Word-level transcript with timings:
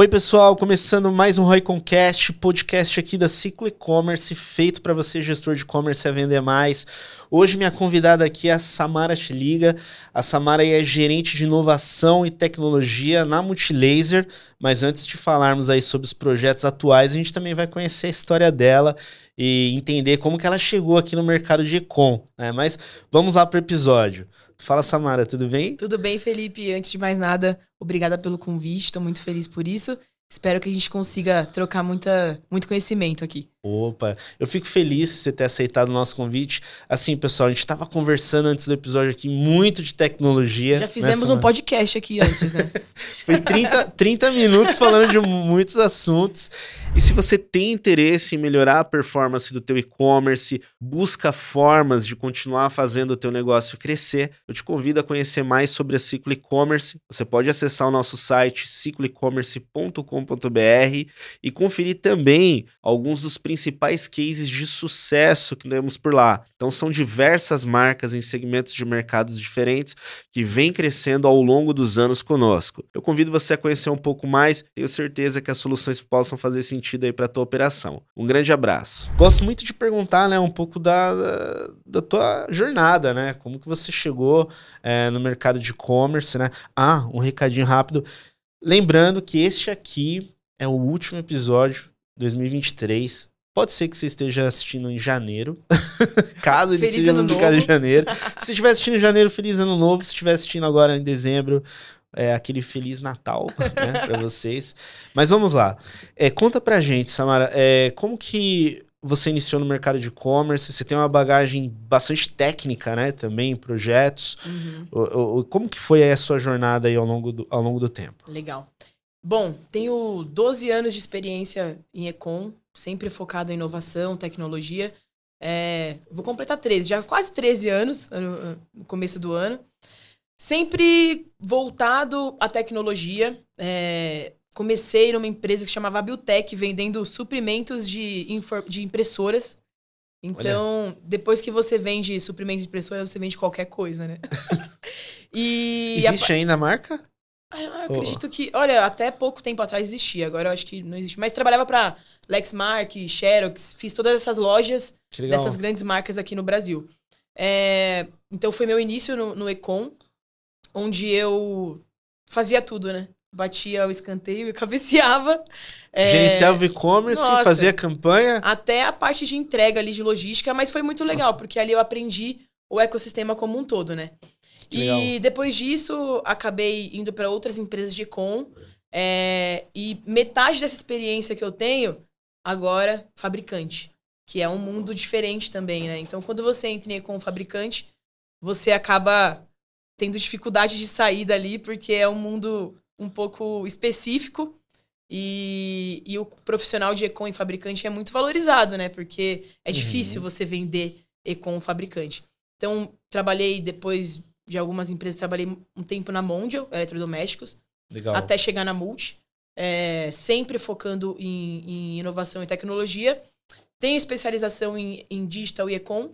Oi, 0.00 0.06
pessoal, 0.06 0.54
começando 0.54 1.10
mais 1.10 1.38
um 1.38 1.44
Royconcast, 1.44 2.32
podcast 2.34 3.00
aqui 3.00 3.18
da 3.18 3.28
Ciclo 3.28 3.66
E-Commerce, 3.66 4.32
feito 4.32 4.80
para 4.80 4.94
você, 4.94 5.20
gestor 5.20 5.56
de 5.56 5.62
e-commerce, 5.62 6.06
a 6.06 6.12
vender 6.12 6.40
mais. 6.40 6.86
Hoje, 7.28 7.56
minha 7.56 7.72
convidada 7.72 8.24
aqui 8.24 8.48
é 8.48 8.52
a 8.52 8.60
Samara 8.60 9.16
Schliga. 9.16 9.74
A 10.14 10.22
Samara 10.22 10.64
é 10.64 10.84
gerente 10.84 11.36
de 11.36 11.42
inovação 11.42 12.24
e 12.24 12.30
tecnologia 12.30 13.24
na 13.24 13.42
Multilaser. 13.42 14.28
Mas 14.56 14.84
antes 14.84 15.04
de 15.04 15.16
falarmos 15.16 15.68
aí 15.68 15.82
sobre 15.82 16.04
os 16.04 16.12
projetos 16.12 16.64
atuais, 16.64 17.10
a 17.10 17.14
gente 17.16 17.32
também 17.32 17.52
vai 17.52 17.66
conhecer 17.66 18.06
a 18.06 18.10
história 18.10 18.52
dela 18.52 18.94
e 19.36 19.74
entender 19.76 20.18
como 20.18 20.38
que 20.38 20.46
ela 20.46 20.60
chegou 20.60 20.96
aqui 20.96 21.16
no 21.16 21.24
mercado 21.24 21.64
de 21.64 21.78
e-com. 21.78 22.24
Né? 22.38 22.52
Mas 22.52 22.78
vamos 23.10 23.34
lá 23.34 23.44
para 23.44 23.56
o 23.56 23.60
episódio. 23.60 24.28
Fala, 24.56 24.82
Samara, 24.82 25.26
tudo 25.26 25.48
bem? 25.48 25.74
Tudo 25.74 25.98
bem, 25.98 26.20
Felipe. 26.20 26.72
Antes 26.72 26.92
de 26.92 26.98
mais 26.98 27.18
nada, 27.18 27.58
obrigada 27.80 28.18
pelo 28.18 28.38
convite. 28.38 28.86
Estou 28.86 29.02
muito 29.02 29.22
feliz 29.22 29.46
por 29.48 29.66
isso. 29.66 29.98
Espero 30.30 30.60
que 30.60 30.68
a 30.68 30.72
gente 30.72 30.90
consiga 30.90 31.46
trocar 31.46 31.82
muita, 31.82 32.40
muito 32.50 32.68
conhecimento 32.68 33.24
aqui. 33.24 33.48
Opa, 33.60 34.16
eu 34.38 34.46
fico 34.46 34.66
feliz 34.66 35.08
de 35.08 35.16
você 35.16 35.32
ter 35.32 35.42
aceitado 35.42 35.88
o 35.88 35.92
nosso 35.92 36.14
convite. 36.14 36.62
Assim, 36.88 37.16
pessoal, 37.16 37.48
a 37.48 37.50
gente 37.50 37.58
estava 37.58 37.84
conversando 37.86 38.46
antes 38.46 38.68
do 38.68 38.72
episódio 38.72 39.10
aqui 39.10 39.28
muito 39.28 39.82
de 39.82 39.92
tecnologia. 39.94 40.78
Já 40.78 40.86
fizemos 40.86 41.28
um 41.28 41.40
podcast 41.40 41.98
aqui 41.98 42.20
antes, 42.20 42.54
né? 42.54 42.70
Foi 43.26 43.40
30, 43.40 43.84
30 43.96 44.30
minutos 44.30 44.78
falando 44.78 45.10
de 45.10 45.18
muitos 45.18 45.76
assuntos. 45.76 46.52
E 46.94 47.00
se 47.00 47.12
você 47.12 47.36
tem 47.36 47.72
interesse 47.72 48.34
em 48.34 48.38
melhorar 48.38 48.80
a 48.80 48.84
performance 48.84 49.52
do 49.52 49.60
teu 49.60 49.76
e-commerce, 49.76 50.62
busca 50.80 51.32
formas 51.32 52.06
de 52.06 52.16
continuar 52.16 52.70
fazendo 52.70 53.12
o 53.12 53.16
teu 53.16 53.30
negócio 53.30 53.76
crescer, 53.76 54.30
eu 54.46 54.54
te 54.54 54.64
convido 54.64 55.00
a 55.00 55.02
conhecer 55.02 55.42
mais 55.42 55.70
sobre 55.70 55.96
a 55.96 55.98
Ciclo 55.98 56.32
E-Commerce. 56.32 56.98
Você 57.10 57.24
pode 57.24 57.50
acessar 57.50 57.88
o 57.88 57.90
nosso 57.90 58.16
site 58.16 58.68
cicloecommerce.com.br 58.68 61.08
e 61.42 61.50
conferir 61.50 62.00
também 62.00 62.66
alguns 62.82 63.22
dos 63.22 63.36
principais 63.48 64.06
cases 64.06 64.46
de 64.46 64.66
sucesso 64.66 65.56
que 65.56 65.66
temos 65.66 65.96
por 65.96 66.12
lá. 66.12 66.44
Então 66.54 66.70
são 66.70 66.90
diversas 66.90 67.64
marcas 67.64 68.12
em 68.12 68.20
segmentos 68.20 68.74
de 68.74 68.84
mercados 68.84 69.40
diferentes 69.40 69.96
que 70.30 70.44
vêm 70.44 70.70
crescendo 70.70 71.26
ao 71.26 71.40
longo 71.40 71.72
dos 71.72 71.98
anos 71.98 72.20
conosco. 72.20 72.84
Eu 72.92 73.00
convido 73.00 73.32
você 73.32 73.54
a 73.54 73.56
conhecer 73.56 73.88
um 73.88 73.96
pouco 73.96 74.26
mais, 74.26 74.62
tenho 74.74 74.86
certeza 74.86 75.40
que 75.40 75.50
as 75.50 75.56
soluções 75.56 75.98
possam 75.98 76.36
fazer 76.36 76.62
sentido 76.62 77.04
aí 77.04 77.12
para 77.12 77.26
tua 77.26 77.42
operação. 77.42 78.02
Um 78.14 78.26
grande 78.26 78.52
abraço. 78.52 79.10
Gosto 79.16 79.42
muito 79.42 79.64
de 79.64 79.72
perguntar, 79.72 80.28
né, 80.28 80.38
um 80.38 80.50
pouco 80.50 80.78
da, 80.78 81.14
da, 81.14 81.70
da 81.86 82.02
tua 82.02 82.46
jornada, 82.50 83.14
né? 83.14 83.32
Como 83.32 83.58
que 83.58 83.66
você 83.66 83.90
chegou 83.90 84.50
é, 84.82 85.08
no 85.08 85.20
mercado 85.20 85.58
de 85.58 85.70
e-commerce, 85.70 86.36
né? 86.36 86.50
Ah, 86.76 87.08
um 87.10 87.18
recadinho 87.18 87.64
rápido. 87.64 88.04
Lembrando 88.62 89.22
que 89.22 89.38
este 89.38 89.70
aqui 89.70 90.34
é 90.60 90.68
o 90.68 90.72
último 90.72 91.18
episódio 91.18 91.88
2023. 92.18 93.30
Pode 93.58 93.72
ser 93.72 93.88
que 93.88 93.96
você 93.96 94.06
esteja 94.06 94.46
assistindo 94.46 94.88
em 94.88 94.96
janeiro. 94.96 95.58
Caso 96.40 96.74
ele 96.74 96.88
seja 96.88 97.12
publicado 97.12 97.56
em 97.56 97.60
janeiro. 97.60 98.06
Se 98.38 98.52
estiver 98.52 98.70
assistindo 98.70 98.98
em 98.98 99.00
janeiro, 99.00 99.28
feliz 99.28 99.58
ano 99.58 99.76
novo. 99.76 100.00
Se 100.04 100.10
estiver 100.10 100.30
assistindo 100.30 100.64
agora 100.64 100.96
em 100.96 101.02
dezembro, 101.02 101.64
é, 102.14 102.32
aquele 102.32 102.62
Feliz 102.62 103.00
Natal 103.00 103.48
né, 103.58 103.98
para 104.06 104.16
vocês. 104.16 104.76
Mas 105.12 105.30
vamos 105.30 105.54
lá. 105.54 105.76
É, 106.14 106.30
conta 106.30 106.60
pra 106.60 106.80
gente, 106.80 107.10
Samara, 107.10 107.50
é, 107.52 107.90
como 107.96 108.16
que 108.16 108.84
você 109.02 109.30
iniciou 109.30 109.58
no 109.58 109.66
mercado 109.66 109.98
de 109.98 110.06
e-commerce? 110.06 110.72
Você 110.72 110.84
tem 110.84 110.96
uma 110.96 111.08
bagagem 111.08 111.68
bastante 111.68 112.30
técnica, 112.30 112.94
né? 112.94 113.10
Também, 113.10 113.56
projetos. 113.56 114.38
Uhum. 114.46 114.86
O, 114.92 115.38
o, 115.40 115.44
como 115.44 115.68
que 115.68 115.80
foi 115.80 116.08
a 116.08 116.16
sua 116.16 116.38
jornada 116.38 116.86
aí 116.86 116.94
ao 116.94 117.04
longo 117.04 117.32
do, 117.32 117.44
ao 117.50 117.60
longo 117.60 117.80
do 117.80 117.88
tempo? 117.88 118.30
Legal. 118.30 118.68
Bom, 119.20 119.52
tenho 119.72 120.22
12 120.22 120.70
anos 120.70 120.94
de 120.94 121.00
experiência 121.00 121.76
em 121.92 122.06
Econ, 122.06 122.52
sempre 122.78 123.10
focado 123.10 123.50
em 123.50 123.54
inovação, 123.54 124.16
tecnologia. 124.16 124.94
É, 125.40 125.98
vou 126.10 126.24
completar 126.24 126.56
13, 126.56 126.88
já 126.88 127.02
quase 127.02 127.32
13 127.32 127.68
anos 127.68 128.10
no 128.74 128.84
começo 128.84 129.18
do 129.18 129.32
ano. 129.32 129.60
Sempre 130.40 131.26
voltado 131.38 132.36
à 132.40 132.48
tecnologia. 132.48 133.42
É, 133.58 134.32
comecei 134.54 135.12
numa 135.12 135.26
empresa 135.26 135.64
que 135.64 135.70
chamava 135.70 136.02
Biotech, 136.02 136.54
vendendo 136.54 137.04
suprimentos 137.04 137.88
de, 137.88 138.26
de 138.68 138.82
impressoras. 138.82 139.58
Então, 140.22 140.86
Olha. 140.86 140.98
depois 141.02 141.40
que 141.40 141.50
você 141.50 141.78
vende 141.78 142.18
suprimentos 142.20 142.62
de 142.62 142.68
impressora, 142.68 143.06
você 143.06 143.18
vende 143.18 143.38
qualquer 143.38 143.66
coisa, 143.66 144.06
né? 144.06 144.18
e 145.32 145.94
Existe 145.98 146.32
a... 146.32 146.36
ainda 146.36 146.54
a 146.54 146.56
marca? 146.56 147.00
Ah, 147.50 147.62
eu 147.62 147.82
acredito 147.84 148.26
oh. 148.26 148.30
que. 148.30 148.50
Olha, 148.54 148.84
até 148.84 149.10
pouco 149.10 149.42
tempo 149.42 149.62
atrás 149.62 149.88
existia, 149.88 150.26
agora 150.26 150.50
eu 150.50 150.52
acho 150.52 150.66
que 150.66 150.82
não 150.82 150.96
existe. 150.96 151.18
Mas 151.18 151.32
trabalhava 151.32 151.64
para 151.64 151.96
Lexmark, 152.28 153.08
Xerox, 153.08 153.74
fiz 153.78 153.94
todas 153.94 154.14
essas 154.14 154.36
lojas 154.36 154.94
dessas 155.16 155.56
grandes 155.56 155.82
marcas 155.82 156.18
aqui 156.18 156.34
no 156.34 156.42
Brasil. 156.42 156.88
É... 157.36 158.06
Então 158.30 158.52
foi 158.52 158.66
meu 158.66 158.78
início 158.78 159.16
no, 159.16 159.34
no 159.34 159.48
Econ 159.48 159.92
onde 160.74 161.08
eu 161.08 161.80
fazia 162.28 162.60
tudo, 162.60 162.92
né? 162.92 163.08
Batia 163.34 163.86
o 163.86 163.90
escanteio 163.90 164.48
e 164.48 164.52
cabeceava. 164.54 165.42
É... 165.92 166.10
Gerenciava 166.12 166.60
o 166.60 166.64
e-commerce, 166.64 167.22
fazia 167.44 167.72
campanha. 167.72 168.38
Até 168.38 168.84
a 168.84 168.92
parte 168.92 169.26
de 169.26 169.36
entrega 169.36 169.80
ali 169.80 169.92
de 169.92 170.02
logística, 170.02 170.52
mas 170.52 170.70
foi 170.70 170.82
muito 170.82 171.04
legal, 171.04 171.28
Nossa. 171.28 171.38
porque 171.38 171.58
ali 171.58 171.72
eu 171.72 171.80
aprendi 171.80 172.40
o 172.70 172.80
ecossistema 172.80 173.34
como 173.34 173.58
um 173.58 173.64
todo, 173.64 173.96
né? 173.96 174.10
Que 174.68 174.78
e 174.78 174.80
legal. 174.80 175.20
depois 175.20 175.56
disso, 175.56 176.22
acabei 176.24 176.90
indo 176.92 177.12
para 177.12 177.30
outras 177.30 177.58
empresas 177.58 177.94
de 177.94 178.02
e-com. 178.02 178.50
É... 178.92 179.66
e 179.74 180.00
metade 180.06 180.60
dessa 180.60 180.74
experiência 180.74 181.36
que 181.36 181.44
eu 181.44 181.52
tenho, 181.52 182.02
agora, 182.44 183.06
fabricante. 183.14 183.90
Que 184.26 184.42
é 184.42 184.48
um 184.48 184.58
mundo 184.58 184.94
diferente 184.94 185.50
também, 185.50 185.84
né? 185.84 185.98
Então, 185.98 186.20
quando 186.20 186.42
você 186.42 186.68
entra 186.68 186.92
em 186.92 187.00
com 187.00 187.18
fabricante, 187.18 187.88
você 188.40 188.70
acaba 188.70 189.46
tendo 189.98 190.18
dificuldade 190.18 190.78
de 190.78 190.86
sair 190.86 191.24
dali, 191.24 191.58
porque 191.58 191.92
é 191.92 192.08
um 192.08 192.14
mundo 192.14 192.80
um 192.98 193.08
pouco 193.08 193.66
específico. 193.66 194.54
E, 195.10 196.02
e 196.06 196.18
o 196.18 196.26
profissional 196.26 196.94
de 196.94 197.06
econ 197.06 197.28
e 197.28 197.32
fabricante 197.32 197.86
é 197.86 197.90
muito 197.90 198.12
valorizado, 198.12 198.76
né? 198.76 198.88
Porque 198.90 199.44
é 199.64 199.70
uhum. 199.70 199.74
difícil 199.74 200.20
você 200.20 200.44
vender 200.44 201.02
econ 201.24 201.60
fabricante. 201.60 202.22
Então, 202.56 202.92
trabalhei 203.10 203.60
depois 203.60 204.22
de 204.48 204.56
algumas 204.56 204.88
empresas, 204.88 205.18
trabalhei 205.18 205.46
um 205.76 205.82
tempo 205.82 206.10
na 206.10 206.22
Mondial, 206.22 206.66
eletrodomésticos, 206.72 207.58
Legal. 207.92 208.16
até 208.16 208.38
chegar 208.38 208.64
na 208.64 208.72
Multi, 208.72 209.18
é, 209.54 210.10
sempre 210.10 210.58
focando 210.58 211.14
em, 211.18 211.64
em, 211.66 211.98
inovação 211.98 212.42
e 212.42 212.46
tecnologia. 212.46 213.22
Tenho 213.78 213.96
especialização 213.96 214.78
em, 214.78 215.04
em 215.10 215.26
digital 215.26 215.68
e 215.68 215.74
econ, 215.74 216.10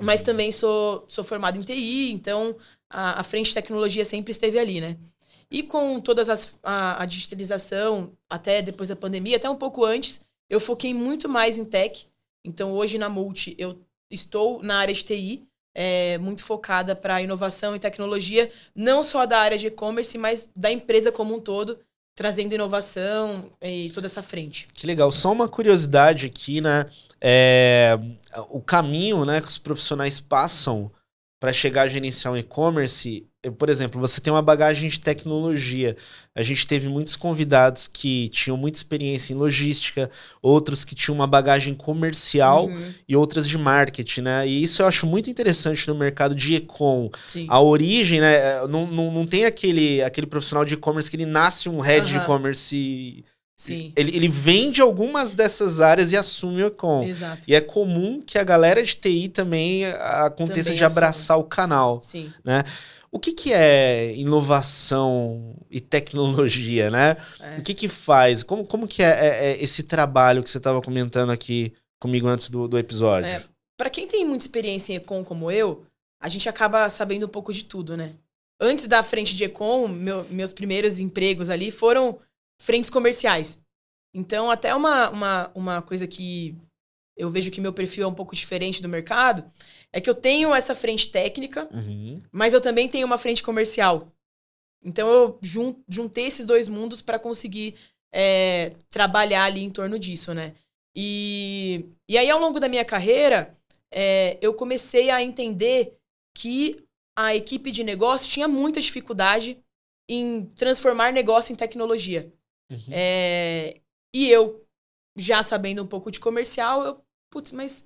mas 0.00 0.20
uhum. 0.20 0.26
também 0.26 0.50
sou, 0.50 1.04
sou 1.08 1.22
formado 1.22 1.58
em 1.58 1.62
TI, 1.62 2.10
então 2.12 2.56
a, 2.88 3.20
a 3.20 3.22
frente 3.22 3.48
de 3.48 3.54
tecnologia 3.54 4.04
sempre 4.04 4.32
esteve 4.32 4.58
ali, 4.58 4.80
né? 4.80 4.96
E 5.48 5.62
com 5.62 6.00
todas 6.00 6.28
as 6.28 6.58
a, 6.62 7.02
a, 7.02 7.06
digitalização, 7.06 8.12
até 8.28 8.62
depois 8.62 8.88
da 8.88 8.96
pandemia, 8.96 9.36
até 9.36 9.48
um 9.48 9.56
pouco 9.56 9.84
antes, 9.84 10.20
eu 10.48 10.58
foquei 10.58 10.92
muito 10.92 11.28
mais 11.28 11.56
em 11.56 11.64
tech. 11.64 12.06
Então 12.44 12.72
hoje 12.72 12.98
na 12.98 13.08
Multi 13.08 13.54
eu 13.58 13.78
estou 14.10 14.62
na 14.62 14.78
área 14.78 14.94
de 14.94 15.04
TI, 15.04 15.46
é, 15.74 16.18
muito 16.18 16.44
focada 16.44 16.96
para 16.96 17.22
inovação 17.22 17.74
e 17.74 17.78
tecnologia, 17.80 18.50
não 18.74 19.02
só 19.02 19.26
da 19.26 19.38
área 19.38 19.58
de 19.58 19.66
e-commerce, 19.66 20.16
mas 20.18 20.50
da 20.54 20.70
empresa 20.70 21.12
como 21.12 21.34
um 21.34 21.40
todo, 21.40 21.78
trazendo 22.16 22.54
inovação 22.54 23.50
e 23.62 23.90
toda 23.90 24.06
essa 24.06 24.22
frente. 24.22 24.66
Que 24.74 24.86
legal. 24.86 25.10
Só 25.10 25.32
uma 25.32 25.48
curiosidade 25.48 26.26
aqui, 26.26 26.60
né? 26.60 26.86
É, 27.20 27.98
o 28.50 28.60
caminho 28.60 29.24
né, 29.24 29.40
que 29.40 29.48
os 29.48 29.58
profissionais 29.58 30.20
passam 30.20 30.90
para 31.40 31.52
chegar 31.52 31.82
a 31.82 31.88
gerenciar 31.88 32.34
um 32.34 32.36
e-commerce, 32.36 33.26
por 33.56 33.70
exemplo, 33.70 33.98
você 33.98 34.20
tem 34.20 34.30
uma 34.30 34.42
bagagem 34.42 34.88
de 34.88 35.00
tecnologia. 35.00 35.96
A 36.34 36.42
gente 36.42 36.66
teve 36.66 36.88
muitos 36.88 37.16
convidados 37.16 37.88
que 37.88 38.28
tinham 38.28 38.56
muita 38.56 38.76
experiência 38.76 39.32
em 39.32 39.36
logística, 39.36 40.10
outros 40.42 40.84
que 40.84 40.94
tinham 40.94 41.14
uma 41.14 41.26
bagagem 41.26 41.74
comercial 41.74 42.66
uhum. 42.66 42.92
e 43.08 43.16
outras 43.16 43.48
de 43.48 43.56
marketing, 43.56 44.20
né? 44.22 44.46
E 44.46 44.62
isso 44.62 44.82
eu 44.82 44.86
acho 44.86 45.06
muito 45.06 45.30
interessante 45.30 45.88
no 45.88 45.94
mercado 45.94 46.34
de 46.34 46.56
e-com. 46.56 47.10
A 47.48 47.60
origem, 47.60 48.20
né? 48.20 48.66
Não, 48.66 48.86
não, 48.86 49.10
não 49.10 49.26
tem 49.26 49.46
aquele, 49.46 50.02
aquele 50.02 50.26
profissional 50.26 50.64
de 50.64 50.74
e-commerce 50.74 51.10
que 51.10 51.16
ele 51.16 51.26
nasce 51.26 51.68
um 51.68 51.80
head 51.80 52.06
uhum. 52.06 52.18
de 52.18 52.24
e-commerce 52.24 53.24
Sim. 53.60 53.92
Ele, 53.94 54.16
ele 54.16 54.26
vende 54.26 54.80
algumas 54.80 55.34
dessas 55.34 55.82
áreas 55.82 56.12
e 56.12 56.16
assume 56.16 56.62
o 56.62 56.68
Econ. 56.68 57.04
Exato. 57.04 57.42
E 57.46 57.54
é 57.54 57.60
comum 57.60 58.22
que 58.24 58.38
a 58.38 58.42
galera 58.42 58.82
de 58.82 58.94
TI 58.94 59.28
também 59.28 59.84
aconteça 59.84 60.70
também 60.70 60.78
de 60.78 60.84
abraçar 60.84 61.36
assume. 61.36 61.46
o 61.46 61.48
canal. 61.50 62.00
Sim. 62.02 62.32
Né? 62.42 62.64
O 63.12 63.18
que, 63.18 63.32
que 63.32 63.52
é 63.52 64.14
inovação 64.14 65.56
e 65.68 65.80
tecnologia, 65.80 66.90
né? 66.90 67.16
É. 67.40 67.58
O 67.58 67.62
que 67.62 67.74
que 67.74 67.88
faz? 67.88 68.42
Como, 68.44 68.64
como 68.64 68.86
que 68.86 69.02
é, 69.02 69.08
é, 69.08 69.46
é 69.52 69.62
esse 69.62 69.82
trabalho 69.82 70.42
que 70.42 70.50
você 70.50 70.58
estava 70.58 70.80
comentando 70.80 71.30
aqui 71.30 71.72
comigo 71.98 72.28
antes 72.28 72.48
do, 72.48 72.68
do 72.68 72.78
episódio? 72.78 73.28
É, 73.28 73.42
Para 73.76 73.90
quem 73.90 74.06
tem 74.06 74.24
muita 74.24 74.44
experiência 74.44 74.92
em 74.92 74.96
Econ 74.96 75.24
como 75.24 75.50
eu, 75.50 75.84
a 76.22 76.28
gente 76.28 76.48
acaba 76.48 76.88
sabendo 76.88 77.26
um 77.26 77.28
pouco 77.28 77.52
de 77.52 77.64
tudo, 77.64 77.96
né? 77.96 78.14
Antes 78.60 78.86
da 78.86 79.02
frente 79.02 79.34
de 79.34 79.44
Econ, 79.44 79.88
meu, 79.88 80.24
meus 80.30 80.52
primeiros 80.52 81.00
empregos 81.00 81.50
ali 81.50 81.70
foram 81.70 82.18
frentes 82.60 82.90
comerciais. 82.90 83.58
Então, 84.14 84.50
até 84.50 84.74
uma, 84.74 85.10
uma, 85.10 85.50
uma 85.54 85.82
coisa 85.82 86.06
que 86.06 86.54
eu 87.20 87.28
vejo 87.28 87.50
que 87.50 87.60
meu 87.60 87.72
perfil 87.72 88.04
é 88.04 88.06
um 88.06 88.14
pouco 88.14 88.34
diferente 88.34 88.80
do 88.80 88.88
mercado, 88.88 89.44
é 89.92 90.00
que 90.00 90.08
eu 90.08 90.14
tenho 90.14 90.54
essa 90.54 90.74
frente 90.74 91.08
técnica, 91.08 91.68
uhum. 91.72 92.18
mas 92.32 92.54
eu 92.54 92.60
também 92.60 92.88
tenho 92.88 93.06
uma 93.06 93.18
frente 93.18 93.42
comercial. 93.42 94.10
Então, 94.82 95.08
eu 95.08 95.38
jun, 95.42 95.74
juntei 95.86 96.26
esses 96.26 96.46
dois 96.46 96.66
mundos 96.66 97.02
para 97.02 97.18
conseguir 97.18 97.74
é, 98.12 98.72
trabalhar 98.90 99.44
ali 99.44 99.62
em 99.62 99.70
torno 99.70 99.98
disso, 99.98 100.32
né? 100.32 100.54
E, 100.96 101.84
e 102.08 102.16
aí, 102.16 102.30
ao 102.30 102.40
longo 102.40 102.58
da 102.58 102.68
minha 102.68 102.84
carreira, 102.84 103.54
é, 103.92 104.38
eu 104.40 104.54
comecei 104.54 105.10
a 105.10 105.22
entender 105.22 105.96
que 106.34 106.82
a 107.16 107.34
equipe 107.34 107.70
de 107.70 107.84
negócio 107.84 108.30
tinha 108.30 108.48
muita 108.48 108.80
dificuldade 108.80 109.58
em 110.08 110.46
transformar 110.56 111.12
negócio 111.12 111.52
em 111.52 111.56
tecnologia. 111.56 112.32
Uhum. 112.70 112.88
É, 112.90 113.80
e 114.14 114.30
eu, 114.30 114.64
já 115.16 115.42
sabendo 115.42 115.82
um 115.82 115.86
pouco 115.86 116.10
de 116.10 116.18
comercial, 116.18 116.82
eu, 116.82 117.04
putz, 117.30 117.52
mas 117.52 117.84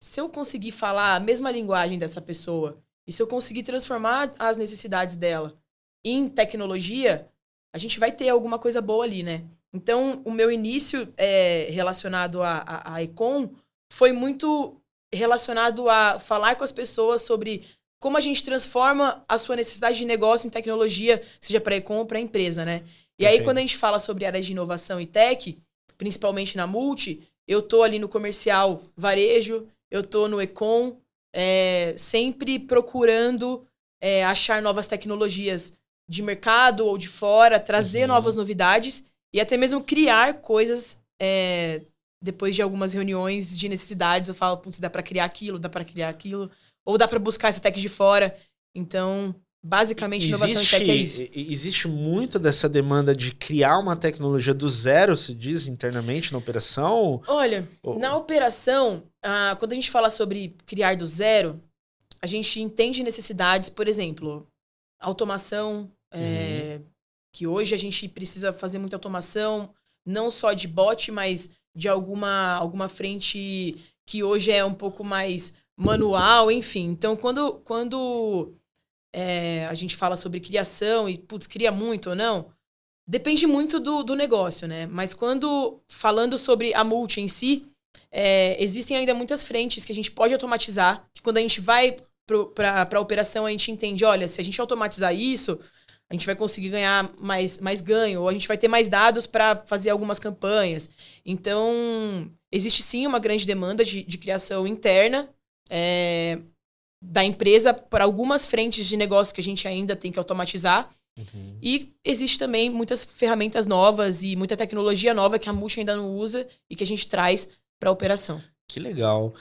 se 0.00 0.20
eu 0.20 0.28
conseguir 0.28 0.70
falar 0.70 1.14
a 1.14 1.20
mesma 1.20 1.50
linguagem 1.50 1.98
dessa 1.98 2.20
pessoa 2.20 2.78
e 3.06 3.12
se 3.12 3.22
eu 3.22 3.26
conseguir 3.26 3.62
transformar 3.62 4.32
as 4.38 4.56
necessidades 4.56 5.16
dela 5.16 5.56
em 6.04 6.28
tecnologia, 6.28 7.28
a 7.72 7.78
gente 7.78 7.98
vai 7.98 8.10
ter 8.10 8.28
alguma 8.28 8.58
coisa 8.58 8.80
boa 8.80 9.04
ali, 9.04 9.22
né? 9.22 9.44
Então, 9.72 10.22
o 10.24 10.30
meu 10.30 10.50
início 10.50 11.12
é, 11.16 11.68
relacionado 11.70 12.42
a, 12.42 12.64
a, 12.66 12.94
a 12.94 13.02
Econ 13.02 13.50
foi 13.92 14.12
muito 14.12 14.80
relacionado 15.12 15.88
a 15.88 16.18
falar 16.18 16.56
com 16.56 16.64
as 16.64 16.72
pessoas 16.72 17.22
sobre 17.22 17.64
como 18.00 18.16
a 18.16 18.20
gente 18.20 18.42
transforma 18.42 19.24
a 19.28 19.38
sua 19.38 19.56
necessidade 19.56 19.98
de 19.98 20.04
negócio 20.04 20.46
em 20.46 20.50
tecnologia, 20.50 21.22
seja 21.40 21.60
para 21.60 21.76
Econ 21.76 21.98
ou 21.98 22.06
para 22.06 22.20
empresa, 22.20 22.64
né? 22.64 22.84
E 23.18 23.26
aí, 23.26 23.42
quando 23.42 23.58
a 23.58 23.60
gente 23.60 23.76
fala 23.76 23.98
sobre 23.98 24.26
áreas 24.26 24.44
de 24.44 24.52
inovação 24.52 25.00
e 25.00 25.06
tech, 25.06 25.58
principalmente 25.96 26.56
na 26.56 26.66
Multi, 26.66 27.26
eu 27.46 27.62
tô 27.62 27.82
ali 27.82 27.98
no 27.98 28.08
comercial 28.08 28.82
varejo, 28.96 29.66
eu 29.90 30.02
tô 30.02 30.28
no 30.28 30.40
Econ, 30.40 30.96
é, 31.34 31.94
sempre 31.96 32.58
procurando 32.58 33.66
é, 34.00 34.24
achar 34.24 34.60
novas 34.60 34.88
tecnologias 34.88 35.72
de 36.08 36.22
mercado 36.22 36.86
ou 36.86 36.96
de 36.96 37.08
fora, 37.08 37.60
trazer 37.60 38.02
uhum. 38.02 38.08
novas 38.08 38.36
novidades 38.36 39.04
e 39.34 39.40
até 39.40 39.56
mesmo 39.56 39.82
criar 39.82 40.40
coisas 40.40 40.98
é, 41.20 41.82
depois 42.22 42.54
de 42.54 42.62
algumas 42.62 42.92
reuniões 42.92 43.56
de 43.56 43.68
necessidades. 43.68 44.28
Eu 44.28 44.34
falo, 44.34 44.58
putz, 44.58 44.78
dá 44.78 44.88
para 44.88 45.02
criar 45.02 45.24
aquilo, 45.24 45.58
dá 45.58 45.68
para 45.68 45.84
criar 45.84 46.08
aquilo, 46.08 46.50
ou 46.84 46.96
dá 46.96 47.06
para 47.06 47.18
buscar 47.18 47.48
essa 47.48 47.60
tech 47.60 47.78
de 47.80 47.88
fora. 47.88 48.36
Então, 48.74 49.34
Basicamente, 49.66 50.28
existe, 50.28 50.44
inovação 50.44 50.62
em 50.62 50.66
tech 50.66 50.90
é 50.90 50.94
isso. 50.94 51.28
Existe 51.34 51.88
muito 51.88 52.38
dessa 52.38 52.68
demanda 52.68 53.16
de 53.16 53.34
criar 53.34 53.80
uma 53.80 53.96
tecnologia 53.96 54.54
do 54.54 54.68
zero, 54.68 55.16
se 55.16 55.34
diz 55.34 55.66
internamente 55.66 56.30
na 56.30 56.38
operação? 56.38 57.20
Olha, 57.26 57.68
Ou... 57.82 57.98
na 57.98 58.16
operação, 58.16 59.02
ah, 59.20 59.56
quando 59.58 59.72
a 59.72 59.74
gente 59.74 59.90
fala 59.90 60.08
sobre 60.08 60.54
criar 60.66 60.96
do 60.96 61.04
zero, 61.04 61.60
a 62.22 62.28
gente 62.28 62.60
entende 62.60 63.02
necessidades, 63.02 63.68
por 63.68 63.88
exemplo, 63.88 64.46
automação, 65.00 65.90
é, 66.12 66.18
uhum. 66.18 66.24
é, 66.24 66.80
que 67.34 67.44
hoje 67.44 67.74
a 67.74 67.78
gente 67.78 68.08
precisa 68.08 68.52
fazer 68.52 68.78
muita 68.78 68.94
automação, 68.94 69.74
não 70.06 70.30
só 70.30 70.52
de 70.52 70.68
bot, 70.68 71.10
mas 71.10 71.50
de 71.74 71.88
alguma, 71.88 72.54
alguma 72.54 72.88
frente 72.88 73.76
que 74.08 74.22
hoje 74.22 74.52
é 74.52 74.64
um 74.64 74.74
pouco 74.74 75.02
mais 75.02 75.52
manual, 75.76 76.52
enfim. 76.52 76.84
Então, 76.84 77.16
quando, 77.16 77.54
quando 77.64 78.54
é, 79.18 79.64
a 79.64 79.72
gente 79.72 79.96
fala 79.96 80.14
sobre 80.14 80.40
criação 80.40 81.08
e, 81.08 81.16
putz, 81.16 81.46
cria 81.46 81.72
muito 81.72 82.10
ou 82.10 82.14
não, 82.14 82.50
depende 83.08 83.46
muito 83.46 83.80
do, 83.80 84.02
do 84.02 84.14
negócio, 84.14 84.68
né? 84.68 84.84
Mas 84.84 85.14
quando, 85.14 85.80
falando 85.88 86.36
sobre 86.36 86.74
a 86.74 86.84
multi 86.84 87.22
em 87.22 87.28
si, 87.28 87.64
é, 88.12 88.62
existem 88.62 88.94
ainda 88.94 89.14
muitas 89.14 89.42
frentes 89.42 89.86
que 89.86 89.92
a 89.92 89.94
gente 89.94 90.10
pode 90.10 90.34
automatizar, 90.34 91.08
que 91.14 91.22
quando 91.22 91.38
a 91.38 91.40
gente 91.40 91.62
vai 91.62 91.96
para 92.54 92.86
a 92.92 93.00
operação, 93.00 93.46
a 93.46 93.50
gente 93.50 93.70
entende, 93.70 94.04
olha, 94.04 94.28
se 94.28 94.38
a 94.38 94.44
gente 94.44 94.60
automatizar 94.60 95.14
isso, 95.14 95.58
a 96.10 96.14
gente 96.14 96.26
vai 96.26 96.36
conseguir 96.36 96.68
ganhar 96.68 97.10
mais, 97.18 97.58
mais 97.58 97.80
ganho, 97.80 98.20
ou 98.20 98.28
a 98.28 98.34
gente 98.34 98.46
vai 98.46 98.58
ter 98.58 98.68
mais 98.68 98.86
dados 98.86 99.26
para 99.26 99.56
fazer 99.56 99.88
algumas 99.88 100.18
campanhas. 100.18 100.90
Então, 101.24 102.30
existe 102.52 102.82
sim 102.82 103.06
uma 103.06 103.18
grande 103.18 103.46
demanda 103.46 103.82
de, 103.82 104.02
de 104.02 104.18
criação 104.18 104.66
interna, 104.66 105.30
é, 105.70 106.38
da 107.08 107.24
empresa 107.24 107.72
para 107.72 108.04
algumas 108.04 108.46
frentes 108.46 108.86
de 108.86 108.96
negócio 108.96 109.34
que 109.34 109.40
a 109.40 109.44
gente 109.44 109.66
ainda 109.68 109.94
tem 109.94 110.10
que 110.10 110.18
automatizar. 110.18 110.90
Uhum. 111.18 111.58
E 111.62 111.94
existe 112.04 112.38
também 112.38 112.68
muitas 112.68 113.04
ferramentas 113.04 113.66
novas 113.66 114.22
e 114.22 114.36
muita 114.36 114.56
tecnologia 114.56 115.14
nova 115.14 115.38
que 115.38 115.48
a 115.48 115.52
Multi 115.52 115.80
ainda 115.80 115.96
não 115.96 116.14
usa 116.14 116.46
e 116.68 116.76
que 116.76 116.84
a 116.84 116.86
gente 116.86 117.06
traz 117.06 117.48
para 117.80 117.88
a 117.88 117.92
operação. 117.92 118.42
Que 118.68 118.80
legal. 118.80 119.34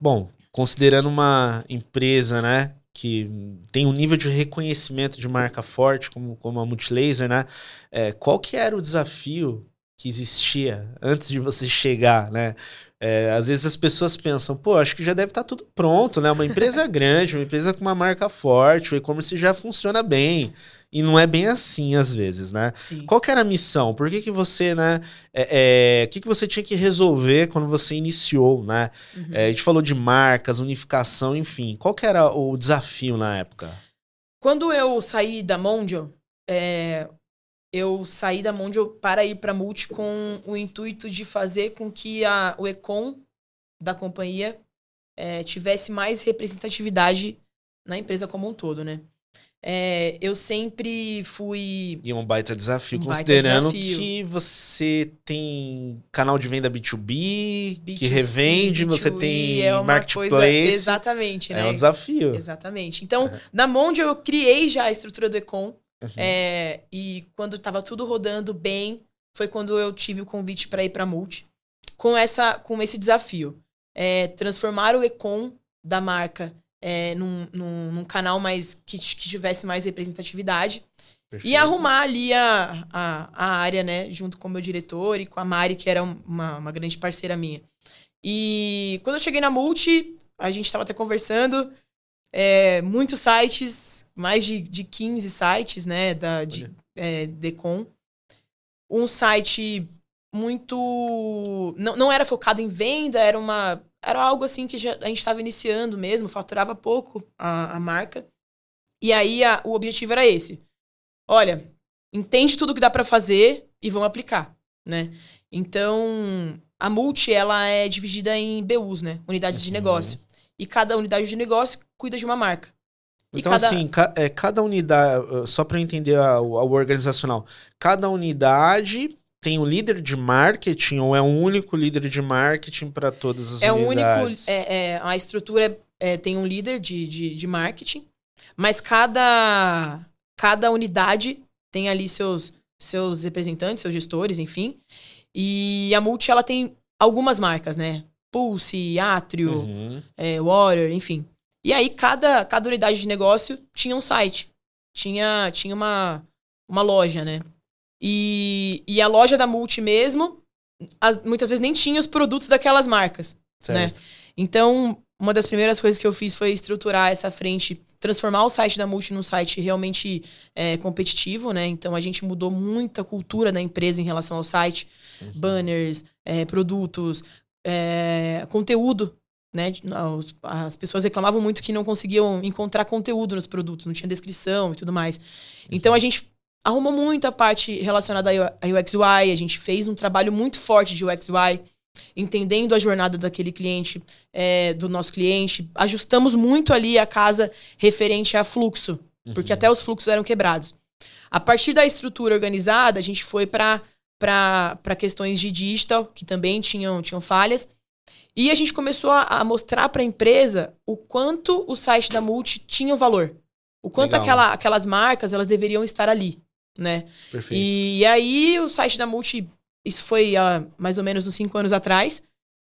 Bom, 0.00 0.30
considerando 0.50 1.08
uma 1.08 1.64
empresa, 1.68 2.42
né, 2.42 2.74
que 2.92 3.30
tem 3.70 3.86
um 3.86 3.92
nível 3.92 4.16
de 4.16 4.28
reconhecimento 4.28 5.18
de 5.18 5.28
marca 5.28 5.62
forte, 5.62 6.10
como, 6.10 6.36
como 6.36 6.60
a 6.60 6.66
Multilaser, 6.66 7.28
né, 7.28 7.46
é, 7.90 8.12
qual 8.12 8.38
que 8.38 8.56
era 8.56 8.76
o 8.76 8.80
desafio 8.80 9.66
que 9.96 10.08
existia 10.08 10.92
antes 11.00 11.28
de 11.28 11.38
você 11.38 11.68
chegar, 11.68 12.28
né? 12.32 12.56
É, 13.04 13.32
às 13.32 13.48
vezes 13.48 13.66
as 13.66 13.76
pessoas 13.76 14.16
pensam, 14.16 14.54
pô, 14.54 14.76
acho 14.76 14.94
que 14.94 15.02
já 15.02 15.12
deve 15.12 15.30
estar 15.30 15.42
tá 15.42 15.48
tudo 15.48 15.66
pronto, 15.74 16.20
né? 16.20 16.30
Uma 16.30 16.46
empresa 16.46 16.86
grande, 16.88 17.34
uma 17.34 17.42
empresa 17.42 17.74
com 17.74 17.80
uma 17.80 17.96
marca 17.96 18.28
forte, 18.28 18.94
o 18.94 18.96
e-commerce 18.96 19.36
já 19.36 19.52
funciona 19.52 20.04
bem. 20.04 20.54
E 20.92 21.02
não 21.02 21.18
é 21.18 21.26
bem 21.26 21.48
assim 21.48 21.96
às 21.96 22.14
vezes, 22.14 22.52
né? 22.52 22.72
Sim. 22.78 23.04
Qual 23.04 23.20
que 23.20 23.28
era 23.28 23.40
a 23.40 23.44
missão? 23.44 23.92
Por 23.92 24.08
que, 24.08 24.22
que 24.22 24.30
você, 24.30 24.72
né? 24.72 25.00
É, 25.34 26.02
é, 26.02 26.04
o 26.04 26.10
que, 26.10 26.20
que 26.20 26.28
você 26.28 26.46
tinha 26.46 26.62
que 26.62 26.76
resolver 26.76 27.48
quando 27.48 27.66
você 27.66 27.96
iniciou, 27.96 28.62
né? 28.62 28.90
Uhum. 29.16 29.30
É, 29.32 29.46
a 29.46 29.50
gente 29.50 29.62
falou 29.62 29.82
de 29.82 29.96
marcas, 29.96 30.60
unificação, 30.60 31.34
enfim. 31.34 31.76
Qual 31.76 31.94
que 31.94 32.06
era 32.06 32.30
o 32.30 32.56
desafio 32.56 33.16
na 33.16 33.38
época? 33.38 33.76
Quando 34.40 34.72
eu 34.72 35.00
saí 35.00 35.42
da 35.42 35.58
Mondial, 35.58 36.08
é, 36.48 37.08
eu 37.72 38.04
saí 38.04 38.42
da 38.42 38.52
Mondial 38.52 38.86
para 38.86 39.24
ir 39.24 39.36
para 39.36 39.54
Multi 39.54 39.88
com 39.88 40.42
o 40.44 40.56
intuito 40.56 41.08
de 41.08 41.24
fazer 41.24 41.70
com 41.70 41.90
que 41.90 42.24
a, 42.24 42.54
o 42.58 42.68
Econ 42.68 43.18
da 43.82 43.94
companhia 43.94 44.60
é, 45.16 45.42
tivesse 45.42 45.90
mais 45.90 46.22
representatividade 46.22 47.38
na 47.86 47.98
empresa 47.98 48.28
como 48.28 48.48
um 48.48 48.54
todo, 48.54 48.84
né? 48.84 49.00
É, 49.64 50.18
eu 50.20 50.34
sempre 50.34 51.22
fui. 51.22 52.00
E 52.02 52.12
um 52.12 52.24
baita 52.24 52.54
desafio, 52.54 52.98
um 52.98 53.04
considerando 53.04 53.66
baita 53.66 53.78
desafio. 53.78 53.98
que 53.98 54.24
você 54.24 55.12
tem 55.24 56.02
canal 56.10 56.36
de 56.36 56.48
venda 56.48 56.68
B2B, 56.68 57.80
B2C, 57.80 57.96
que 57.96 58.06
revende, 58.08 58.84
B2B, 58.84 58.88
você 58.88 59.10
tem 59.12 59.62
é 59.62 59.80
marketplace. 59.80 60.30
Coisa, 60.30 60.48
exatamente, 60.48 61.52
né? 61.52 61.60
É 61.60 61.66
um 61.66 61.72
desafio. 61.72 62.34
Exatamente. 62.34 63.04
Então, 63.04 63.28
é. 63.28 63.40
na 63.52 63.68
Mondial 63.68 64.08
eu 64.08 64.16
criei 64.16 64.68
já 64.68 64.84
a 64.84 64.90
estrutura 64.90 65.28
do 65.28 65.36
Econ. 65.36 65.76
Uhum. 66.02 66.10
É, 66.16 66.80
e 66.92 67.24
quando 67.36 67.56
estava 67.56 67.82
tudo 67.82 68.04
rodando 68.04 68.52
bem, 68.52 69.02
foi 69.34 69.48
quando 69.48 69.78
eu 69.78 69.92
tive 69.92 70.20
o 70.20 70.26
convite 70.26 70.68
para 70.68 70.84
ir 70.84 70.90
para 70.90 71.06
Multi, 71.06 71.46
com, 71.96 72.16
essa, 72.16 72.54
com 72.54 72.82
esse 72.82 72.98
desafio. 72.98 73.58
É, 73.94 74.28
transformar 74.28 74.96
o 74.96 75.04
Econ 75.04 75.52
da 75.84 76.00
marca 76.00 76.52
é, 76.80 77.14
num, 77.14 77.46
num, 77.52 77.92
num, 77.92 78.04
canal 78.04 78.40
mais 78.40 78.74
que, 78.74 78.98
que 78.98 79.28
tivesse 79.28 79.66
mais 79.66 79.84
representatividade. 79.84 80.84
Perfeito. 81.30 81.50
E 81.50 81.56
arrumar 81.56 82.00
ali 82.00 82.32
a, 82.32 82.86
a, 82.92 83.30
a, 83.32 83.46
área, 83.56 83.82
né? 83.82 84.12
Junto 84.12 84.36
com 84.36 84.48
o 84.48 84.50
meu 84.50 84.60
diretor 84.60 85.18
e 85.18 85.26
com 85.26 85.40
a 85.40 85.44
Mari, 85.44 85.76
que 85.76 85.88
era 85.88 86.02
uma, 86.02 86.58
uma 86.58 86.72
grande 86.72 86.98
parceira 86.98 87.36
minha. 87.36 87.62
E 88.22 89.00
quando 89.02 89.16
eu 89.16 89.20
cheguei 89.20 89.40
na 89.40 89.50
Multi, 89.50 90.16
a 90.38 90.50
gente 90.50 90.66
estava 90.66 90.84
até 90.84 90.92
conversando, 90.92 91.72
é, 92.32 92.80
muitos 92.82 93.20
sites, 93.20 94.06
mais 94.14 94.44
de, 94.44 94.60
de 94.60 94.84
15 94.84 95.28
sites, 95.30 95.86
né, 95.86 96.14
da, 96.14 96.44
de 96.44 96.70
é, 96.96 97.26
Decon. 97.26 97.86
Um 98.90 99.06
site 99.06 99.86
muito... 100.34 101.74
Não, 101.76 101.96
não 101.96 102.12
era 102.12 102.24
focado 102.24 102.60
em 102.60 102.68
venda, 102.68 103.20
era 103.20 103.38
uma... 103.38 103.82
Era 104.04 104.20
algo 104.20 104.44
assim 104.44 104.66
que 104.66 104.78
já, 104.78 104.96
a 105.00 105.06
gente 105.06 105.18
estava 105.18 105.40
iniciando 105.40 105.96
mesmo, 105.96 106.28
faturava 106.28 106.74
pouco 106.74 107.22
a, 107.38 107.76
a 107.76 107.80
marca. 107.80 108.26
E 109.02 109.12
aí 109.12 109.44
a, 109.44 109.60
o 109.64 109.74
objetivo 109.74 110.12
era 110.12 110.26
esse. 110.26 110.60
Olha, 111.28 111.64
entende 112.12 112.58
tudo 112.58 112.74
que 112.74 112.80
dá 112.80 112.90
para 112.90 113.04
fazer 113.04 113.68
e 113.80 113.90
vão 113.90 114.02
aplicar, 114.04 114.56
né? 114.86 115.12
Então, 115.50 116.60
a 116.80 116.90
multi 116.90 117.32
ela 117.32 117.66
é 117.66 117.88
dividida 117.88 118.36
em 118.36 118.64
BUs, 118.64 119.02
né? 119.02 119.20
Unidades 119.28 119.60
uhum. 119.60 119.66
de 119.66 119.72
negócio. 119.72 120.20
E 120.58 120.66
cada 120.66 120.96
unidade 120.96 121.26
de 121.26 121.36
negócio 121.36 121.78
cuida 122.02 122.18
de 122.18 122.24
uma 122.24 122.34
marca. 122.34 122.68
Então, 123.32 123.52
cada... 123.52 123.68
assim, 123.68 123.86
ca 123.86 124.12
é, 124.16 124.28
cada 124.28 124.60
unidade, 124.60 125.24
só 125.48 125.62
para 125.62 125.80
entender 125.80 126.16
a, 126.16 126.32
a, 126.32 126.40
organizacional, 126.40 127.46
cada 127.78 128.10
unidade 128.10 129.16
tem 129.40 129.56
um 129.56 129.64
líder 129.64 130.02
de 130.02 130.16
marketing 130.16 130.98
ou 130.98 131.14
é 131.14 131.22
um 131.22 131.40
único 131.40 131.76
líder 131.76 132.08
de 132.08 132.20
marketing 132.20 132.90
para 132.90 133.12
todas 133.12 133.52
as 133.52 133.62
é 133.62 133.70
unidades? 133.70 134.48
É 134.48 134.52
um 134.52 134.58
único. 134.58 134.72
É, 134.72 134.76
é, 134.76 135.00
a 135.00 135.16
estrutura 135.16 135.78
é, 136.00 136.16
tem 136.16 136.36
um 136.36 136.44
líder 136.44 136.80
de, 136.80 137.06
de, 137.06 137.34
de, 137.36 137.46
marketing, 137.46 138.04
mas 138.56 138.80
cada, 138.80 140.04
cada 140.36 140.72
unidade 140.72 141.38
tem 141.70 141.88
ali 141.88 142.08
seus, 142.08 142.52
seus 142.80 143.22
representantes, 143.22 143.80
seus 143.80 143.94
gestores, 143.94 144.40
enfim. 144.40 144.76
E 145.32 145.94
a 145.94 146.00
Multi, 146.00 146.32
ela 146.32 146.42
tem 146.42 146.76
algumas 146.98 147.38
marcas, 147.38 147.76
né? 147.76 148.02
Pulse, 148.32 148.98
Atrio, 148.98 149.60
uhum. 149.60 150.02
é, 150.16 150.40
Warrior, 150.40 150.90
enfim. 150.90 151.24
E 151.64 151.72
aí, 151.72 151.90
cada, 151.90 152.44
cada 152.44 152.68
unidade 152.68 153.00
de 153.00 153.08
negócio 153.08 153.58
tinha 153.74 153.94
um 153.94 154.00
site. 154.00 154.50
Tinha, 154.94 155.50
tinha 155.52 155.74
uma, 155.74 156.22
uma 156.68 156.82
loja, 156.82 157.24
né? 157.24 157.40
E, 158.00 158.82
e 158.86 159.00
a 159.00 159.06
loja 159.06 159.38
da 159.38 159.46
Multi 159.46 159.80
mesmo, 159.80 160.42
as, 161.00 161.22
muitas 161.22 161.50
vezes 161.50 161.60
nem 161.60 161.72
tinha 161.72 162.00
os 162.00 162.06
produtos 162.06 162.48
daquelas 162.48 162.86
marcas, 162.86 163.34
né? 163.34 163.38
certo. 163.60 163.94
né? 163.94 164.02
Então, 164.36 164.98
uma 165.20 165.32
das 165.32 165.46
primeiras 165.46 165.80
coisas 165.80 166.00
que 166.00 166.06
eu 166.06 166.12
fiz 166.12 166.34
foi 166.34 166.50
estruturar 166.50 167.12
essa 167.12 167.30
frente, 167.30 167.80
transformar 168.00 168.44
o 168.44 168.50
site 168.50 168.76
da 168.76 168.86
Multi 168.88 169.14
num 169.14 169.22
site 169.22 169.60
realmente 169.60 170.24
é, 170.52 170.76
competitivo, 170.78 171.52
né? 171.52 171.64
Então, 171.66 171.94
a 171.94 172.00
gente 172.00 172.24
mudou 172.24 172.50
muita 172.50 173.04
cultura 173.04 173.52
da 173.52 173.60
empresa 173.60 174.00
em 174.00 174.04
relação 174.04 174.36
ao 174.36 174.42
site. 174.42 174.88
Uhum. 175.20 175.32
Banners, 175.36 176.04
é, 176.24 176.44
produtos, 176.44 177.22
é, 177.64 178.44
conteúdo 178.50 179.16
né? 179.52 179.72
As 180.42 180.76
pessoas 180.76 181.04
reclamavam 181.04 181.40
muito 181.40 181.62
que 181.62 181.72
não 181.72 181.84
conseguiam 181.84 182.40
encontrar 182.42 182.84
conteúdo 182.84 183.34
nos 183.34 183.46
produtos, 183.46 183.86
não 183.86 183.92
tinha 183.92 184.08
descrição 184.08 184.72
e 184.72 184.76
tudo 184.76 184.92
mais. 184.92 185.20
Então 185.70 185.92
a 185.92 185.98
gente 185.98 186.26
arrumou 186.64 186.92
muito 186.92 187.26
a 187.26 187.32
parte 187.32 187.80
relacionada 187.80 188.30
a 188.30 188.66
UX 188.66 188.94
UI, 188.94 189.32
a 189.32 189.36
gente 189.36 189.58
fez 189.58 189.88
um 189.88 189.94
trabalho 189.94 190.32
muito 190.32 190.58
forte 190.58 190.94
de 190.94 191.04
UX 191.04 191.28
UI, 191.28 191.60
entendendo 192.16 192.74
a 192.74 192.78
jornada 192.78 193.18
daquele 193.18 193.52
cliente, 193.52 194.02
é, 194.32 194.72
do 194.74 194.88
nosso 194.88 195.12
cliente. 195.12 195.68
Ajustamos 195.74 196.34
muito 196.34 196.72
ali 196.72 196.98
a 196.98 197.06
casa 197.06 197.50
referente 197.76 198.36
a 198.36 198.44
fluxo, 198.44 198.98
uhum. 199.26 199.34
porque 199.34 199.52
até 199.52 199.70
os 199.70 199.82
fluxos 199.82 200.08
eram 200.08 200.24
quebrados. 200.24 200.74
A 201.30 201.40
partir 201.40 201.72
da 201.72 201.84
estrutura 201.84 202.34
organizada, 202.34 202.98
a 202.98 203.02
gente 203.02 203.24
foi 203.24 203.46
para 203.46 203.82
questões 204.98 205.40
de 205.40 205.50
digital, 205.50 206.06
que 206.06 206.24
também 206.24 206.60
tinham, 206.60 207.02
tinham 207.02 207.20
falhas. 207.20 207.68
E 208.36 208.50
a 208.50 208.54
gente 208.54 208.72
começou 208.72 209.10
a, 209.10 209.22
a 209.24 209.44
mostrar 209.44 209.88
para 209.88 210.02
a 210.02 210.04
empresa 210.04 210.74
o 210.86 210.96
quanto 210.96 211.64
o 211.68 211.76
site 211.76 212.10
da 212.10 212.20
Multi 212.20 212.58
tinha 212.58 212.94
o 212.94 212.96
valor. 212.96 213.36
O 213.82 213.90
quanto 213.90 214.14
aquela, 214.14 214.52
aquelas 214.52 214.86
marcas 214.86 215.32
elas 215.32 215.46
deveriam 215.46 215.82
estar 215.82 216.08
ali, 216.08 216.38
né? 216.78 217.04
Perfeito. 217.30 217.60
E, 217.60 217.98
e, 217.98 218.06
aí 218.06 218.60
o 218.60 218.68
site 218.68 218.96
da 218.96 219.06
Multi, 219.06 219.46
isso 219.84 220.04
foi 220.04 220.36
há 220.36 220.64
mais 220.78 220.98
ou 220.98 221.04
menos 221.04 221.26
uns 221.26 221.34
cinco 221.34 221.58
anos 221.58 221.72
atrás. 221.72 222.22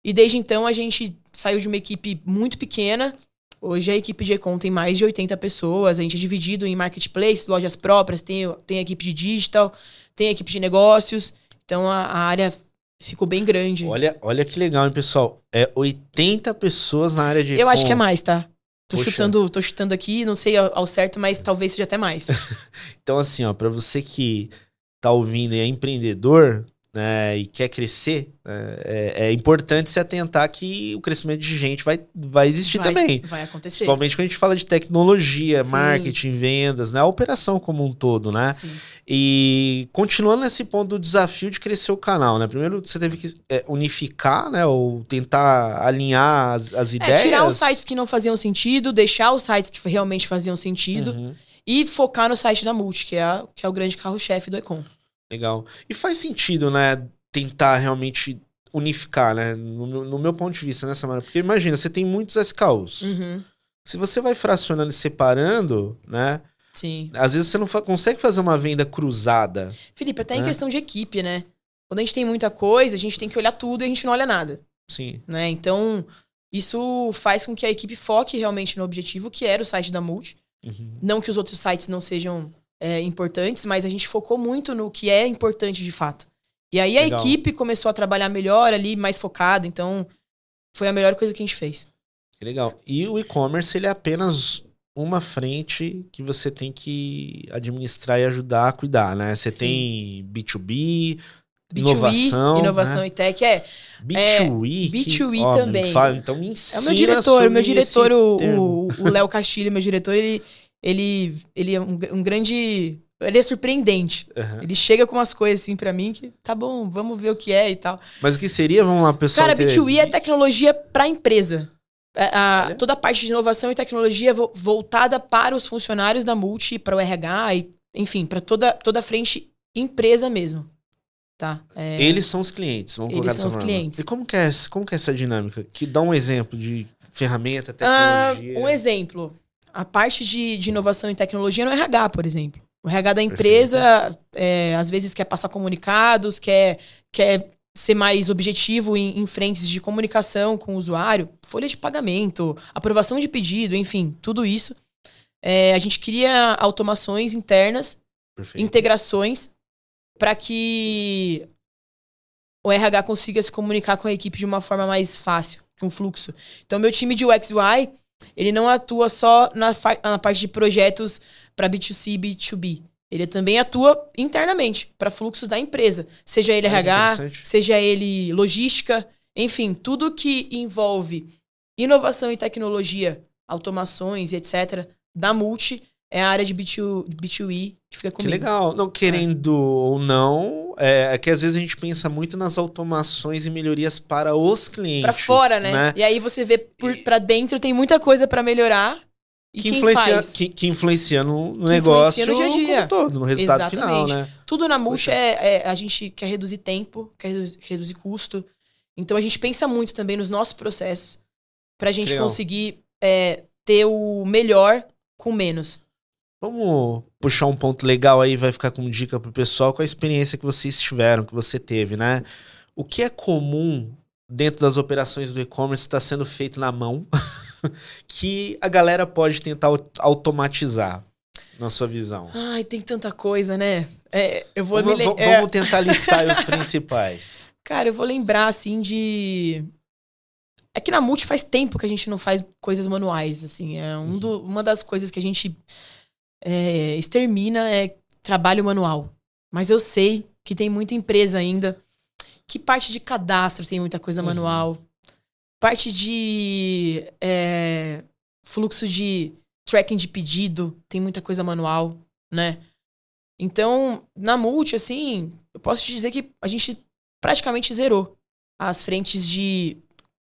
E 0.04 0.12
desde 0.12 0.36
então 0.38 0.66
a 0.66 0.72
gente 0.72 1.16
saiu 1.32 1.58
de 1.58 1.68
uma 1.68 1.76
equipe 1.76 2.20
muito 2.24 2.58
pequena. 2.58 3.14
Hoje 3.60 3.90
a 3.90 3.96
equipe 3.96 4.24
de 4.24 4.32
Econ 4.32 4.58
tem 4.58 4.70
mais 4.70 4.98
de 4.98 5.04
80 5.04 5.36
pessoas. 5.36 5.98
A 5.98 6.02
gente 6.02 6.16
é 6.16 6.18
dividido 6.18 6.66
em 6.66 6.74
marketplace, 6.74 7.48
lojas 7.48 7.76
próprias, 7.76 8.22
tem, 8.22 8.50
tem 8.66 8.78
equipe 8.80 9.04
de 9.04 9.12
digital, 9.12 9.72
tem 10.14 10.30
equipe 10.30 10.50
de 10.50 10.58
negócios. 10.58 11.32
Então 11.64 11.88
a, 11.88 12.04
a 12.04 12.18
área 12.18 12.52
Ficou 13.00 13.28
bem 13.28 13.44
grande. 13.44 13.86
Olha, 13.86 14.16
olha 14.22 14.44
que 14.44 14.58
legal, 14.58 14.86
hein, 14.86 14.92
pessoal? 14.92 15.42
É 15.52 15.70
80 15.74 16.54
pessoas 16.54 17.14
na 17.14 17.24
área 17.24 17.44
de. 17.44 17.58
Eu 17.58 17.68
acho 17.68 17.84
que 17.84 17.92
é 17.92 17.94
mais, 17.94 18.22
tá? 18.22 18.48
Tô 18.88 18.98
chutando, 18.98 19.48
tô 19.48 19.60
chutando 19.60 19.94
aqui, 19.94 20.24
não 20.24 20.36
sei 20.36 20.56
ao, 20.56 20.78
ao 20.78 20.86
certo, 20.86 21.18
mas 21.18 21.38
talvez 21.38 21.72
seja 21.72 21.84
até 21.84 21.96
mais. 21.96 22.28
então, 23.02 23.18
assim, 23.18 23.44
ó, 23.44 23.52
para 23.52 23.68
você 23.68 24.02
que 24.02 24.50
tá 25.00 25.10
ouvindo 25.10 25.54
e 25.54 25.58
é 25.58 25.66
empreendedor, 25.66 26.64
né, 26.94 27.36
e 27.36 27.46
quer 27.46 27.68
crescer, 27.68 28.32
né, 28.44 28.76
é, 28.84 29.26
é, 29.26 29.32
importante 29.32 29.90
se 29.90 29.98
atentar 29.98 30.48
que 30.48 30.94
o 30.94 31.00
crescimento 31.00 31.40
de 31.40 31.58
gente 31.58 31.84
vai, 31.84 31.98
vai 32.14 32.46
existir 32.46 32.78
vai, 32.78 32.86
também. 32.86 33.20
Vai 33.26 33.42
acontecer. 33.42 33.78
Principalmente 33.78 34.16
quando 34.16 34.20
a 34.20 34.28
gente 34.28 34.36
fala 34.36 34.54
de 34.54 34.64
tecnologia, 34.64 35.64
Sim. 35.64 35.70
marketing, 35.72 36.34
vendas, 36.36 36.92
né, 36.92 37.00
a 37.00 37.04
operação 37.04 37.58
como 37.58 37.84
um 37.84 37.92
todo, 37.92 38.30
né? 38.30 38.52
Sim. 38.52 38.70
E 39.06 39.88
continuando 39.92 40.44
nesse 40.44 40.64
ponto 40.64 40.90
do 40.90 40.98
desafio 40.98 41.50
de 41.50 41.58
crescer 41.58 41.90
o 41.90 41.96
canal, 41.96 42.38
né? 42.38 42.46
Primeiro 42.46 42.80
você 42.84 42.98
teve 42.98 43.16
que 43.16 43.34
é, 43.50 43.64
unificar, 43.66 44.48
né, 44.48 44.64
ou 44.64 45.04
tentar 45.04 45.84
alinhar 45.84 46.54
as, 46.54 46.72
as 46.72 46.94
ideias. 46.94 47.20
É, 47.20 47.24
tirar 47.24 47.44
os 47.44 47.56
sites 47.56 47.82
que 47.82 47.96
não 47.96 48.06
faziam 48.06 48.36
sentido, 48.36 48.92
deixar 48.92 49.32
os 49.32 49.42
sites 49.42 49.68
que 49.68 49.88
realmente 49.88 50.28
faziam 50.28 50.56
sentido 50.56 51.10
uhum. 51.10 51.34
e 51.66 51.84
focar 51.86 52.28
no 52.28 52.36
site 52.36 52.64
da 52.64 52.72
Multi, 52.72 53.04
que 53.04 53.16
é, 53.16 53.22
a, 53.22 53.44
que 53.54 53.66
é 53.66 53.68
o 53.68 53.72
grande 53.72 53.96
carro-chefe 53.96 54.48
do 54.48 54.56
Econ. 54.56 54.84
Legal. 55.32 55.64
E 55.88 55.94
faz 55.94 56.18
sentido, 56.18 56.70
né? 56.70 57.06
Tentar 57.32 57.76
realmente 57.76 58.40
unificar, 58.72 59.34
né? 59.34 59.54
No, 59.54 60.04
no 60.04 60.18
meu 60.18 60.32
ponto 60.32 60.52
de 60.52 60.64
vista, 60.64 60.86
né, 60.86 60.94
Samara? 60.94 61.20
Porque 61.20 61.38
imagina, 61.38 61.76
você 61.76 61.88
tem 61.88 62.04
muitos 62.04 62.36
SKUs. 62.36 63.02
Uhum. 63.02 63.42
Se 63.86 63.96
você 63.96 64.20
vai 64.20 64.34
fracionando 64.34 64.90
e 64.90 64.94
separando, 64.94 65.98
né? 66.06 66.40
Sim. 66.74 67.10
Às 67.14 67.34
vezes 67.34 67.48
você 67.48 67.58
não 67.58 67.66
fa 67.66 67.80
consegue 67.80 68.20
fazer 68.20 68.40
uma 68.40 68.58
venda 68.58 68.84
cruzada. 68.84 69.72
Felipe, 69.94 70.22
até 70.22 70.34
né? 70.34 70.40
em 70.40 70.44
questão 70.44 70.68
de 70.68 70.76
equipe, 70.76 71.22
né? 71.22 71.44
Quando 71.88 72.00
a 72.00 72.02
gente 72.02 72.14
tem 72.14 72.24
muita 72.24 72.50
coisa, 72.50 72.96
a 72.96 72.98
gente 72.98 73.18
tem 73.18 73.28
que 73.28 73.38
olhar 73.38 73.52
tudo 73.52 73.82
e 73.82 73.84
a 73.84 73.88
gente 73.88 74.04
não 74.04 74.12
olha 74.12 74.26
nada. 74.26 74.60
Sim. 74.90 75.22
Né? 75.26 75.48
Então, 75.48 76.04
isso 76.52 77.10
faz 77.12 77.46
com 77.46 77.54
que 77.54 77.66
a 77.66 77.70
equipe 77.70 77.94
foque 77.94 78.36
realmente 78.36 78.76
no 78.76 78.84
objetivo, 78.84 79.30
que 79.30 79.46
era 79.46 79.62
o 79.62 79.66
site 79.66 79.92
da 79.92 80.00
Multi. 80.00 80.36
Uhum. 80.64 80.98
Não 81.00 81.20
que 81.20 81.30
os 81.30 81.36
outros 81.36 81.58
sites 81.58 81.88
não 81.88 82.00
sejam 82.00 82.52
é, 82.84 83.00
importantes, 83.00 83.64
mas 83.64 83.86
a 83.86 83.88
gente 83.88 84.06
focou 84.06 84.36
muito 84.36 84.74
no 84.74 84.90
que 84.90 85.08
é 85.08 85.26
importante 85.26 85.82
de 85.82 85.90
fato. 85.90 86.26
E 86.70 86.78
aí 86.78 86.98
a 86.98 87.02
Legal. 87.02 87.18
equipe 87.18 87.50
começou 87.50 87.88
a 87.88 87.94
trabalhar 87.94 88.28
melhor 88.28 88.74
ali, 88.74 88.94
mais 88.94 89.18
focado, 89.18 89.66
então 89.66 90.06
foi 90.76 90.86
a 90.86 90.92
melhor 90.92 91.14
coisa 91.14 91.32
que 91.32 91.42
a 91.42 91.46
gente 91.46 91.56
fez. 91.56 91.86
Legal. 92.42 92.78
E 92.86 93.08
o 93.08 93.18
e-commerce, 93.18 93.74
ele 93.78 93.86
é 93.86 93.90
apenas 93.90 94.62
uma 94.94 95.22
frente 95.22 96.04
que 96.12 96.22
você 96.22 96.50
tem 96.50 96.70
que 96.70 97.46
administrar 97.50 98.20
e 98.20 98.26
ajudar 98.26 98.68
a 98.68 98.72
cuidar, 98.72 99.16
né? 99.16 99.34
Você 99.34 99.50
Sim. 99.50 99.58
tem 99.58 100.30
B2B, 100.30 101.18
B2B, 101.72 101.78
inovação, 101.78 102.58
inovação 102.58 103.00
né? 103.00 103.06
e 103.06 103.10
tech 103.10 103.42
é 103.42 103.64
B2E, 104.04 104.16
é, 104.16 104.40
B2E 104.90 105.30
que, 105.30 105.58
também. 105.58 105.90
Fala, 105.90 106.16
então 106.18 106.36
me 106.36 106.48
ensina 106.48 106.80
É 106.80 106.82
o 106.82 106.84
meu 106.84 106.94
diretor, 106.94 107.48
meu 107.48 107.62
diretor, 107.62 108.12
o 108.12 109.08
Léo 109.10 109.26
Castilho, 109.26 109.72
meu 109.72 109.80
diretor, 109.80 110.12
ele 110.12 110.42
ele, 110.84 111.34
ele 111.56 111.74
é 111.74 111.80
um, 111.80 111.98
um 112.12 112.22
grande. 112.22 112.98
Ele 113.22 113.38
é 113.38 113.42
surpreendente. 113.42 114.28
Uhum. 114.36 114.62
Ele 114.62 114.74
chega 114.74 115.06
com 115.06 115.16
umas 115.16 115.32
coisas 115.32 115.62
assim 115.62 115.74
para 115.74 115.94
mim 115.94 116.12
que 116.12 116.30
tá 116.42 116.54
bom, 116.54 116.90
vamos 116.90 117.18
ver 117.18 117.30
o 117.30 117.36
que 117.36 117.52
é 117.52 117.70
e 117.70 117.76
tal. 117.76 117.98
Mas 118.20 118.36
o 118.36 118.38
que 118.38 118.48
seria? 118.48 118.84
Vamos 118.84 119.02
lá, 119.02 119.14
pessoal. 119.14 119.46
Cara, 119.46 119.58
B2E 119.58 119.96
é 119.96 120.06
tecnologia 120.06 120.74
para 120.74 121.08
empresa. 121.08 121.70
É, 122.14 122.26
a, 122.26 122.66
a, 122.66 122.74
toda 122.74 122.92
a 122.92 122.96
parte 122.96 123.22
de 123.22 123.28
inovação 123.28 123.70
e 123.70 123.74
tecnologia 123.74 124.34
vo, 124.34 124.52
voltada 124.54 125.18
para 125.18 125.56
os 125.56 125.64
funcionários 125.64 126.24
da 126.24 126.34
Multi, 126.34 126.78
para 126.78 126.94
o 126.94 127.00
RH, 127.00 127.54
e, 127.54 127.70
enfim, 127.94 128.26
para 128.26 128.40
toda, 128.40 128.72
toda 128.72 128.98
a 128.98 129.02
frente 129.02 129.50
empresa 129.74 130.28
mesmo. 130.28 130.68
Tá? 131.38 131.60
É... 131.74 132.00
Eles 132.00 132.26
são 132.26 132.40
os 132.40 132.50
clientes, 132.50 132.96
vamos 132.96 133.14
Eles 133.14 133.32
são 133.34 133.48
os 133.48 133.56
clientes. 133.56 134.00
E 134.00 134.04
como 134.04 134.24
que, 134.26 134.36
é, 134.36 134.50
como 134.70 134.84
que 134.84 134.94
é 134.94 134.96
essa 134.96 135.14
dinâmica? 135.14 135.64
Que 135.72 135.86
dá 135.86 136.02
um 136.02 136.12
exemplo 136.12 136.58
de 136.58 136.86
ferramenta, 137.10 137.72
tecnologia. 137.72 138.58
Ah, 138.58 138.60
um 138.60 138.68
exemplo 138.68 139.34
a 139.74 139.84
parte 139.84 140.24
de, 140.24 140.56
de 140.56 140.70
inovação 140.70 141.10
e 141.10 141.14
tecnologia 141.14 141.64
no 141.64 141.72
RH, 141.72 142.08
por 142.10 142.24
exemplo. 142.24 142.62
O 142.82 142.88
RH 142.88 143.12
da 143.14 143.22
empresa, 143.22 144.16
é, 144.32 144.76
às 144.76 144.88
vezes, 144.88 145.12
quer 145.12 145.24
passar 145.24 145.48
comunicados, 145.48 146.38
quer, 146.38 146.78
quer 147.12 147.50
ser 147.76 147.94
mais 147.94 148.30
objetivo 148.30 148.96
em, 148.96 149.18
em, 149.18 149.26
frentes 149.26 149.68
de 149.68 149.80
comunicação 149.80 150.56
com 150.56 150.74
o 150.74 150.78
usuário, 150.78 151.28
folha 151.44 151.66
de 151.66 151.76
pagamento, 151.76 152.56
aprovação 152.72 153.18
de 153.18 153.26
pedido, 153.26 153.74
enfim, 153.74 154.16
tudo 154.22 154.46
isso. 154.46 154.76
É, 155.42 155.74
a 155.74 155.78
gente 155.78 155.98
cria 155.98 156.54
automações 156.54 157.34
internas, 157.34 157.98
Perfeito. 158.36 158.64
integrações, 158.64 159.50
para 160.16 160.34
que 160.34 161.48
o 162.64 162.70
RH 162.70 163.02
consiga 163.02 163.42
se 163.42 163.50
comunicar 163.50 163.96
com 163.96 164.06
a 164.06 164.12
equipe 164.12 164.38
de 164.38 164.46
uma 164.46 164.60
forma 164.60 164.86
mais 164.86 165.18
fácil, 165.18 165.62
com 165.80 165.90
fluxo. 165.90 166.32
Então, 166.64 166.78
meu 166.78 166.92
time 166.92 167.14
de 167.14 167.26
UX 167.26 167.50
UI 167.50 167.92
ele 168.36 168.52
não 168.52 168.68
atua 168.68 169.08
só 169.08 169.48
na, 169.54 169.72
na 170.02 170.18
parte 170.18 170.40
de 170.40 170.48
projetos 170.48 171.20
para 171.54 171.68
B2C 171.68 172.12
e 172.12 172.18
B2B. 172.18 172.82
Ele 173.10 173.26
também 173.26 173.58
atua 173.58 174.10
internamente 174.16 174.92
para 174.98 175.10
fluxos 175.10 175.48
da 175.48 175.58
empresa, 175.58 176.06
seja 176.24 176.52
ele 176.52 176.66
é 176.66 176.70
RH, 176.70 177.30
seja 177.44 177.80
ele 177.80 178.32
logística, 178.32 179.06
enfim, 179.36 179.72
tudo 179.72 180.12
que 180.12 180.48
envolve 180.50 181.28
inovação 181.78 182.32
e 182.32 182.36
tecnologia, 182.36 183.22
automações 183.46 184.32
e 184.32 184.36
etc. 184.36 184.88
da 185.14 185.32
Multi 185.32 185.82
é 186.14 186.22
a 186.22 186.28
área 186.28 186.44
de 186.44 186.54
B2, 186.54 187.06
B2E 187.08 187.74
que 187.90 187.96
fica 187.96 188.12
comigo. 188.12 188.32
Que 188.32 188.38
legal. 188.38 188.72
Não, 188.72 188.88
querendo 188.88 189.50
é. 189.50 189.52
ou 189.52 189.98
não, 189.98 190.72
é, 190.78 191.12
é, 191.12 191.18
que 191.18 191.28
às 191.28 191.42
vezes 191.42 191.56
a 191.56 191.60
gente 191.60 191.76
pensa 191.76 192.08
muito 192.08 192.36
nas 192.36 192.56
automações 192.56 193.46
e 193.46 193.50
melhorias 193.50 193.98
para 193.98 194.36
os 194.36 194.68
clientes. 194.68 195.02
Para 195.02 195.12
fora, 195.12 195.58
né? 195.58 195.72
né? 195.72 195.92
E 195.96 196.04
aí 196.04 196.20
você 196.20 196.44
vê 196.44 196.56
para 197.02 197.18
dentro 197.18 197.58
tem 197.58 197.72
muita 197.72 197.98
coisa 197.98 198.28
para 198.28 198.44
melhorar. 198.44 199.00
E 199.52 199.60
que, 199.60 199.68
influencia, 199.70 200.20
que, 200.34 200.48
que, 200.48 200.66
influencia 200.68 201.24
no, 201.24 201.52
no 201.52 201.66
que 201.66 201.72
negócio 201.72 202.22
influencia 202.22 202.46
no 202.46 202.52
dia 202.52 202.64
a 202.64 202.78
dia. 202.78 202.86
todo, 202.86 203.18
no 203.18 203.24
resultado 203.24 203.60
Exatamente. 203.62 204.06
final, 204.06 204.06
né? 204.06 204.32
Tudo 204.46 204.68
na 204.68 204.78
Multi 204.78 205.10
é, 205.10 205.62
é, 205.62 205.68
a 205.68 205.74
gente 205.74 206.10
quer 206.10 206.26
reduzir 206.26 206.58
tempo, 206.58 207.12
quer 207.18 207.28
reduzir, 207.28 207.58
reduzir 207.68 207.94
custo. 207.94 208.44
Então 208.96 209.16
a 209.16 209.20
gente 209.20 209.38
pensa 209.38 209.66
muito 209.66 209.92
também 209.94 210.16
nos 210.16 210.30
nossos 210.30 210.54
processos 210.54 211.18
para 211.76 211.90
a 211.90 211.92
gente 211.92 212.16
conseguir 212.16 212.78
é, 213.02 213.44
ter 213.64 213.84
o 213.84 214.24
melhor 214.24 214.84
com 215.18 215.32
menos. 215.32 215.80
Vamos 216.44 217.02
puxar 217.18 217.46
um 217.46 217.56
ponto 217.56 217.86
legal 217.86 218.20
aí, 218.20 218.36
vai 218.36 218.52
ficar 218.52 218.70
como 218.70 218.90
dica 218.90 219.18
pro 219.18 219.32
pessoal 219.32 219.72
com 219.72 219.80
a 219.80 219.84
experiência 219.84 220.36
que 220.36 220.44
vocês 220.44 220.78
tiveram, 220.78 221.24
que 221.24 221.34
você 221.34 221.58
teve, 221.58 221.96
né? 221.96 222.22
O 222.76 222.84
que 222.84 223.02
é 223.02 223.08
comum 223.08 223.90
dentro 224.30 224.60
das 224.60 224.76
operações 224.76 225.32
do 225.32 225.40
e-commerce 225.40 225.84
está 225.84 225.98
sendo 225.98 226.26
feito 226.26 226.60
na 226.60 226.70
mão, 226.70 227.06
que 228.06 228.58
a 228.60 228.68
galera 228.68 229.06
pode 229.06 229.40
tentar 229.40 229.68
automatizar, 229.98 231.02
na 231.58 231.70
sua 231.70 231.86
visão? 231.86 232.28
Ai, 232.34 232.62
tem 232.62 232.82
tanta 232.82 233.10
coisa, 233.10 233.56
né? 233.56 233.88
É, 234.12 234.46
eu 234.54 234.66
vou 234.66 234.82
vamos, 234.82 234.98
me 234.98 235.04
vamos 235.04 235.18
é... 235.18 235.46
tentar 235.46 235.80
listar 235.80 236.26
os 236.26 236.42
principais. 236.44 237.38
Cara, 237.64 237.88
eu 237.88 237.94
vou 237.94 238.04
lembrar, 238.04 238.48
assim, 238.48 238.82
de... 238.82 239.64
É 240.74 240.80
que 240.80 240.90
na 240.90 241.00
Multi 241.00 241.24
faz 241.24 241.42
tempo 241.42 241.78
que 241.78 241.86
a 241.86 241.88
gente 241.88 242.10
não 242.10 242.18
faz 242.18 242.44
coisas 242.60 242.86
manuais, 242.86 243.44
assim. 243.44 243.78
É 243.78 243.96
um 243.96 244.18
do, 244.18 244.42
uma 244.42 244.62
das 244.62 244.82
coisas 244.82 245.10
que 245.10 245.18
a 245.18 245.22
gente 245.22 245.56
é, 246.44 246.96
extermina 246.96 247.70
é 247.70 247.96
trabalho 248.22 248.62
manual. 248.62 249.12
Mas 249.52 249.70
eu 249.70 249.78
sei 249.78 250.28
que 250.44 250.54
tem 250.54 250.68
muita 250.68 250.94
empresa 250.94 251.38
ainda 251.38 251.82
que 252.46 252.58
parte 252.58 252.92
de 252.92 253.00
cadastro 253.00 253.66
tem 253.66 253.80
muita 253.80 253.98
coisa 253.98 254.20
uhum. 254.20 254.26
manual. 254.26 254.78
Parte 255.60 255.90
de 255.90 257.10
é, 257.20 258.04
fluxo 258.44 258.86
de 258.86 259.32
tracking 259.66 259.96
de 259.96 260.06
pedido 260.06 260.76
tem 260.88 261.00
muita 261.00 261.22
coisa 261.22 261.42
manual, 261.42 261.96
né? 262.32 262.62
Então, 263.40 264.06
na 264.14 264.36
multi, 264.36 264.76
assim, 264.76 265.32
eu 265.52 265.58
posso 265.58 265.84
te 265.84 265.92
dizer 265.92 266.10
que 266.10 266.30
a 266.40 266.46
gente 266.46 266.78
praticamente 267.20 267.72
zerou 267.72 268.16
as 268.60 268.82
frentes 268.82 269.26
de 269.26 269.76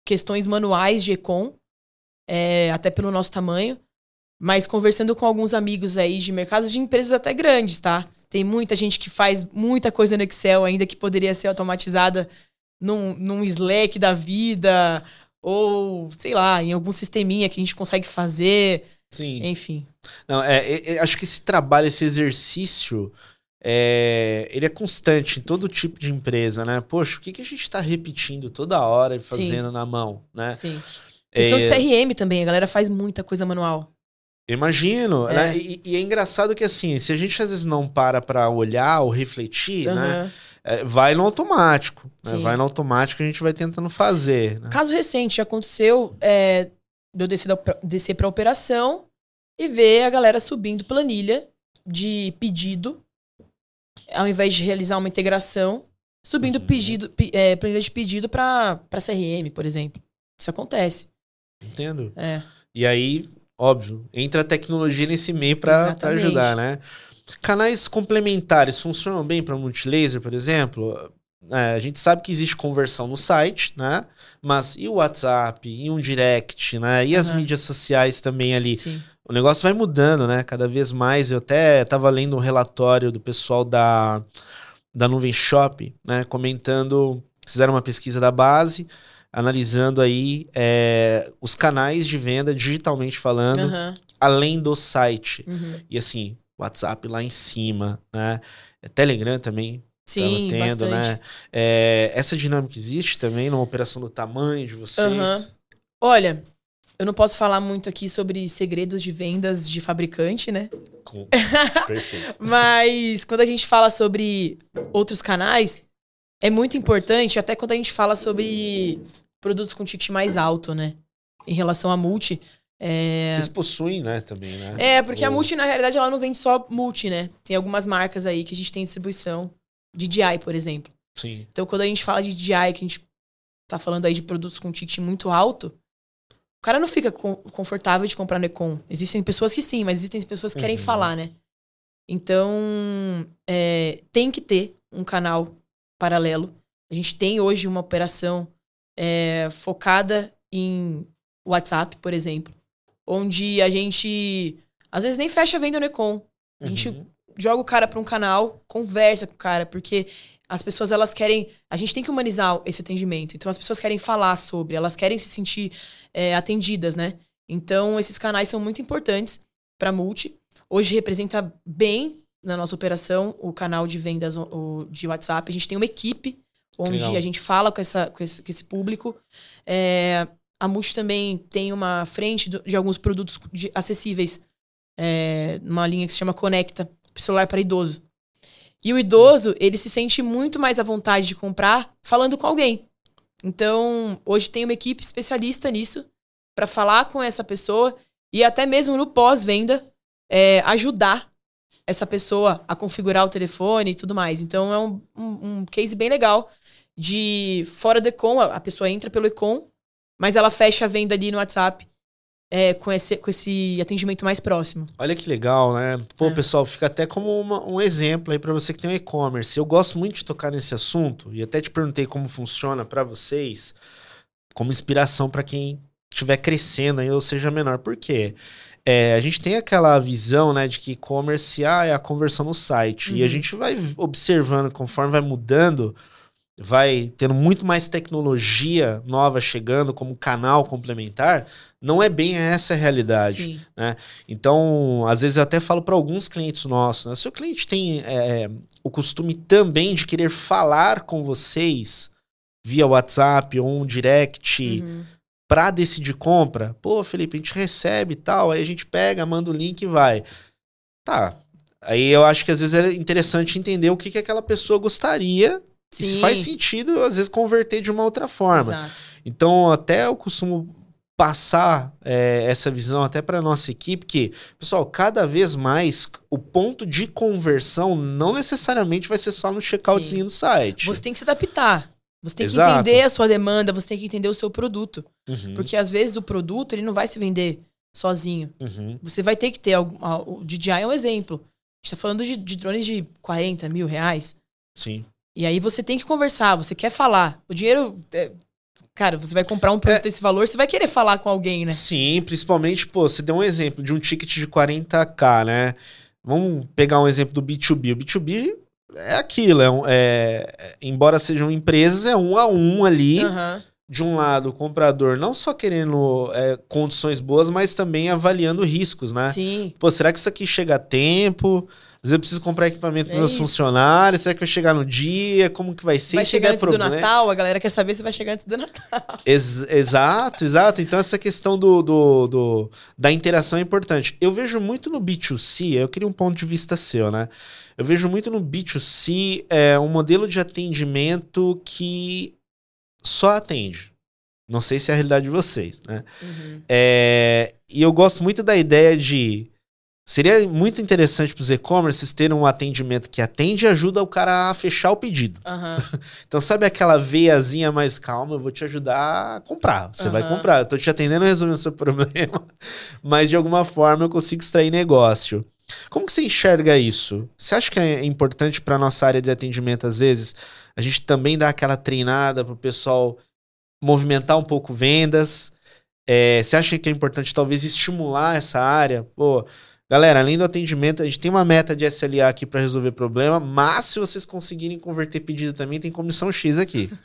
questões 0.06 0.46
manuais 0.46 1.04
de 1.04 1.14
Econ, 1.14 1.54
é, 2.28 2.72
até 2.72 2.90
pelo 2.90 3.12
nosso 3.12 3.32
tamanho. 3.32 3.80
Mas 4.40 4.68
conversando 4.68 5.16
com 5.16 5.26
alguns 5.26 5.54
amigos 5.54 5.98
aí 5.98 6.20
de 6.20 6.32
mercados 6.32 6.72
de 6.72 6.78
empresas 6.78 7.12
até 7.12 7.34
grandes, 7.34 7.80
tá? 7.80 8.04
Tem 8.30 8.44
muita 8.44 8.76
gente 8.76 9.00
que 9.00 9.10
faz 9.10 9.46
muita 9.52 9.92
coisa 9.92 10.16
no 10.16 10.24
Excel 10.24 10.64
ainda 10.64 10.86
que 10.86 10.96
poderia 10.96 11.34
ser 11.34 11.48
automatizada 11.48 12.30
num, 12.80 13.16
num 13.16 13.44
Slack 13.44 13.98
da 13.98 14.14
vida, 14.14 15.04
ou 15.42 16.10
sei 16.12 16.34
lá, 16.34 16.62
em 16.62 16.72
algum 16.72 16.92
sisteminha 16.92 17.50
que 17.50 17.60
a 17.60 17.64
gente 17.64 17.76
consegue 17.76 18.08
fazer. 18.08 18.86
Sim. 19.12 19.48
Enfim. 19.48 19.86
Não, 20.28 20.44
é, 20.44 20.58
é, 20.58 20.96
é 20.96 21.00
acho 21.00 21.18
que 21.18 21.24
esse 21.24 21.42
trabalho, 21.42 21.88
esse 21.88 22.06
exercício, 22.06 23.12
é, 23.64 24.50
ele 24.52 24.66
é 24.66 24.70
constante 24.70 25.40
em 25.40 25.44
todo 25.44 25.68
tipo 25.68 26.00
de 26.00 26.12
empresa, 26.12 26.64
né? 26.64 26.82
Poxa, 26.82 27.18
o 27.18 27.22
que, 27.22 27.32
que 27.32 27.42
a 27.42 27.46
gente 27.46 27.62
está 27.62 27.80
repetindo 27.80 28.50
toda 28.50 28.86
hora 28.86 29.16
e 29.16 29.20
fazendo 29.20 29.68
Sim. 29.68 29.74
na 29.74 29.86
mão, 29.86 30.22
né? 30.34 30.54
Sim. 30.54 30.82
Questão 31.32 31.58
é... 31.58 31.62
de 31.62 31.68
CRM 31.68 32.14
também, 32.16 32.42
a 32.42 32.46
galera 32.46 32.68
faz 32.68 32.88
muita 32.90 33.24
coisa 33.24 33.46
manual. 33.46 33.92
Imagino, 34.50 35.28
é. 35.28 35.34
né? 35.34 35.58
E, 35.58 35.82
e, 35.84 35.96
é 35.96 36.00
engraçado 36.00 36.56
que 36.56 36.64
assim, 36.64 36.98
se 37.00 37.12
a 37.12 37.16
gente 37.16 37.42
às 37.42 37.50
vezes 37.50 37.66
não 37.66 37.88
para 37.88 38.22
para 38.22 38.50
olhar 38.50 39.02
ou 39.02 39.10
refletir, 39.10 39.90
uhum. 39.90 39.96
né? 39.96 40.32
É, 40.64 40.84
vai 40.84 41.16
no 41.16 41.24
automático. 41.24 42.10
Né? 42.26 42.38
Vai 42.38 42.58
no 42.58 42.64
automático 42.64 43.24
a 43.24 43.26
gente 43.26 43.42
vai 43.42 43.54
tentando 43.54 43.90
fazer. 43.90 44.60
Né? 44.60 44.70
Caso 44.70 44.92
recente 44.92 45.42
aconteceu 45.42 46.16
é, 46.20 46.70
de 47.16 47.24
eu 47.24 47.28
descer, 47.28 47.58
descer 47.82 48.16
para 48.16 48.28
operação 48.28 49.06
e 49.58 49.68
ver 49.68 50.04
a 50.04 50.10
galera 50.10 50.42
subindo 50.42 50.84
planilha 50.84 51.48
de 51.86 52.34
pedido, 52.38 53.02
ao 54.12 54.28
invés 54.28 54.54
de 54.54 54.64
realizar 54.64 54.98
uma 54.98 55.08
integração, 55.08 55.86
subindo 56.26 56.58
uhum. 56.58 56.66
pedido, 56.66 57.14
é, 57.32 57.56
planilha 57.56 57.80
de 57.80 57.92
pedido 57.92 58.28
para 58.28 58.82
CRM, 58.92 59.50
por 59.54 59.66
exemplo. 59.66 60.02
Isso 60.38 60.50
acontece. 60.50 61.08
Entendo. 61.64 62.12
É. 62.16 62.44
E 62.76 62.86
aí 62.86 63.30
óbvio, 63.58 64.08
entra 64.14 64.42
a 64.42 64.44
tecnologia 64.44 65.08
nesse 65.08 65.34
meio 65.34 65.58
para 65.58 65.96
ajudar, 66.04 66.56
né? 66.56 66.80
Canais 67.42 67.88
complementares 67.88 68.80
funcionam 68.80 69.26
bem 69.26 69.44
para 69.44 69.58
multilaser, 69.58 70.22
por 70.22 70.34
exemplo? 70.34 71.12
É, 71.52 71.74
a 71.74 71.80
gente 71.80 72.00
sabe 72.00 72.22
que 72.22 72.32
existe 72.32 72.56
conversão 72.56 73.08
no 73.08 73.18
site, 73.18 73.74
né? 73.78 74.04
Mas 74.42 74.76
e 74.78 74.88
o 74.88 74.96
WhatsApp, 74.96 75.68
e 75.68 75.90
um 75.90 76.00
direct, 76.00 76.80
né? 76.80 77.06
E 77.06 77.16
as 77.16 77.30
mídias 77.30 77.62
sociais 77.62 78.22
também 78.22 78.56
ali. 78.56 78.78
Sim. 78.78 79.02
O 79.28 79.34
negócio 79.34 79.64
vai 79.64 79.74
mudando, 79.74 80.28
né? 80.28 80.44
Cada 80.44 80.68
vez 80.68 80.92
mais. 80.92 81.32
Eu 81.32 81.40
até 81.40 81.82
estava 81.82 82.10
lendo 82.10 82.36
um 82.36 82.40
relatório 82.40 83.12
do 83.12 83.20
pessoal 83.20 83.66
da, 83.66 84.24
da 84.94 85.08
Nuvem 85.08 85.34
Shop, 85.34 85.94
né? 86.06 86.24
Comentando, 86.26 87.22
fizeram 87.46 87.74
uma 87.74 87.82
pesquisa 87.82 88.20
da 88.20 88.32
base 88.32 88.88
analisando 89.38 90.02
aí 90.02 90.50
é, 90.52 91.32
os 91.40 91.54
canais 91.54 92.08
de 92.08 92.18
venda 92.18 92.56
digitalmente 92.56 93.20
falando, 93.20 93.72
uhum. 93.72 93.94
além 94.20 94.60
do 94.60 94.76
site. 94.76 95.46
Uhum. 95.48 95.80
E 95.88 95.96
assim, 95.96 96.36
WhatsApp 96.58 97.08
lá 97.08 97.22
em 97.22 97.30
cima, 97.30 98.02
né? 98.12 98.42
É 98.82 98.90
Telegram 98.90 99.38
também. 99.38 99.84
Sim, 100.10 100.48
tendo, 100.50 100.88
bastante. 100.88 101.10
né? 101.10 101.20
É, 101.54 102.12
essa 102.16 102.36
dinâmica 102.36 102.80
existe 102.80 103.20
também 103.20 103.52
numa 103.52 103.62
operação 103.62 104.02
do 104.02 104.10
tamanho 104.10 104.66
de 104.66 104.74
vocês? 104.74 105.14
Uhum. 105.14 105.48
Olha, 106.02 106.44
eu 106.98 107.06
não 107.06 107.14
posso 107.14 107.38
falar 107.38 107.60
muito 107.60 107.88
aqui 107.88 108.10
sobre 108.10 108.50
segredos 108.50 109.04
de 109.04 109.12
vendas 109.12 109.70
de 109.70 109.80
fabricante, 109.80 110.52
né? 110.52 110.68
Com... 111.04 111.28
Perfeito. 111.86 112.38
Mas 112.40 113.24
quando 113.24 113.42
a 113.42 113.46
gente 113.46 113.68
fala 113.68 113.92
sobre 113.92 114.58
outros 114.92 115.22
canais, 115.22 115.84
é 116.42 116.50
muito 116.50 116.76
importante, 116.76 117.38
até 117.38 117.56
quando 117.56 117.74
a 117.74 117.76
gente 117.76 117.92
fala 117.92 118.16
sobre 118.16 119.00
produtos 119.42 119.74
com 119.74 119.86
ticket 119.86 120.10
mais 120.10 120.38
alto, 120.38 120.74
né? 120.74 120.96
Em 121.46 121.54
relação 121.54 121.90
à 121.92 121.98
multi. 121.98 122.42
É... 122.80 123.32
Vocês 123.34 123.48
possuem, 123.48 124.02
né, 124.02 124.22
também, 124.22 124.58
né? 124.58 124.76
É, 124.78 125.02
porque 125.02 125.24
Ou... 125.24 125.28
a 125.28 125.32
multi, 125.32 125.56
na 125.56 125.66
realidade, 125.66 125.98
ela 125.98 126.10
não 126.10 126.20
vende 126.20 126.38
só 126.38 126.68
multi, 126.70 127.10
né? 127.10 127.30
Tem 127.44 127.56
algumas 127.56 127.86
marcas 127.86 128.26
aí 128.26 128.44
que 128.44 128.54
a 128.54 128.58
gente 128.58 128.72
tem 128.72 128.84
distribuição 128.84 129.52
de 129.96 130.08
DI, 130.08 130.40
por 130.44 130.54
exemplo. 130.54 130.94
Sim. 131.16 131.48
Então, 131.52 131.66
quando 131.66 131.82
a 131.82 131.86
gente 131.86 132.04
fala 132.04 132.22
de 132.22 132.34
DI, 132.34 132.74
que 132.74 132.86
a 132.86 132.88
gente 132.88 133.08
tá 133.68 133.80
falando 133.80 134.06
aí 134.06 134.14
de 134.14 134.22
produtos 134.22 134.60
com 134.60 134.72
ticket 134.72 135.00
muito 135.00 135.30
alto, 135.30 135.68
o 136.32 136.64
cara 136.64 136.80
não 136.80 136.88
fica 136.88 137.12
confortável 137.12 138.08
de 138.08 138.16
comprar 138.16 138.40
no 138.40 138.46
Econ. 138.46 138.80
Existem 138.90 139.24
pessoas 139.24 139.54
que 139.54 139.62
sim, 139.62 139.84
mas 139.84 140.00
existem 140.00 140.22
pessoas 140.22 140.54
que 140.54 140.60
uhum. 140.60 140.62
querem 140.62 140.78
falar, 140.78 141.16
né? 141.16 141.32
Então, 142.10 143.26
é, 143.50 144.04
tem 144.12 144.32
que 144.32 144.40
ter 144.40 144.76
um 144.92 145.04
canal 145.04 145.56
paralelo. 146.00 146.54
A 146.92 146.96
gente 146.96 147.16
tem 147.16 147.40
hoje 147.40 147.68
uma 147.68 147.82
operação 147.82 148.48
é, 148.98 149.48
focada 149.52 150.34
em 150.52 151.08
WhatsApp, 151.48 151.96
por 151.98 152.14
exemplo, 152.14 152.54
onde 153.06 153.62
a 153.62 153.70
gente 153.70 154.58
às 154.92 155.04
vezes 155.04 155.18
nem 155.18 155.30
fecha 155.30 155.58
a 155.58 155.60
venda 155.60 155.80
no 155.80 155.86
Econ. 155.86 156.26
A 156.60 156.64
uhum. 156.64 156.76
gente 156.76 157.06
joga 157.38 157.62
o 157.62 157.66
cara 157.66 157.88
para 157.88 158.00
um 158.00 158.04
canal, 158.04 158.64
conversa 158.68 159.28
com 159.28 159.34
o 159.34 159.38
cara, 159.38 159.66
porque 159.66 160.08
as 160.50 160.64
pessoas 160.64 160.92
elas 160.92 161.14
querem. 161.14 161.50
A 161.70 161.78
gente 161.78 161.94
tem 161.94 162.04
que 162.04 162.10
humanizar 162.10 162.62
esse 162.66 162.82
atendimento. 162.82 163.36
Então 163.36 163.50
as 163.50 163.58
pessoas 163.58 163.80
querem 163.80 163.98
falar 163.98 164.36
sobre, 164.38 164.76
elas 164.76 164.96
querem 164.96 165.18
se 165.18 165.30
sentir 165.30 165.72
é, 166.14 166.36
atendidas, 166.36 166.96
né? 166.96 167.14
Então 167.50 168.00
esses 168.00 168.18
canais 168.18 168.50
são 168.50 168.60
muito 168.60 168.82
importantes 168.82 169.40
para 169.80 169.92
multi. 169.92 170.36
Hoje 170.70 170.96
representa 170.96 171.54
bem 171.66 172.22
na 172.44 172.58
nossa 172.58 172.76
operação 172.76 173.36
o 173.40 173.54
canal 173.54 173.86
de 173.88 173.98
vendas 173.98 174.38
o, 174.38 174.88
de 174.90 175.08
WhatsApp. 175.08 175.50
A 175.50 175.54
gente 175.54 175.68
tem 175.68 175.78
uma 175.78 175.86
equipe 175.86 176.40
onde 176.78 177.00
Legal. 177.00 177.16
a 177.16 177.22
gente 177.22 177.40
fala 177.40 177.72
com, 177.72 177.82
essa, 177.82 178.08
com, 178.08 178.24
esse, 178.24 178.42
com 178.42 178.52
esse 178.52 178.64
público. 178.64 179.16
É, 179.66 180.28
a 180.60 180.68
Multi 180.68 180.94
também 180.94 181.38
tem 181.38 181.72
uma 181.72 182.06
frente 182.06 182.50
de 182.50 182.76
alguns 182.76 182.98
produtos 182.98 183.40
de, 183.52 183.72
acessíveis, 183.74 184.40
é, 184.98 185.60
numa 185.64 185.88
linha 185.88 186.06
que 186.06 186.14
se 186.14 186.20
chama 186.20 186.34
Conecta, 186.34 186.90
celular 187.16 187.48
para 187.48 187.60
idoso. 187.60 188.02
E 188.84 188.94
o 188.94 189.00
idoso, 189.00 189.56
ele 189.60 189.78
se 189.78 189.90
sente 189.90 190.22
muito 190.22 190.60
mais 190.60 190.80
à 190.80 190.84
vontade 190.84 191.28
de 191.28 191.36
comprar 191.36 191.94
falando 192.02 192.38
com 192.38 192.46
alguém. 192.46 192.88
Então, 193.44 194.20
hoje 194.26 194.50
tem 194.50 194.64
uma 194.64 194.74
equipe 194.74 195.04
especialista 195.04 195.70
nisso 195.70 196.06
para 196.56 196.68
falar 196.68 197.06
com 197.06 197.22
essa 197.22 197.44
pessoa 197.44 197.96
e 198.34 198.44
até 198.44 198.66
mesmo 198.66 198.98
no 198.98 199.08
pós-venda 199.08 199.86
é, 200.30 200.60
ajudar 200.62 201.32
essa 201.86 202.06
pessoa 202.06 202.64
a 202.68 202.76
configurar 202.76 203.26
o 203.26 203.30
telefone 203.30 203.92
e 203.92 203.96
tudo 203.96 204.14
mais. 204.14 204.42
Então, 204.42 204.74
é 204.74 204.78
um, 204.78 205.02
um, 205.16 205.60
um 205.60 205.66
case 205.66 205.96
bem 205.96 206.10
legal 206.10 206.50
de 206.98 207.64
fora 207.68 208.02
do 208.02 208.08
Econ, 208.08 208.42
a 208.42 208.60
pessoa 208.60 208.90
entra 208.90 209.10
pelo 209.10 209.28
Econ, 209.28 209.68
mas 210.20 210.36
ela 210.36 210.50
fecha 210.50 210.86
a 210.86 210.88
venda 210.88 211.14
ali 211.14 211.32
no 211.32 211.38
WhatsApp 211.38 211.88
é, 212.50 212.74
com, 212.74 212.92
esse, 212.92 213.18
com 213.18 213.30
esse 213.30 213.78
atendimento 213.82 214.24
mais 214.26 214.40
próximo. 214.40 214.86
Olha 214.98 215.16
que 215.16 215.30
legal, 215.30 215.76
né? 215.76 216.00
Pô, 216.16 216.28
é. 216.28 216.34
pessoal, 216.34 216.66
fica 216.66 216.88
até 216.88 217.06
como 217.06 217.40
uma, 217.40 217.64
um 217.64 217.80
exemplo 217.80 218.32
aí 218.32 218.40
para 218.40 218.54
você 218.54 218.74
que 218.74 218.80
tem 218.80 218.90
um 218.90 218.96
e-commerce. 218.96 219.58
Eu 219.58 219.66
gosto 219.66 220.00
muito 220.00 220.16
de 220.16 220.26
tocar 220.26 220.52
nesse 220.52 220.74
assunto 220.74 221.32
e 221.34 221.44
até 221.44 221.62
te 221.62 221.70
perguntei 221.70 222.06
como 222.06 222.28
funciona 222.28 222.86
para 222.86 223.04
vocês, 223.04 223.76
como 224.54 224.72
inspiração 224.72 225.30
para 225.30 225.44
quem 225.44 225.80
estiver 226.12 226.38
crescendo 226.38 227.02
aí 227.02 227.12
ou 227.12 227.22
seja 227.22 227.52
menor. 227.52 227.78
Por 227.80 227.96
quê? 227.96 228.34
É, 228.86 229.16
a 229.16 229.20
gente 229.20 229.42
tem 229.42 229.58
aquela 229.58 230.00
visão, 230.00 230.54
né, 230.54 230.66
de 230.66 230.80
que 230.80 230.94
e-commerce 230.94 231.66
ah, 231.66 231.86
é 231.86 231.94
a 231.94 232.00
conversão 232.00 232.46
no 232.46 232.54
site. 232.54 233.12
Uhum. 233.12 233.18
E 233.18 233.22
a 233.22 233.26
uhum. 233.26 233.30
gente 233.30 233.56
vai 233.56 233.78
observando 233.98 234.72
conforme 234.72 235.12
vai 235.12 235.22
mudando 235.22 235.94
vai 236.60 237.14
tendo 237.18 237.36
muito 237.36 237.66
mais 237.66 237.88
tecnologia 237.88 239.02
nova 239.06 239.40
chegando 239.40 239.94
como 239.94 240.16
canal 240.16 240.66
complementar, 240.66 241.46
não 241.80 242.02
é 242.02 242.10
bem 242.10 242.36
essa 242.36 242.74
a 242.74 242.78
realidade. 242.78 243.44
Sim. 243.44 243.62
Né? 243.76 243.96
Então, 244.28 245.06
às 245.08 245.22
vezes 245.22 245.38
eu 245.38 245.44
até 245.44 245.60
falo 245.60 245.84
para 245.84 245.94
alguns 245.94 246.28
clientes 246.28 246.66
nossos, 246.66 247.06
né? 247.06 247.16
se 247.16 247.28
o 247.28 247.32
cliente 247.32 247.68
tem 247.68 248.02
é, 248.02 248.50
o 248.84 248.90
costume 248.90 249.36
também 249.36 249.94
de 249.94 250.08
querer 250.08 250.30
falar 250.30 251.02
com 251.02 251.22
vocês 251.22 252.10
via 252.66 252.88
WhatsApp 252.88 253.60
ou 253.60 253.82
um 253.82 253.86
direct 253.86 254.82
uhum. 254.82 255.06
para 255.48 255.70
decidir 255.70 256.16
compra, 256.16 256.76
pô, 256.82 257.04
Felipe, 257.04 257.38
a 257.38 257.40
gente 257.40 257.54
recebe 257.54 258.14
e 258.14 258.18
tal, 258.18 258.50
aí 258.50 258.62
a 258.62 258.66
gente 258.66 258.86
pega, 258.86 259.26
manda 259.28 259.52
o 259.52 259.54
link 259.54 259.84
e 259.84 259.86
vai. 259.86 260.24
Tá. 261.06 261.38
Aí 261.80 262.08
eu 262.08 262.26
acho 262.26 262.44
que 262.44 262.52
às 262.52 262.60
vezes 262.60 262.74
é 262.74 262.92
interessante 262.94 263.60
entender 263.60 263.92
o 263.92 263.96
que, 263.96 264.10
que 264.10 264.18
aquela 264.18 264.42
pessoa 264.42 264.80
gostaria 264.80 265.62
Sim. 265.94 266.04
E 266.04 266.08
se 266.08 266.22
faz 266.22 266.38
sentido, 266.40 267.02
às 267.04 267.16
vezes, 267.16 267.30
converter 267.30 267.82
de 267.82 267.92
uma 267.92 268.04
outra 268.04 268.28
forma. 268.28 268.74
Exato. 268.74 268.94
Então, 269.26 269.72
até 269.72 270.06
eu 270.06 270.16
costumo 270.16 270.74
passar 271.18 271.92
é, 272.06 272.46
essa 272.48 272.70
visão 272.70 273.02
até 273.02 273.24
para 273.24 273.42
nossa 273.42 273.72
equipe 273.72 274.06
que, 274.06 274.32
pessoal, 274.60 274.86
cada 274.86 275.26
vez 275.26 275.56
mais 275.56 276.08
o 276.30 276.38
ponto 276.38 276.86
de 276.86 277.08
conversão 277.08 277.96
não 277.96 278.34
necessariamente 278.34 279.10
vai 279.10 279.18
ser 279.18 279.32
só 279.32 279.52
no 279.52 279.60
checkoutzinho 279.60 280.26
do 280.26 280.30
site. 280.30 280.86
Você 280.86 281.02
tem 281.02 281.12
que 281.12 281.20
se 281.20 281.26
adaptar. 281.26 281.92
Você 282.24 282.36
tem 282.36 282.46
Exato. 282.46 282.84
que 282.84 282.90
entender 282.90 283.02
a 283.02 283.10
sua 283.10 283.28
demanda, 283.28 283.74
você 283.74 283.90
tem 283.90 283.98
que 283.98 284.06
entender 284.06 284.28
o 284.28 284.34
seu 284.34 284.50
produto. 284.50 285.04
Uhum. 285.28 285.56
Porque 285.56 285.76
às 285.76 285.90
vezes 285.90 286.16
o 286.16 286.22
produto 286.22 286.74
ele 286.74 286.84
não 286.84 286.94
vai 286.94 287.08
se 287.08 287.18
vender 287.18 287.60
sozinho. 287.96 288.54
Uhum. 288.60 289.00
Você 289.02 289.24
vai 289.24 289.36
ter 289.36 289.52
que 289.52 289.60
ter 289.60 289.74
algum. 289.74 289.98
O 290.26 290.44
DJI 290.44 290.72
é 290.72 290.88
um 290.88 290.92
exemplo. 290.92 291.38
A 291.38 291.88
gente 291.88 291.92
tá 291.92 291.98
falando 291.98 292.24
de, 292.24 292.36
de 292.38 292.56
drones 292.56 292.86
de 292.86 293.06
40 293.22 293.70
mil 293.70 293.88
reais. 293.88 294.36
Sim. 294.76 295.06
E 295.38 295.46
aí 295.46 295.60
você 295.60 295.84
tem 295.84 296.00
que 296.00 296.04
conversar, 296.04 296.56
você 296.56 296.74
quer 296.74 296.90
falar. 296.90 297.40
O 297.48 297.54
dinheiro. 297.54 297.96
É, 298.12 298.32
cara, 298.96 299.18
você 299.18 299.36
vai 299.36 299.44
comprar 299.44 299.72
um 299.72 299.78
produto 299.78 300.00
é, 300.00 300.02
desse 300.02 300.20
valor, 300.20 300.48
você 300.48 300.58
vai 300.58 300.66
querer 300.66 300.88
falar 300.88 301.20
com 301.20 301.30
alguém, 301.30 301.64
né? 301.64 301.70
Sim, 301.70 302.24
principalmente, 302.24 302.88
pô, 302.88 303.08
você 303.08 303.22
deu 303.22 303.36
um 303.36 303.44
exemplo 303.44 303.84
de 303.84 303.94
um 303.94 304.00
ticket 304.00 304.34
de 304.34 304.48
40k, 304.48 305.46
né? 305.46 305.76
Vamos 306.24 306.66
pegar 306.76 307.00
um 307.00 307.08
exemplo 307.08 307.36
do 307.36 307.44
B2B. 307.44 307.94
O 307.94 307.98
B2B 307.98 308.56
é 308.96 309.18
aquilo, 309.18 309.62
é, 309.62 309.70
um, 309.70 309.84
é 309.86 310.76
embora 310.82 311.20
sejam 311.20 311.52
empresas, 311.52 312.08
é 312.08 312.18
um 312.18 312.36
a 312.36 312.48
um 312.48 312.84
ali. 312.84 313.24
Uhum. 313.24 313.62
De 313.90 314.04
um 314.04 314.16
lado, 314.18 314.50
o 314.50 314.54
comprador 314.54 315.18
não 315.18 315.34
só 315.34 315.54
querendo 315.54 316.30
é, 316.34 316.60
condições 316.68 317.22
boas, 317.22 317.50
mas 317.50 317.74
também 317.74 318.10
avaliando 318.10 318.66
riscos, 318.66 319.14
né? 319.14 319.30
Sim. 319.30 319.72
Pô, 319.80 319.90
será 319.90 320.12
que 320.12 320.20
isso 320.20 320.28
aqui 320.28 320.46
chega 320.46 320.76
a 320.76 320.80
tempo? 320.80 321.70
Vezes 322.08 322.14
eu 322.14 322.20
preciso 322.20 322.42
comprar 322.42 322.68
equipamento 322.68 323.10
é 323.10 323.12
para 323.12 323.20
meus 323.20 323.32
isso. 323.32 323.40
funcionários. 323.40 324.22
Será 324.22 324.34
que 324.34 324.40
vai 324.40 324.48
chegar 324.48 324.74
no 324.74 324.86
dia? 324.86 325.50
Como 325.50 325.76
que 325.76 325.84
vai 325.84 326.00
ser? 326.00 326.16
Vai 326.16 326.26
chegar 326.26 326.52
antes 326.52 326.62
problema? 326.62 326.90
do 326.90 326.96
Natal? 326.96 327.30
A 327.30 327.36
galera 327.36 327.60
quer 327.60 327.70
saber 327.70 327.94
se 327.94 328.02
vai 328.02 328.14
chegar 328.14 328.34
antes 328.34 328.46
do 328.46 328.58
Natal. 328.58 329.02
Ex 329.26 329.64
exato, 329.70 330.46
exato. 330.46 330.82
Então 330.82 330.98
essa 330.98 331.18
questão 331.18 331.60
do, 331.60 331.82
do, 331.82 332.28
do, 332.28 332.72
da 332.98 333.12
interação 333.12 333.60
é 333.60 333.62
importante. 333.62 334.16
Eu 334.22 334.32
vejo 334.32 334.60
muito 334.60 334.90
no 334.90 335.02
B2C, 335.02 335.74
eu 335.74 335.90
queria 335.90 336.08
um 336.08 336.14
ponto 336.14 336.38
de 336.38 336.46
vista 336.46 336.78
seu, 336.78 337.12
né? 337.12 337.28
Eu 337.78 337.84
vejo 337.84 338.10
muito 338.10 338.32
no 338.32 338.42
B2C 338.42 339.46
é, 339.50 339.78
um 339.78 339.90
modelo 339.90 340.28
de 340.28 340.40
atendimento 340.40 341.62
que 341.64 342.34
só 343.04 343.32
atende. 343.32 343.92
Não 344.48 344.62
sei 344.62 344.80
se 344.80 344.92
é 344.92 344.94
a 344.94 344.96
realidade 344.96 345.26
de 345.26 345.30
vocês, 345.30 345.82
né? 345.86 346.06
Uhum. 346.22 346.62
É, 346.70 347.54
e 347.68 347.82
eu 347.82 347.92
gosto 347.92 348.24
muito 348.24 348.42
da 348.42 348.56
ideia 348.56 348.96
de 348.96 349.52
Seria 350.10 350.48
muito 350.48 350.82
interessante 350.82 351.36
para 351.36 351.42
os 351.42 351.52
e-commerces 351.52 352.14
terem 352.14 352.36
um 352.36 352.46
atendimento 352.46 353.10
que 353.10 353.22
atende 353.22 353.66
e 353.66 353.68
ajuda 353.68 354.02
o 354.02 354.08
cara 354.08 354.50
a 354.50 354.54
fechar 354.54 354.92
o 354.92 354.96
pedido. 354.96 355.42
Uhum. 355.46 356.00
então, 356.26 356.40
sabe 356.40 356.66
aquela 356.66 356.98
veiazinha 356.98 357.74
mais 357.74 358.00
calma? 358.00 358.36
Eu 358.36 358.40
vou 358.40 358.50
te 358.50 358.64
ajudar 358.64 359.36
a 359.36 359.42
comprar. 359.42 359.90
Você 359.92 360.06
uhum. 360.06 360.14
vai 360.14 360.26
comprar. 360.26 360.60
Eu 360.60 360.64
estou 360.64 360.80
te 360.80 360.90
atendendo 360.90 361.26
a 361.26 361.28
resolver 361.28 361.54
o 361.54 361.58
seu 361.58 361.74
problema, 361.76 362.42
mas 363.04 363.30
de 363.30 363.36
alguma 363.36 363.66
forma 363.66 364.06
eu 364.06 364.10
consigo 364.10 364.42
extrair 364.42 364.72
negócio. 364.72 365.46
Como 365.90 366.06
que 366.06 366.14
você 366.14 366.22
enxerga 366.22 366.78
isso? 366.78 367.28
Você 367.38 367.56
acha 367.56 367.70
que 367.70 367.78
é 367.78 368.06
importante 368.06 368.62
para 368.62 368.78
nossa 368.78 369.06
área 369.06 369.22
de 369.22 369.30
atendimento, 369.30 369.86
às 369.86 370.00
vezes, 370.00 370.34
a 370.74 370.82
gente 370.82 371.02
também 371.02 371.38
dar 371.38 371.50
aquela 371.50 371.76
treinada 371.76 372.46
para 372.46 372.54
o 372.54 372.58
pessoal 372.58 373.18
movimentar 373.84 374.38
um 374.38 374.44
pouco 374.44 374.74
vendas? 374.74 375.52
É, 376.08 376.42
você 376.42 376.56
acha 376.56 376.78
que 376.80 376.88
é 376.88 376.92
importante 376.94 377.34
talvez 377.34 377.66
estimular 377.66 378.38
essa 378.38 378.62
área? 378.62 379.04
Pô, 379.14 379.46
Galera, 379.90 380.20
além 380.20 380.38
do 380.38 380.44
atendimento, 380.44 381.02
a 381.02 381.06
gente 381.06 381.20
tem 381.20 381.32
uma 381.32 381.46
meta 381.46 381.74
de 381.74 381.86
SLA 381.86 382.28
aqui 382.28 382.46
para 382.46 382.60
resolver 382.60 382.92
problema, 382.92 383.40
mas 383.40 383.86
se 383.86 384.00
vocês 384.00 384.26
conseguirem 384.26 384.78
converter 384.78 385.22
pedido 385.22 385.54
também, 385.54 385.80
tem 385.80 385.92
comissão 385.92 386.32
X 386.32 386.60
aqui. 386.60 386.90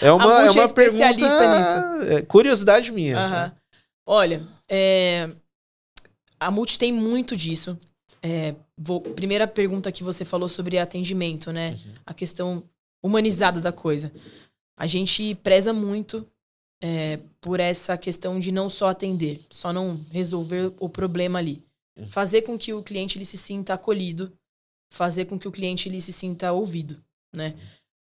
É 0.00 0.10
uma, 0.10 0.44
é 0.44 0.50
uma 0.50 0.62
é 0.62 0.64
especialista 0.64 1.36
pergunta, 1.36 1.98
nisso. 1.98 2.12
É, 2.12 2.22
curiosidade 2.22 2.92
minha. 2.92 3.18
Uhum. 3.18 3.30
Né? 3.30 3.52
Olha, 4.06 4.42
é, 4.68 5.28
a 6.38 6.50
Multi 6.50 6.78
tem 6.78 6.92
muito 6.92 7.36
disso. 7.36 7.76
É, 8.22 8.54
vou, 8.78 9.00
primeira 9.00 9.46
pergunta 9.46 9.92
que 9.92 10.04
você 10.04 10.24
falou 10.24 10.48
sobre 10.48 10.78
atendimento, 10.78 11.52
né? 11.52 11.70
Uhum. 11.70 11.92
A 12.06 12.14
questão 12.14 12.62
humanizada 13.02 13.60
da 13.60 13.72
coisa. 13.72 14.12
A 14.76 14.86
gente 14.86 15.34
preza 15.42 15.72
muito 15.72 16.26
é, 16.82 17.18
por 17.40 17.60
essa 17.60 17.98
questão 17.98 18.38
de 18.40 18.50
não 18.50 18.70
só 18.70 18.88
atender, 18.88 19.44
só 19.50 19.72
não 19.72 20.00
resolver 20.10 20.72
o 20.78 20.88
problema 20.88 21.38
ali. 21.38 21.62
Uhum. 21.96 22.06
Fazer 22.06 22.42
com 22.42 22.58
que 22.58 22.72
o 22.72 22.82
cliente 22.82 23.18
ele 23.18 23.24
se 23.24 23.36
sinta 23.36 23.74
acolhido, 23.74 24.32
fazer 24.92 25.24
com 25.26 25.38
que 25.38 25.48
o 25.48 25.52
cliente 25.52 25.88
ele 25.88 26.00
se 26.00 26.12
sinta 26.12 26.52
ouvido, 26.52 27.02
né? 27.34 27.54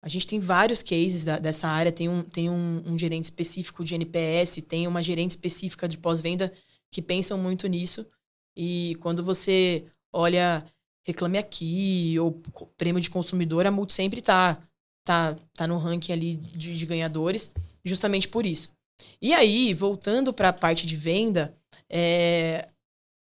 A 0.02 0.08
gente 0.08 0.26
tem 0.26 0.38
vários 0.38 0.82
cases 0.82 1.24
da, 1.24 1.38
dessa 1.38 1.66
área, 1.66 1.90
tem, 1.90 2.10
um, 2.10 2.22
tem 2.22 2.50
um, 2.50 2.82
um, 2.84 2.98
gerente 2.98 3.24
específico 3.24 3.82
de 3.82 3.94
NPS, 3.94 4.56
tem 4.68 4.86
uma 4.86 5.02
gerente 5.02 5.30
específica 5.30 5.88
de 5.88 5.96
pós-venda 5.96 6.52
que 6.90 7.00
pensam 7.00 7.38
muito 7.38 7.66
nisso. 7.66 8.06
E 8.54 8.96
quando 9.00 9.24
você 9.24 9.86
olha 10.12 10.62
Reclame 11.06 11.38
Aqui 11.38 12.18
ou 12.18 12.32
Prêmio 12.76 13.00
de 13.00 13.08
Consumidor, 13.08 13.66
a 13.66 13.70
Multi 13.70 13.94
sempre 13.94 14.20
tá, 14.20 14.60
tá, 15.04 15.38
tá 15.54 15.66
no 15.66 15.78
ranking 15.78 16.12
ali 16.12 16.36
de, 16.36 16.76
de 16.76 16.84
ganhadores, 16.84 17.50
justamente 17.82 18.28
por 18.28 18.44
isso. 18.44 18.68
E 19.22 19.32
aí, 19.32 19.72
voltando 19.72 20.34
para 20.34 20.50
a 20.50 20.52
parte 20.52 20.86
de 20.86 20.96
venda, 20.96 21.56
é, 21.88 22.68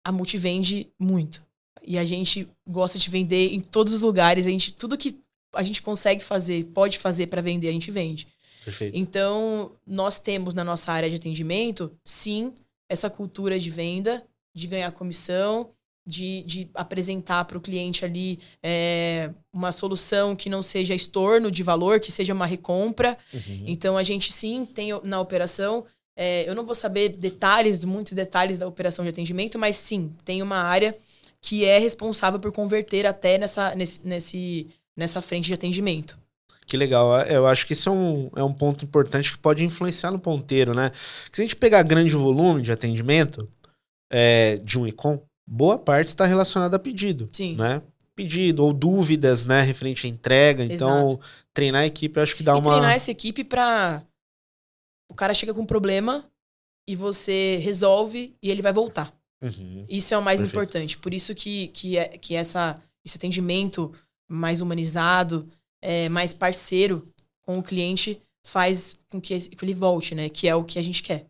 a 0.05 0.13
Multi 0.13 0.37
vende 0.37 0.89
muito. 0.99 1.43
E 1.83 1.99
a 1.99 2.05
gente 2.05 2.49
gosta 2.69 2.99
de 2.99 3.11
vender 3.11 3.53
em 3.53 3.61
todos 3.61 3.95
os 3.95 4.03
lugares. 4.03 4.47
A 4.47 4.51
gente, 4.51 4.73
tudo 4.73 4.99
que 4.99 5.19
a 5.55 5.63
gente 5.63 5.83
consegue 5.83 6.23
fazer, 6.23 6.65
pode 6.67 6.99
fazer 6.99 7.27
para 7.27 7.41
vender, 7.41 7.69
a 7.69 7.73
gente 7.73 7.91
vende. 7.91 8.29
Perfeito. 8.65 8.97
Então, 8.97 9.73
nós 9.87 10.19
temos 10.19 10.55
na 10.55 10.65
nossa 10.65 10.93
área 10.93 11.09
de 11.09 11.17
atendimento, 11.17 11.93
sim, 12.05 12.53
essa 12.89 13.11
cultura 13.11 13.59
de 13.59 13.71
venda, 13.71 14.25
de 14.55 14.67
ganhar 14.67 14.91
comissão, 14.93 15.71
de, 16.07 16.43
de 16.43 16.69
apresentar 16.75 17.45
para 17.47 17.57
o 17.57 17.61
cliente 17.61 18.05
ali 18.05 18.39
é, 18.63 19.31
uma 19.53 19.73
solução 19.73 20.37
que 20.37 20.51
não 20.51 20.63
seja 20.63 20.95
estorno 20.95 21.51
de 21.51 21.63
valor, 21.63 21.99
que 21.99 22.13
seja 22.13 22.35
uma 22.35 22.47
recompra. 22.47 23.17
Uhum. 23.33 23.65
Então, 23.67 23.97
a 23.97 24.03
gente 24.03 24.33
sim 24.33 24.67
tem 24.67 24.91
na 25.03 25.21
operação 25.21 25.85
é, 26.17 26.49
eu 26.49 26.55
não 26.55 26.65
vou 26.65 26.75
saber 26.75 27.11
detalhes, 27.11 27.85
muitos 27.85 28.13
detalhes 28.13 28.59
da 28.59 28.67
operação 28.67 29.05
de 29.05 29.11
atendimento, 29.11 29.59
mas 29.59 29.77
sim, 29.77 30.15
tem 30.25 30.43
uma 30.43 30.59
área 30.59 30.97
que 31.41 31.65
é 31.65 31.79
responsável 31.79 32.39
por 32.39 32.53
converter 32.53 33.05
até 33.05 33.37
nessa, 33.37 33.75
nesse, 33.75 34.01
nesse, 34.05 34.67
nessa 34.97 35.21
frente 35.21 35.47
de 35.47 35.55
atendimento. 35.55 36.19
Que 36.67 36.77
legal. 36.77 37.21
É, 37.21 37.37
eu 37.37 37.47
acho 37.47 37.67
que 37.67 37.75
isso 37.75 37.89
é 37.89 37.93
um, 37.93 38.31
é 38.37 38.43
um 38.43 38.53
ponto 38.53 38.85
importante 38.85 39.33
que 39.33 39.39
pode 39.39 39.63
influenciar 39.63 40.11
no 40.11 40.19
ponteiro, 40.19 40.75
né? 40.75 40.91
Porque 41.25 41.37
se 41.37 41.43
a 41.43 41.45
gente 41.45 41.57
pegar 41.57 41.83
grande 41.83 42.13
volume 42.13 42.63
de 42.63 42.73
atendimento 42.73 43.47
é, 44.11 44.57
de 44.59 44.79
um 44.79 44.87
e-com, 44.87 45.21
boa 45.47 45.77
parte 45.77 46.09
está 46.09 46.25
relacionada 46.25 46.77
a 46.77 46.79
pedido. 46.79 47.29
Sim. 47.31 47.57
Né? 47.57 47.83
Pedido 48.17 48.65
ou 48.65 48.73
dúvidas, 48.73 49.45
né, 49.45 49.61
referente 49.61 50.07
à 50.07 50.09
entrega. 50.09 50.65
Então, 50.65 51.09
Exato. 51.09 51.21
treinar 51.53 51.83
a 51.83 51.87
equipe, 51.87 52.17
eu 52.17 52.23
acho 52.23 52.37
que 52.37 52.43
dá 52.43 52.53
e 52.53 52.55
uma. 52.55 52.63
Treinar 52.63 52.93
essa 52.93 53.11
equipe 53.11 53.45
para 53.45 54.03
o 55.09 55.15
cara 55.15 55.35
chega 55.35 55.55
com 55.55 55.63
um 55.63 55.67
problema 55.67 56.25
e 56.87 56.95
você 56.95 57.57
resolve 57.63 58.37
e 58.43 58.51
ele 58.51 58.63
vai 58.63 58.73
voltar. 58.73 59.13
Uhum. 59.43 59.85
Isso 59.89 60.15
é 60.15 60.19
o 60.19 60.23
mais 60.23 60.41
Perfeito. 60.41 60.53
importante. 60.53 60.99
Por 60.99 61.13
isso 61.13 61.35
que, 61.35 61.69
que, 61.69 61.99
é, 61.99 62.09
que 62.09 62.35
essa, 62.35 62.81
esse 63.05 63.17
atendimento 63.17 63.93
mais 64.29 64.61
humanizado, 64.61 65.49
é, 65.83 66.09
mais 66.09 66.33
parceiro 66.33 67.07
com 67.43 67.59
o 67.59 67.63
cliente 67.63 68.19
faz 68.47 68.97
com 69.09 69.21
que, 69.21 69.39
que 69.39 69.65
ele 69.65 69.75
volte, 69.75 70.15
né? 70.15 70.29
Que 70.29 70.49
é 70.49 70.55
o 70.55 70.65
que 70.65 70.79
a 70.79 70.83
gente 70.83 71.03
quer. 71.03 71.27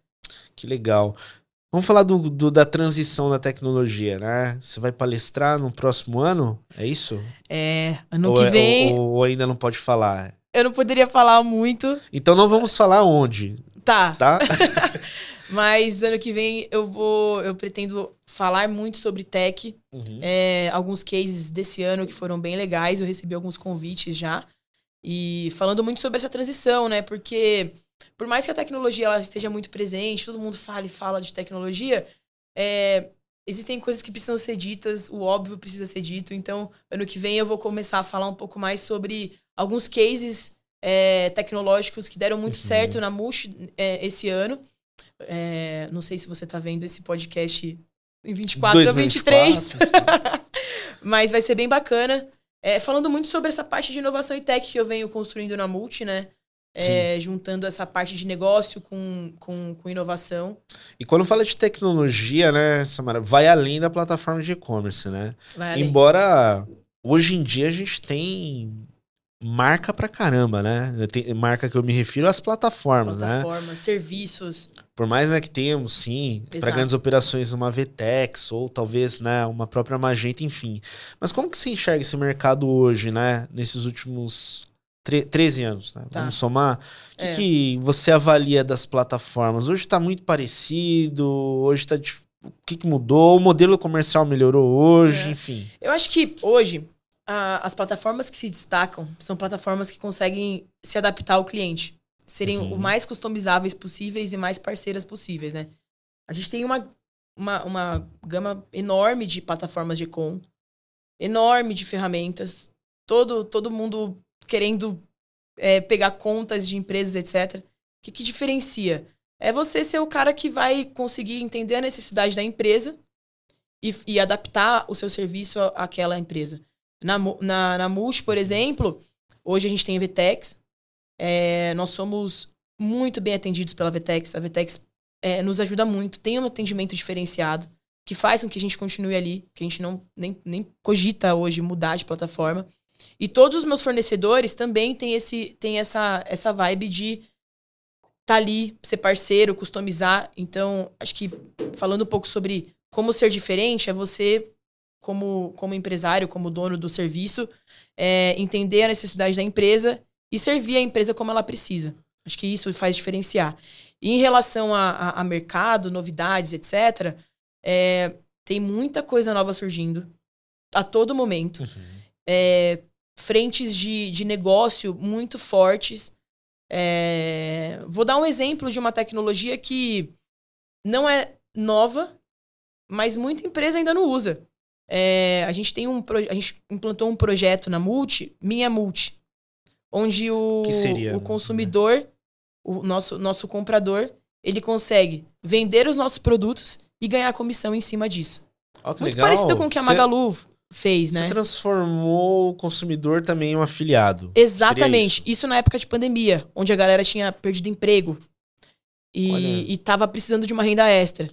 Que 0.54 0.66
legal. 0.66 1.16
Vamos 1.72 1.86
falar 1.86 2.04
do, 2.04 2.30
do, 2.30 2.52
da 2.52 2.64
transição 2.64 3.28
da 3.28 3.38
tecnologia, 3.38 4.16
né? 4.16 4.56
Você 4.60 4.78
vai 4.78 4.92
palestrar 4.92 5.58
no 5.58 5.72
próximo 5.72 6.20
ano? 6.20 6.56
É 6.78 6.86
isso? 6.86 7.20
É, 7.48 7.98
ano 8.12 8.30
ou 8.30 8.36
que 8.36 8.44
é, 8.44 8.50
vem. 8.50 8.94
Ou, 8.94 9.14
ou, 9.14 9.24
ainda 9.24 9.44
não 9.44 9.56
pode 9.56 9.76
falar? 9.76 10.32
Eu 10.54 10.64
não 10.64 10.72
poderia 10.72 11.06
falar 11.06 11.42
muito. 11.42 12.00
Então 12.12 12.34
não 12.34 12.48
vamos 12.48 12.76
falar 12.76 13.02
onde. 13.02 13.56
Tá. 13.84 14.14
Tá? 14.14 14.38
Mas 15.50 16.02
ano 16.02 16.18
que 16.18 16.32
vem 16.32 16.66
eu 16.70 16.86
vou. 16.86 17.42
Eu 17.42 17.54
pretendo 17.54 18.14
falar 18.26 18.68
muito 18.68 18.96
sobre 18.96 19.24
tech. 19.24 19.76
Uhum. 19.92 20.20
É, 20.22 20.70
alguns 20.72 21.02
cases 21.02 21.50
desse 21.50 21.82
ano 21.82 22.06
que 22.06 22.14
foram 22.14 22.40
bem 22.40 22.56
legais. 22.56 23.00
Eu 23.00 23.06
recebi 23.06 23.34
alguns 23.34 23.56
convites 23.56 24.16
já. 24.16 24.46
E 25.04 25.50
falando 25.56 25.84
muito 25.84 26.00
sobre 26.00 26.16
essa 26.16 26.30
transição, 26.30 26.88
né? 26.88 27.02
Porque 27.02 27.72
por 28.16 28.26
mais 28.26 28.44
que 28.44 28.50
a 28.50 28.54
tecnologia 28.54 29.06
ela 29.06 29.20
esteja 29.20 29.50
muito 29.50 29.70
presente, 29.70 30.24
todo 30.24 30.38
mundo 30.38 30.56
fala 30.56 30.86
e 30.86 30.88
fala 30.88 31.20
de 31.20 31.32
tecnologia, 31.32 32.06
é, 32.56 33.08
existem 33.46 33.78
coisas 33.78 34.02
que 34.02 34.10
precisam 34.10 34.38
ser 34.38 34.56
ditas, 34.56 35.08
o 35.10 35.20
óbvio 35.20 35.58
precisa 35.58 35.86
ser 35.86 36.00
dito. 36.00 36.32
Então, 36.32 36.70
ano 36.90 37.06
que 37.06 37.18
vem 37.18 37.38
eu 37.38 37.46
vou 37.46 37.58
começar 37.58 37.98
a 37.98 38.04
falar 38.04 38.28
um 38.28 38.34
pouco 38.34 38.58
mais 38.58 38.80
sobre 38.80 39.38
alguns 39.56 39.88
cases 39.88 40.52
é, 40.82 41.30
tecnológicos 41.30 42.08
que 42.08 42.18
deram 42.18 42.38
muito 42.38 42.56
uhum. 42.56 42.60
certo 42.60 43.00
na 43.00 43.10
Mush 43.10 43.48
é, 43.76 44.04
esse 44.04 44.28
ano. 44.28 44.62
É, 45.20 45.88
não 45.92 46.02
sei 46.02 46.18
se 46.18 46.28
você 46.28 46.44
está 46.44 46.58
vendo 46.58 46.84
esse 46.84 47.02
podcast 47.02 47.78
em 48.24 48.34
24 48.34 48.88
ou 48.88 48.94
23. 48.94 49.76
Mas 51.02 51.30
vai 51.30 51.42
ser 51.42 51.54
bem 51.54 51.68
bacana. 51.68 52.28
Falando 52.80 53.10
muito 53.10 53.28
sobre 53.28 53.50
essa 53.50 53.62
parte 53.62 53.92
de 53.92 53.98
inovação 53.98 54.34
e 54.34 54.40
tech 54.40 54.72
que 54.72 54.80
eu 54.80 54.86
venho 54.86 55.06
construindo 55.06 55.54
na 55.54 55.68
Multi, 55.68 56.02
né? 56.02 56.28
É, 56.74 57.20
juntando 57.20 57.66
essa 57.66 57.86
parte 57.86 58.16
de 58.16 58.26
negócio 58.26 58.80
com, 58.80 59.32
com, 59.38 59.76
com, 59.76 59.88
inovação. 59.88 60.56
E 60.98 61.04
quando 61.04 61.24
fala 61.24 61.44
de 61.44 61.56
tecnologia, 61.56 62.50
né, 62.50 62.84
Samara, 62.84 63.20
vai 63.20 63.46
além 63.46 63.78
da 63.78 63.88
plataforma 63.88 64.42
de 64.42 64.52
e-commerce, 64.52 65.08
né? 65.08 65.34
Embora 65.76 66.66
hoje 67.00 67.36
em 67.36 67.44
dia 67.44 67.68
a 67.68 67.72
gente 67.72 68.02
tem 68.02 68.72
marca 69.46 69.92
pra 69.92 70.08
caramba, 70.08 70.62
né? 70.62 70.94
Tenho, 71.12 71.36
marca 71.36 71.68
que 71.68 71.76
eu 71.76 71.82
me 71.82 71.92
refiro 71.92 72.26
às 72.26 72.40
plataformas, 72.40 73.18
plataformas 73.18 73.36
né? 73.36 73.42
Plataformas, 73.42 73.78
serviços. 73.78 74.70
Por 74.96 75.06
mais 75.06 75.30
né, 75.30 75.40
que 75.40 75.50
tenhamos, 75.50 75.92
sim, 75.92 76.44
para 76.60 76.70
grandes 76.70 76.94
operações 76.94 77.52
uma 77.52 77.70
VTEX 77.70 78.50
ou 78.50 78.70
talvez 78.70 79.20
né, 79.20 79.44
uma 79.44 79.66
própria 79.66 79.98
Magenta, 79.98 80.42
enfim. 80.44 80.80
Mas 81.20 81.30
como 81.30 81.50
que 81.50 81.58
você 81.58 81.70
enxerga 81.70 82.00
esse 82.00 82.16
mercado 82.16 82.66
hoje, 82.66 83.10
né? 83.10 83.46
Nesses 83.52 83.84
últimos 83.84 84.64
13 85.04 85.62
anos, 85.64 85.94
né? 85.94 86.06
Tá. 86.10 86.20
Vamos 86.20 86.34
somar. 86.34 86.80
O 87.12 87.16
que, 87.18 87.24
é. 87.24 87.36
que, 87.36 87.78
você 87.82 88.10
avalia 88.10 88.64
das 88.64 88.86
plataformas? 88.86 89.68
Hoje 89.68 89.82
está 89.82 90.00
muito 90.00 90.22
parecido, 90.22 91.28
hoje 91.28 91.82
está... 91.82 91.96
O 92.42 92.52
que, 92.66 92.76
que 92.76 92.86
mudou? 92.86 93.36
O 93.36 93.40
modelo 93.40 93.78
comercial 93.78 94.24
melhorou 94.24 94.70
hoje, 94.70 95.28
é. 95.28 95.30
enfim. 95.30 95.66
Eu 95.80 95.92
acho 95.92 96.10
que 96.10 96.36
hoje 96.42 96.88
a, 97.26 97.66
as 97.66 97.74
plataformas 97.74 98.28
que 98.28 98.36
se 98.36 98.50
destacam 98.50 99.08
são 99.18 99.36
plataformas 99.36 99.90
que 99.90 99.98
conseguem 99.98 100.66
se 100.84 100.98
adaptar 100.98 101.34
ao 101.34 101.44
cliente. 101.44 101.96
Serem 102.26 102.58
uhum. 102.58 102.74
o 102.74 102.78
mais 102.78 103.04
customizáveis 103.04 103.74
possíveis 103.74 104.32
e 104.32 104.36
mais 104.36 104.58
parceiras 104.58 105.04
possíveis, 105.04 105.52
né? 105.52 105.68
A 106.28 106.32
gente 106.32 106.48
tem 106.48 106.64
uma, 106.64 106.88
uma, 107.36 107.64
uma 107.64 108.08
gama 108.26 108.66
enorme 108.72 109.26
de 109.26 109.42
plataformas 109.42 109.98
de 109.98 110.06
com, 110.06 110.40
enorme 111.20 111.74
de 111.74 111.84
ferramentas, 111.84 112.70
todo, 113.06 113.44
todo 113.44 113.70
mundo 113.70 114.18
querendo 114.46 115.02
é, 115.56 115.80
pegar 115.80 116.12
contas 116.12 116.68
de 116.68 116.76
empresas, 116.76 117.14
etc. 117.14 117.60
O 117.60 117.64
que, 118.02 118.12
que 118.12 118.22
diferencia? 118.22 119.06
É 119.40 119.52
você 119.52 119.84
ser 119.84 119.98
o 119.98 120.06
cara 120.06 120.32
que 120.32 120.48
vai 120.48 120.84
conseguir 120.84 121.40
entender 121.42 121.76
a 121.76 121.80
necessidade 121.80 122.34
da 122.34 122.42
empresa 122.42 122.98
e, 123.82 123.94
e 124.06 124.20
adaptar 124.20 124.86
o 124.88 124.94
seu 124.94 125.10
serviço 125.10 125.60
àquela 125.74 126.18
empresa. 126.18 126.60
Na, 127.02 127.18
na, 127.18 127.78
na 127.78 127.88
Multi, 127.88 128.22
por 128.22 128.38
exemplo, 128.38 129.00
hoje 129.44 129.66
a 129.66 129.70
gente 129.70 129.84
tem 129.84 129.96
a 129.96 130.00
VTEX. 130.00 130.58
É, 131.18 131.74
nós 131.74 131.90
somos 131.90 132.48
muito 132.80 133.20
bem 133.20 133.34
atendidos 133.34 133.74
pela 133.74 133.90
VTEX. 133.90 134.34
A 134.34 134.40
VTEX 134.40 134.80
é, 135.22 135.42
nos 135.42 135.60
ajuda 135.60 135.84
muito, 135.84 136.20
tem 136.20 136.38
um 136.38 136.46
atendimento 136.46 136.94
diferenciado, 136.94 137.68
que 138.06 138.14
faz 138.14 138.42
com 138.42 138.48
que 138.48 138.58
a 138.58 138.60
gente 138.60 138.78
continue 138.78 139.14
ali, 139.14 139.48
que 139.54 139.64
a 139.64 139.66
gente 139.66 139.80
não 139.80 140.02
nem, 140.16 140.36
nem 140.44 140.66
cogita 140.82 141.34
hoje 141.34 141.60
mudar 141.60 141.96
de 141.96 142.04
plataforma. 142.04 142.66
E 143.18 143.28
todos 143.28 143.58
os 143.58 143.64
meus 143.64 143.82
fornecedores 143.82 144.54
também 144.54 144.94
têm, 144.94 145.14
esse, 145.14 145.56
têm 145.60 145.78
essa, 145.78 146.24
essa 146.26 146.52
vibe 146.52 146.88
de 146.88 147.12
estar 147.12 147.28
tá 148.26 148.34
ali, 148.36 148.76
ser 148.82 148.98
parceiro, 148.98 149.54
customizar. 149.54 150.30
Então, 150.36 150.90
acho 150.98 151.14
que 151.14 151.30
falando 151.76 152.02
um 152.02 152.06
pouco 152.06 152.26
sobre 152.28 152.74
como 152.90 153.12
ser 153.12 153.28
diferente, 153.28 153.90
é 153.90 153.92
você 153.92 154.48
como, 155.02 155.52
como 155.56 155.74
empresário, 155.74 156.26
como 156.26 156.50
dono 156.50 156.78
do 156.78 156.88
serviço, 156.88 157.48
é, 157.96 158.34
entender 158.38 158.84
a 158.84 158.88
necessidade 158.88 159.36
da 159.36 159.42
empresa 159.42 160.02
e 160.32 160.38
servir 160.38 160.76
a 160.76 160.80
empresa 160.80 161.12
como 161.12 161.30
ela 161.30 161.42
precisa. 161.42 161.94
Acho 162.26 162.38
que 162.38 162.46
isso 162.46 162.72
faz 162.72 162.96
diferenciar. 162.96 163.56
E 164.00 164.12
em 164.12 164.18
relação 164.18 164.74
a, 164.74 164.90
a, 164.90 165.20
a 165.20 165.24
mercado, 165.24 165.90
novidades, 165.90 166.52
etc., 166.52 167.16
é, 167.62 168.14
tem 168.44 168.60
muita 168.60 169.02
coisa 169.02 169.32
nova 169.34 169.52
surgindo 169.52 170.06
a 170.74 170.82
todo 170.82 171.14
momento. 171.14 171.60
Uhum. 171.60 172.03
É, 172.28 172.82
frentes 173.18 173.74
de, 173.74 174.10
de 174.10 174.24
negócio 174.24 174.94
muito 174.94 175.38
fortes. 175.38 176.12
É, 176.70 177.80
vou 177.86 178.04
dar 178.04 178.16
um 178.16 178.26
exemplo 178.26 178.70
de 178.70 178.78
uma 178.78 178.92
tecnologia 178.92 179.56
que 179.56 180.12
não 180.84 181.08
é 181.08 181.34
nova, 181.54 182.16
mas 182.90 183.16
muita 183.16 183.46
empresa 183.46 183.78
ainda 183.78 183.94
não 183.94 184.04
usa. 184.04 184.46
É, 184.88 185.44
a 185.46 185.52
gente 185.52 185.72
tem 185.72 185.88
um 185.88 186.04
a 186.28 186.34
gente 186.34 186.62
implantou 186.70 187.08
um 187.08 187.16
projeto 187.16 187.70
na 187.70 187.78
Multi, 187.78 188.36
Minha 188.40 188.68
Multi, 188.68 189.18
onde 189.90 190.30
o, 190.30 190.64
seria, 190.70 191.12
o 191.12 191.20
né? 191.20 191.24
consumidor, 191.24 192.00
né? 192.00 192.06
o 192.62 192.82
nosso, 192.82 193.18
nosso 193.18 193.48
comprador, 193.48 194.10
ele 194.42 194.60
consegue 194.60 195.24
vender 195.42 195.88
os 195.88 195.96
nossos 195.96 196.18
produtos 196.18 196.78
e 197.00 197.08
ganhar 197.08 197.32
comissão 197.32 197.74
em 197.74 197.80
cima 197.80 198.08
disso. 198.08 198.42
Oh, 198.82 198.88
Muito 198.88 199.04
legal. 199.04 199.26
parecido 199.26 199.56
com 199.56 199.66
o 199.66 199.70
que 199.70 199.78
a 199.78 199.82
Magalu 199.82 200.34
Cê, 200.34 200.53
fez, 200.74 201.12
né? 201.12 201.22
Você 201.22 201.28
transformou 201.28 202.50
o 202.50 202.54
consumidor 202.54 203.22
também 203.22 203.52
em 203.52 203.56
um 203.56 203.62
afiliado. 203.62 204.32
Exatamente. 204.34 205.20
Isso? 205.20 205.30
isso? 205.30 205.46
na 205.46 205.58
época 205.58 205.78
de 205.78 205.86
pandemia, 205.86 206.46
onde 206.54 206.72
a 206.72 206.76
galera 206.76 207.04
tinha 207.04 207.30
perdido 207.30 207.68
emprego 207.68 208.18
e, 209.14 209.72
e 209.72 209.78
tava 209.78 210.08
precisando 210.08 210.46
de 210.46 210.52
uma 210.52 210.64
renda 210.64 210.88
extra. 210.88 211.30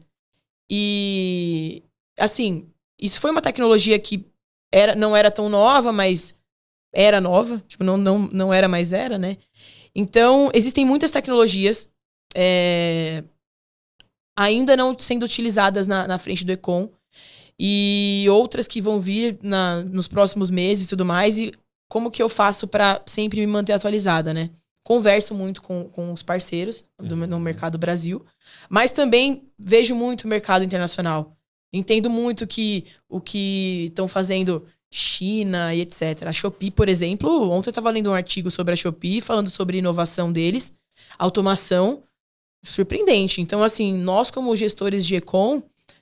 E 0.69 1.81
assim, 2.19 2.67
isso 3.01 3.19
foi 3.19 3.31
uma 3.31 3.41
tecnologia 3.41 3.97
que 3.97 4.23
era, 4.71 4.93
não 4.95 5.17
era 5.17 5.31
tão 5.31 5.49
nova, 5.49 5.91
mas 5.91 6.35
era 6.93 7.19
nova. 7.19 7.61
Tipo, 7.67 7.83
não, 7.83 7.97
não, 7.97 8.19
não 8.19 8.53
era, 8.53 8.67
mas 8.67 8.93
era, 8.93 9.17
né? 9.17 9.37
Então, 9.95 10.51
existem 10.53 10.85
muitas 10.85 11.09
tecnologias 11.09 11.89
é, 12.35 13.23
ainda 14.37 14.77
não 14.77 14.95
sendo 14.97 15.23
utilizadas 15.23 15.87
na, 15.87 16.07
na 16.07 16.19
frente 16.19 16.45
do 16.45 16.51
Econ. 16.51 16.89
E 17.63 18.25
outras 18.27 18.67
que 18.67 18.81
vão 18.81 18.99
vir 18.99 19.37
na, 19.43 19.83
nos 19.83 20.07
próximos 20.07 20.49
meses 20.49 20.85
e 20.85 20.89
tudo 20.89 21.05
mais. 21.05 21.37
E 21.37 21.53
como 21.87 22.09
que 22.09 22.23
eu 22.23 22.27
faço 22.27 22.67
para 22.67 23.01
sempre 23.05 23.39
me 23.39 23.45
manter 23.45 23.73
atualizada, 23.73 24.33
né? 24.33 24.49
Converso 24.83 25.35
muito 25.35 25.61
com, 25.61 25.83
com 25.89 26.11
os 26.11 26.23
parceiros 26.23 26.83
do, 26.97 27.15
no 27.15 27.35
uhum. 27.35 27.39
mercado 27.39 27.77
Brasil, 27.77 28.25
mas 28.67 28.91
também 28.91 29.43
vejo 29.59 29.93
muito 29.93 30.23
o 30.23 30.27
mercado 30.27 30.63
internacional. 30.63 31.37
Entendo 31.71 32.09
muito 32.09 32.47
que 32.47 32.85
o 33.07 33.21
que 33.21 33.85
estão 33.89 34.07
fazendo 34.07 34.65
China 34.91 35.73
e 35.73 35.81
etc. 35.81 36.23
A 36.25 36.33
Shopee, 36.33 36.71
por 36.71 36.89
exemplo, 36.89 37.49
ontem 37.51 37.69
eu 37.69 37.71
estava 37.71 37.91
lendo 37.91 38.09
um 38.09 38.15
artigo 38.15 38.49
sobre 38.49 38.73
a 38.73 38.75
Shopee, 38.75 39.21
falando 39.21 39.49
sobre 39.49 39.77
inovação 39.77 40.31
deles, 40.31 40.73
automação, 41.17 42.03
surpreendente. 42.63 43.39
Então, 43.39 43.63
assim, 43.63 43.95
nós 43.97 44.31
como 44.31 44.55
gestores 44.55 45.05
de 45.05 45.15
Econ, 45.15 45.61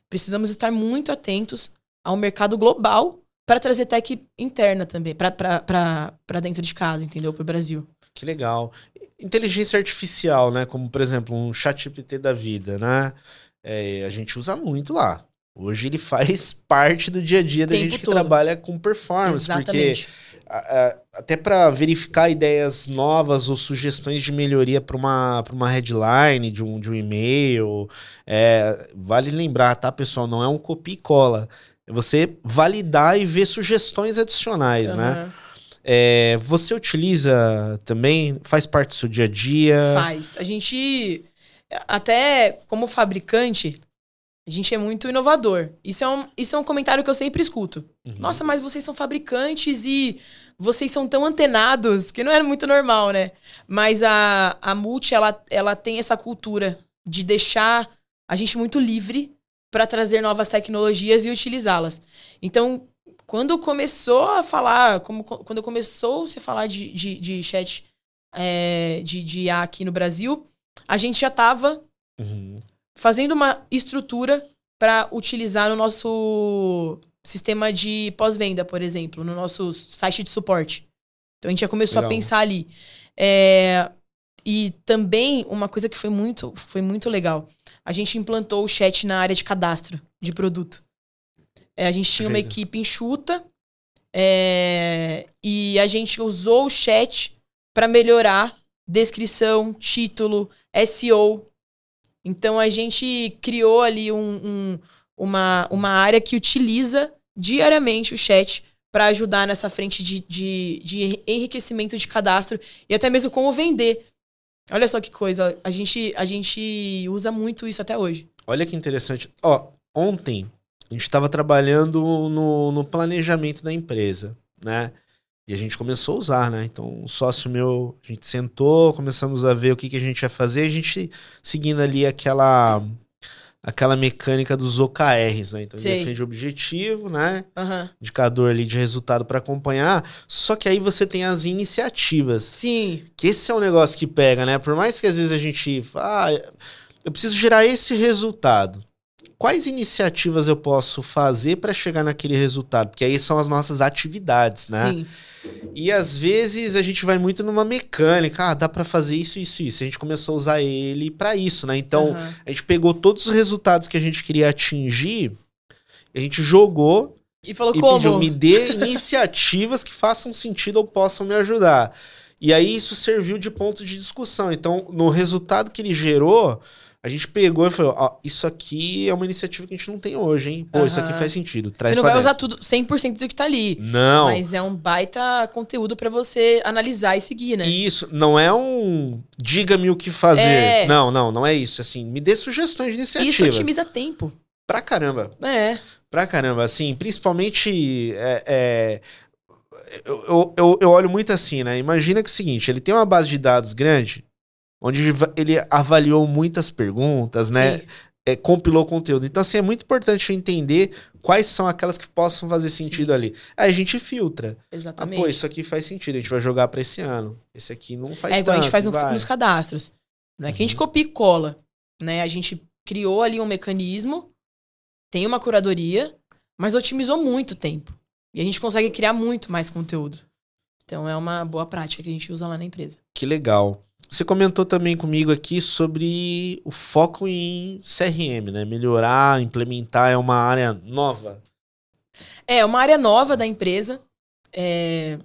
precisamos 0.10 0.50
estar 0.50 0.72
muito 0.72 1.12
atentos 1.12 1.72
ao 2.04 2.18
mercado 2.18 2.58
global 2.58 3.20
para 3.46 3.60
trazer 3.60 3.86
tech 3.86 4.22
interna 4.38 4.86
também, 4.86 5.16
para 5.16 6.40
dentro 6.42 6.62
de 6.62 6.74
casa, 6.74 7.04
entendeu? 7.04 7.34
Para 7.34 7.42
o 7.42 7.46
Brasil. 7.46 7.88
Que 8.14 8.26
legal. 8.26 8.72
Inteligência 9.20 9.78
artificial, 9.78 10.52
né? 10.52 10.66
Como, 10.66 10.90
por 10.90 11.02
exemplo, 11.02 11.36
um 11.36 11.54
chat 11.54 11.84
GPT 11.84 12.20
da 12.20 12.34
vida, 12.34 12.78
né? 12.78 13.14
É, 13.64 14.04
a 14.06 14.10
gente 14.10 14.38
usa 14.38 14.56
muito 14.56 14.94
lá. 14.94 15.24
Hoje 15.56 15.88
ele 15.88 15.98
faz 16.00 16.54
parte 16.54 17.10
do 17.10 17.22
dia 17.22 17.40
a 17.40 17.44
dia 17.44 17.66
da 17.66 17.72
Tempo 17.72 17.84
gente 17.86 18.00
que 18.00 18.06
todo. 18.06 18.14
trabalha 18.14 18.56
com 18.56 18.78
performance, 18.78 19.44
Exatamente. 19.46 20.06
porque 20.06 20.29
até 21.14 21.38
para 21.38 21.70
verificar 21.70 22.30
ideias 22.30 22.88
novas 22.88 23.50
ou 23.50 23.56
sugestões 23.56 24.22
de 24.22 24.32
melhoria 24.32 24.82
para 24.82 24.98
uma, 24.98 25.44
uma 25.52 25.70
headline 25.70 26.52
de 26.52 26.64
um, 26.64 26.80
de 26.80 26.90
um 26.90 26.96
e-mail, 26.96 27.88
é, 28.26 28.90
vale 28.96 29.30
lembrar, 29.30 29.76
tá, 29.76 29.92
pessoal? 29.92 30.26
Não 30.26 30.44
é 30.44 30.48
um 30.48 30.58
copia 30.58 30.96
e 30.96 30.98
cola. 30.98 31.48
É 31.88 31.94
você 31.94 32.30
validar 32.44 33.20
e 33.20 33.26
ver 33.26 33.46
sugestões 33.46 34.18
adicionais, 34.18 34.92
uhum. 34.92 34.98
né? 34.98 35.32
É, 35.84 36.38
você 36.42 36.74
utiliza 36.74 37.80
também? 37.86 38.40
Faz 38.44 38.66
parte 38.66 38.90
do 38.90 38.96
seu 38.96 39.10
dia 39.10 39.26
a 39.26 39.28
dia? 39.28 39.78
Faz. 39.94 40.36
A 40.38 40.44
gente, 40.44 41.24
até 41.88 42.60
como 42.68 42.86
fabricante, 42.86 43.80
a 44.50 44.52
gente 44.52 44.74
é 44.74 44.78
muito 44.78 45.08
inovador. 45.08 45.70
Isso 45.84 46.04
é 46.04 46.10
um, 46.10 46.28
isso 46.36 46.56
é 46.56 46.60
um 46.60 46.64
comentário 46.64 47.04
que 47.04 47.10
eu 47.10 47.14
sempre 47.14 47.40
escuto. 47.40 47.88
Uhum. 48.04 48.16
Nossa, 48.18 48.44
mas 48.44 48.60
vocês 48.60 48.84
são 48.84 48.96
fabricantes 48.96 49.86
e 49.86 50.20
vocês 50.58 50.90
são 50.90 51.08
tão 51.08 51.24
antenados, 51.24 52.12
que 52.12 52.24
não 52.24 52.32
é 52.32 52.42
muito 52.42 52.66
normal, 52.66 53.12
né? 53.12 53.32
Mas 53.68 54.02
a, 54.02 54.58
a 54.60 54.74
Multi, 54.74 55.14
ela, 55.14 55.40
ela 55.52 55.76
tem 55.76 56.00
essa 56.00 56.18
cultura 56.18 56.80
de 57.06 57.24
deixar 57.24 57.88
a 58.28 58.36
gente 58.36 58.58
muito 58.58 58.80
livre 58.80 59.32
para 59.72 59.86
trazer 59.86 60.20
novas 60.20 60.50
tecnologias 60.50 61.28
e 61.28 61.30
utilizá-las. 61.30 62.02
Então, 62.42 62.88
quando 63.28 63.60
começou 63.60 64.24
a 64.24 64.42
falar, 64.42 65.00
como, 65.02 65.24
quando 65.24 65.62
começou 65.62 66.26
-se 66.26 66.40
a 66.40 66.42
falar 66.42 66.66
de, 66.66 66.92
de, 66.92 67.16
de 67.20 67.44
chat 67.44 67.86
é, 68.34 69.02
de, 69.04 69.24
de 69.24 69.42
IA 69.42 69.62
aqui 69.62 69.86
no 69.86 69.92
Brasil, 69.92 70.48
a 70.88 70.98
gente 70.98 71.20
já 71.20 71.28
estava 71.28 71.84
uhum. 72.20 72.56
Fazendo 73.00 73.32
uma 73.32 73.66
estrutura 73.72 74.46
para 74.78 75.08
utilizar 75.12 75.70
no 75.70 75.76
nosso 75.76 77.00
sistema 77.26 77.72
de 77.72 78.14
pós-venda, 78.18 78.66
por 78.66 78.82
exemplo, 78.82 79.24
no 79.24 79.34
nosso 79.34 79.72
site 79.74 80.22
de 80.24 80.30
suporte. 80.30 80.88
Então 81.38 81.50
a 81.50 81.52
gente 81.52 81.62
já 81.62 81.68
começou 81.68 82.02
legal. 82.02 82.12
a 82.12 82.14
pensar 82.14 82.40
ali. 82.40 82.68
É, 83.18 83.90
e 84.46 84.72
também 84.86 85.46
uma 85.50 85.70
coisa 85.70 85.88
que 85.88 85.98
foi 85.98 86.10
muito, 86.10 86.54
foi 86.56 86.82
muito 86.82 87.10
legal. 87.10 87.48
A 87.86 87.94
gente 87.94 88.18
implantou 88.18 88.64
o 88.64 88.68
chat 88.68 89.08
na 89.08 89.20
área 89.20 89.36
de 89.36 89.44
cadastro 89.44 90.02
de 90.22 90.34
produto. 90.34 90.84
É, 91.78 91.88
a 91.88 91.92
gente 91.92 92.12
tinha 92.12 92.28
uma 92.28 92.40
equipe 92.40 92.80
enxuta 92.80 93.44
é, 94.14 95.28
e 95.42 95.80
a 95.80 95.88
gente 95.88 96.22
usou 96.22 96.66
o 96.66 96.70
chat 96.70 97.34
para 97.74 97.88
melhorar 97.88 98.58
descrição, 98.88 99.74
título, 99.74 100.50
SEO. 100.86 101.49
Então 102.24 102.60
a 102.60 102.70
gente 102.70 103.38
criou 103.42 103.82
ali 103.82 104.12
um, 104.12 104.18
um, 104.18 104.80
uma, 105.18 105.68
uma 105.72 105.90
área 105.90 106.20
que 106.20 106.36
utiliza 106.36 107.12
diariamente 107.36 108.14
o 108.14 108.18
chat 108.18 108.64
para 108.92 109.06
ajudar 109.08 109.48
nessa 109.48 109.70
frente 109.70 110.04
de, 110.04 110.20
de, 110.22 110.82
de 110.84 111.20
enriquecimento 111.28 111.98
de 111.98 112.08
cadastro 112.08 112.60
e 112.88 112.94
até 112.94 113.10
mesmo 113.10 113.30
como 113.32 113.52
vender. 113.52 114.06
Olha 114.72 114.88
só 114.88 115.00
que 115.00 115.10
coisa, 115.10 115.58
a 115.64 115.72
gente, 115.72 116.14
a 116.16 116.26
gente 116.26 117.08
usa 117.10 117.32
muito 117.32 117.68
isso 117.68 117.82
até 117.82 117.98
hoje. 117.98 118.28
Olha 118.46 118.66
que 118.66 118.76
interessante. 118.76 119.30
Ó, 119.42 119.68
ontem 119.96 120.50
a 120.90 120.94
gente 120.94 121.04
estava 121.04 121.30
trabalhando 121.30 122.02
no, 122.30 122.72
no 122.72 122.84
planejamento 122.84 123.64
da 123.64 123.72
empresa, 123.72 124.36
né? 124.64 124.92
E 125.50 125.54
a 125.54 125.58
gente 125.58 125.76
começou 125.76 126.14
a 126.14 126.20
usar, 126.20 126.52
né? 126.52 126.64
Então, 126.64 127.02
um 127.02 127.08
sócio 127.08 127.50
meu, 127.50 127.98
a 128.04 128.08
gente 128.08 128.24
sentou, 128.24 128.94
começamos 128.94 129.44
a 129.44 129.52
ver 129.52 129.72
o 129.72 129.76
que, 129.76 129.90
que 129.90 129.98
a 129.98 130.00
gente 130.00 130.22
ia 130.22 130.30
fazer, 130.30 130.62
a 130.62 130.70
gente 130.70 131.10
seguindo 131.42 131.82
ali 131.82 132.06
aquela 132.06 132.84
aquela 133.64 133.96
mecânica 133.96 134.56
dos 134.56 134.80
OKRs, 134.80 135.54
né? 135.54 135.64
Então, 135.64 135.80
Sei. 135.80 136.02
defende 136.02 136.22
o 136.22 136.24
objetivo, 136.24 137.10
né? 137.10 137.44
Uhum. 137.58 137.90
Indicador 138.00 138.52
ali 138.52 138.64
de 138.64 138.78
resultado 138.78 139.26
para 139.26 139.40
acompanhar. 139.40 140.08
Só 140.28 140.56
que 140.56 140.70
aí 140.70 140.80
você 140.80 141.04
tem 141.04 141.26
as 141.26 141.46
iniciativas. 141.46 142.44
Sim. 142.44 143.06
Que 143.18 143.30
esse 143.30 143.50
é 143.50 143.56
um 143.56 143.60
negócio 143.60 143.98
que 143.98 144.06
pega, 144.06 144.46
né? 144.46 144.60
Por 144.60 144.76
mais 144.76 145.02
que 145.02 145.08
às 145.08 145.18
vezes 145.18 145.32
a 145.32 145.40
gente... 145.40 145.84
Ah, 145.96 146.28
eu 147.04 147.12
preciso 147.12 147.36
gerar 147.36 147.66
esse 147.66 147.96
resultado 147.96 148.88
quais 149.40 149.66
iniciativas 149.66 150.50
eu 150.50 150.58
posso 150.58 151.02
fazer 151.02 151.56
para 151.56 151.74
chegar 151.74 152.04
naquele 152.04 152.36
resultado? 152.36 152.90
Porque 152.90 153.06
aí 153.06 153.18
são 153.18 153.40
as 153.40 153.48
nossas 153.48 153.80
atividades, 153.80 154.68
né? 154.68 154.92
Sim. 154.92 155.06
E 155.74 155.90
às 155.90 156.18
vezes 156.18 156.76
a 156.76 156.82
gente 156.82 157.06
vai 157.06 157.18
muito 157.18 157.42
numa 157.42 157.64
mecânica, 157.64 158.50
ah, 158.50 158.54
dá 158.54 158.68
para 158.68 158.84
fazer 158.84 159.16
isso, 159.16 159.40
isso, 159.40 159.64
isso. 159.64 159.84
A 159.84 159.86
gente 159.86 159.98
começou 159.98 160.36
a 160.36 160.38
usar 160.38 160.62
ele 160.62 161.10
para 161.10 161.38
isso, 161.38 161.66
né? 161.66 161.78
Então, 161.78 162.10
uhum. 162.10 162.34
a 162.46 162.52
gente 162.52 162.64
pegou 162.64 162.94
todos 162.94 163.26
os 163.26 163.34
resultados 163.34 163.88
que 163.88 163.96
a 163.96 164.02
gente 164.02 164.22
queria 164.26 164.50
atingir, 164.50 165.32
a 166.14 166.20
gente 166.20 166.44
jogou 166.44 167.18
e 167.48 167.54
falou 167.54 167.74
e 167.74 167.80
como? 167.80 167.96
Pediu, 167.96 168.20
me 168.20 168.30
dê 168.30 168.74
iniciativas 168.74 169.86
que 169.86 169.94
façam 169.94 170.34
sentido 170.34 170.76
ou 170.76 170.86
possam 170.86 171.26
me 171.26 171.34
ajudar. 171.36 171.96
E 172.42 172.54
aí 172.54 172.76
isso 172.76 172.94
serviu 172.94 173.38
de 173.38 173.50
ponto 173.50 173.86
de 173.86 173.98
discussão. 173.98 174.52
Então, 174.52 174.88
no 174.92 175.08
resultado 175.08 175.72
que 175.72 175.82
ele 175.82 175.94
gerou, 175.94 176.62
a 177.02 177.08
gente 177.08 177.30
pegou 177.30 177.66
e 177.66 177.72
falou, 177.72 177.96
ó, 177.98 178.18
isso 178.24 178.46
aqui 178.46 179.08
é 179.08 179.14
uma 179.14 179.24
iniciativa 179.24 179.66
que 179.66 179.74
a 179.74 179.78
gente 179.78 179.90
não 179.90 179.98
tem 179.98 180.18
hoje, 180.18 180.52
hein? 180.52 180.68
Pô, 180.70 180.80
uhum. 180.80 180.86
isso 180.86 181.00
aqui 181.00 181.14
faz 181.14 181.32
sentido. 181.32 181.72
Traz 181.72 181.94
você 181.94 181.96
não 181.96 182.04
vai 182.04 182.12
dentro. 182.12 182.28
usar 182.28 182.36
tudo 182.36 182.58
100% 182.58 183.18
do 183.18 183.28
que 183.28 183.36
tá 183.36 183.46
ali. 183.46 183.78
Não. 183.80 184.26
Mas 184.26 184.54
é 184.54 184.62
um 184.62 184.76
baita 184.76 185.50
conteúdo 185.54 185.96
para 185.96 186.10
você 186.10 186.62
analisar 186.66 187.16
e 187.16 187.22
seguir, 187.22 187.56
né? 187.56 187.66
Isso, 187.66 188.10
não 188.12 188.38
é 188.38 188.54
um 188.54 189.22
diga-me 189.42 189.90
o 189.90 189.96
que 189.96 190.12
fazer. 190.12 190.42
É. 190.42 190.86
Não, 190.88 191.10
não, 191.10 191.32
não 191.32 191.46
é 191.48 191.54
isso. 191.54 191.80
Assim, 191.80 192.06
me 192.06 192.20
dê 192.20 192.36
sugestões 192.36 192.92
de 192.92 192.98
iniciativas. 192.98 193.34
Isso 193.34 193.46
otimiza 193.46 193.86
tempo. 193.86 194.34
Pra 194.68 194.82
caramba. 194.82 195.32
É. 195.42 195.80
Pra 196.12 196.28
caramba, 196.28 196.64
assim, 196.64 196.94
principalmente 196.96 198.14
é, 198.16 198.44
é 198.46 199.02
eu, 200.06 200.54
eu, 200.58 200.78
eu, 200.82 200.90
olho 200.90 201.10
muito 201.10 201.32
assim, 201.32 201.64
né? 201.64 201.78
Imagina 201.78 202.22
que 202.22 202.28
é 202.28 202.32
o 202.32 202.34
seguinte, 202.34 202.70
ele 202.70 202.80
tem 202.80 202.94
uma 202.94 203.06
base 203.06 203.28
de 203.28 203.38
dados 203.38 203.74
grande, 203.74 204.24
onde 204.82 205.02
ele 205.36 205.56
avaliou 205.70 206.26
muitas 206.28 206.72
perguntas, 206.72 207.50
né? 207.50 207.84
É, 208.26 208.36
compilou 208.36 208.86
conteúdo. 208.86 209.26
Então, 209.26 209.42
assim, 209.42 209.58
é 209.58 209.62
muito 209.62 209.84
importante 209.84 210.32
entender 210.32 210.92
quais 211.22 211.48
são 211.48 211.68
aquelas 211.68 211.98
que 211.98 212.08
possam 212.08 212.48
fazer 212.48 212.70
sentido 212.70 213.08
Sim. 213.08 213.14
ali. 213.14 213.36
Aí 213.58 213.70
a 213.70 213.74
gente 213.74 214.00
filtra. 214.00 214.58
Exatamente. 214.72 215.20
Ah, 215.20 215.24
pô, 215.24 215.28
isso 215.28 215.46
aqui 215.46 215.64
faz 215.64 215.86
sentido, 215.86 216.16
a 216.16 216.20
gente 216.20 216.30
vai 216.30 216.40
jogar 216.40 216.68
para 216.68 216.82
esse 216.82 217.02
ano. 217.02 217.40
Esse 217.54 217.74
aqui 217.74 217.98
não 217.98 218.16
faz 218.16 218.36
É 218.36 218.40
igual 218.40 218.56
tanto, 218.56 218.60
a 218.60 218.62
gente 218.62 218.72
faz 218.72 218.86
nos, 218.86 219.04
nos 219.12 219.26
cadastros. 219.26 219.92
Né? 220.40 220.50
Uhum. 220.50 220.54
Que 220.54 220.64
a 220.64 220.68
gente 220.68 220.76
uhum. 220.76 220.80
copia 220.80 221.04
e 221.04 221.08
cola. 221.08 221.60
Né? 222.02 222.22
A 222.22 222.28
gente 222.28 222.62
criou 222.86 223.22
ali 223.22 223.40
um 223.40 223.46
mecanismo, 223.46 224.32
tem 225.12 225.26
uma 225.26 225.40
curadoria, 225.40 226.16
mas 226.60 226.76
otimizou 226.76 227.24
muito 227.24 227.56
tempo. 227.56 227.98
E 228.34 228.42
a 228.42 228.44
gente 228.44 228.62
consegue 228.62 228.90
criar 228.90 229.14
muito 229.14 229.52
mais 229.52 229.70
conteúdo. 229.70 230.20
Então 230.84 231.08
é 231.08 231.16
uma 231.16 231.46
boa 231.46 231.66
prática 231.66 232.04
que 232.04 232.10
a 232.10 232.12
gente 232.12 232.32
usa 232.32 232.48
lá 232.48 232.58
na 232.58 232.64
empresa. 232.64 232.98
Que 233.16 233.26
legal. 233.26 233.84
Você 234.10 234.26
comentou 234.26 234.66
também 234.66 234.98
comigo 234.98 235.32
aqui 235.32 235.62
sobre 235.62 236.60
o 236.66 236.72
foco 236.72 237.28
em 237.28 237.80
CRM, 237.84 238.52
né? 238.52 238.66
Melhorar, 238.66 239.40
implementar 239.40 240.12
é 240.12 240.18
uma 240.18 240.36
área 240.36 240.74
nova. 240.74 241.40
É, 242.48 242.66
uma 242.66 242.82
área 242.82 242.98
nova 242.98 243.38
da 243.38 243.46
empresa. 243.46 244.02
É... 244.52 245.20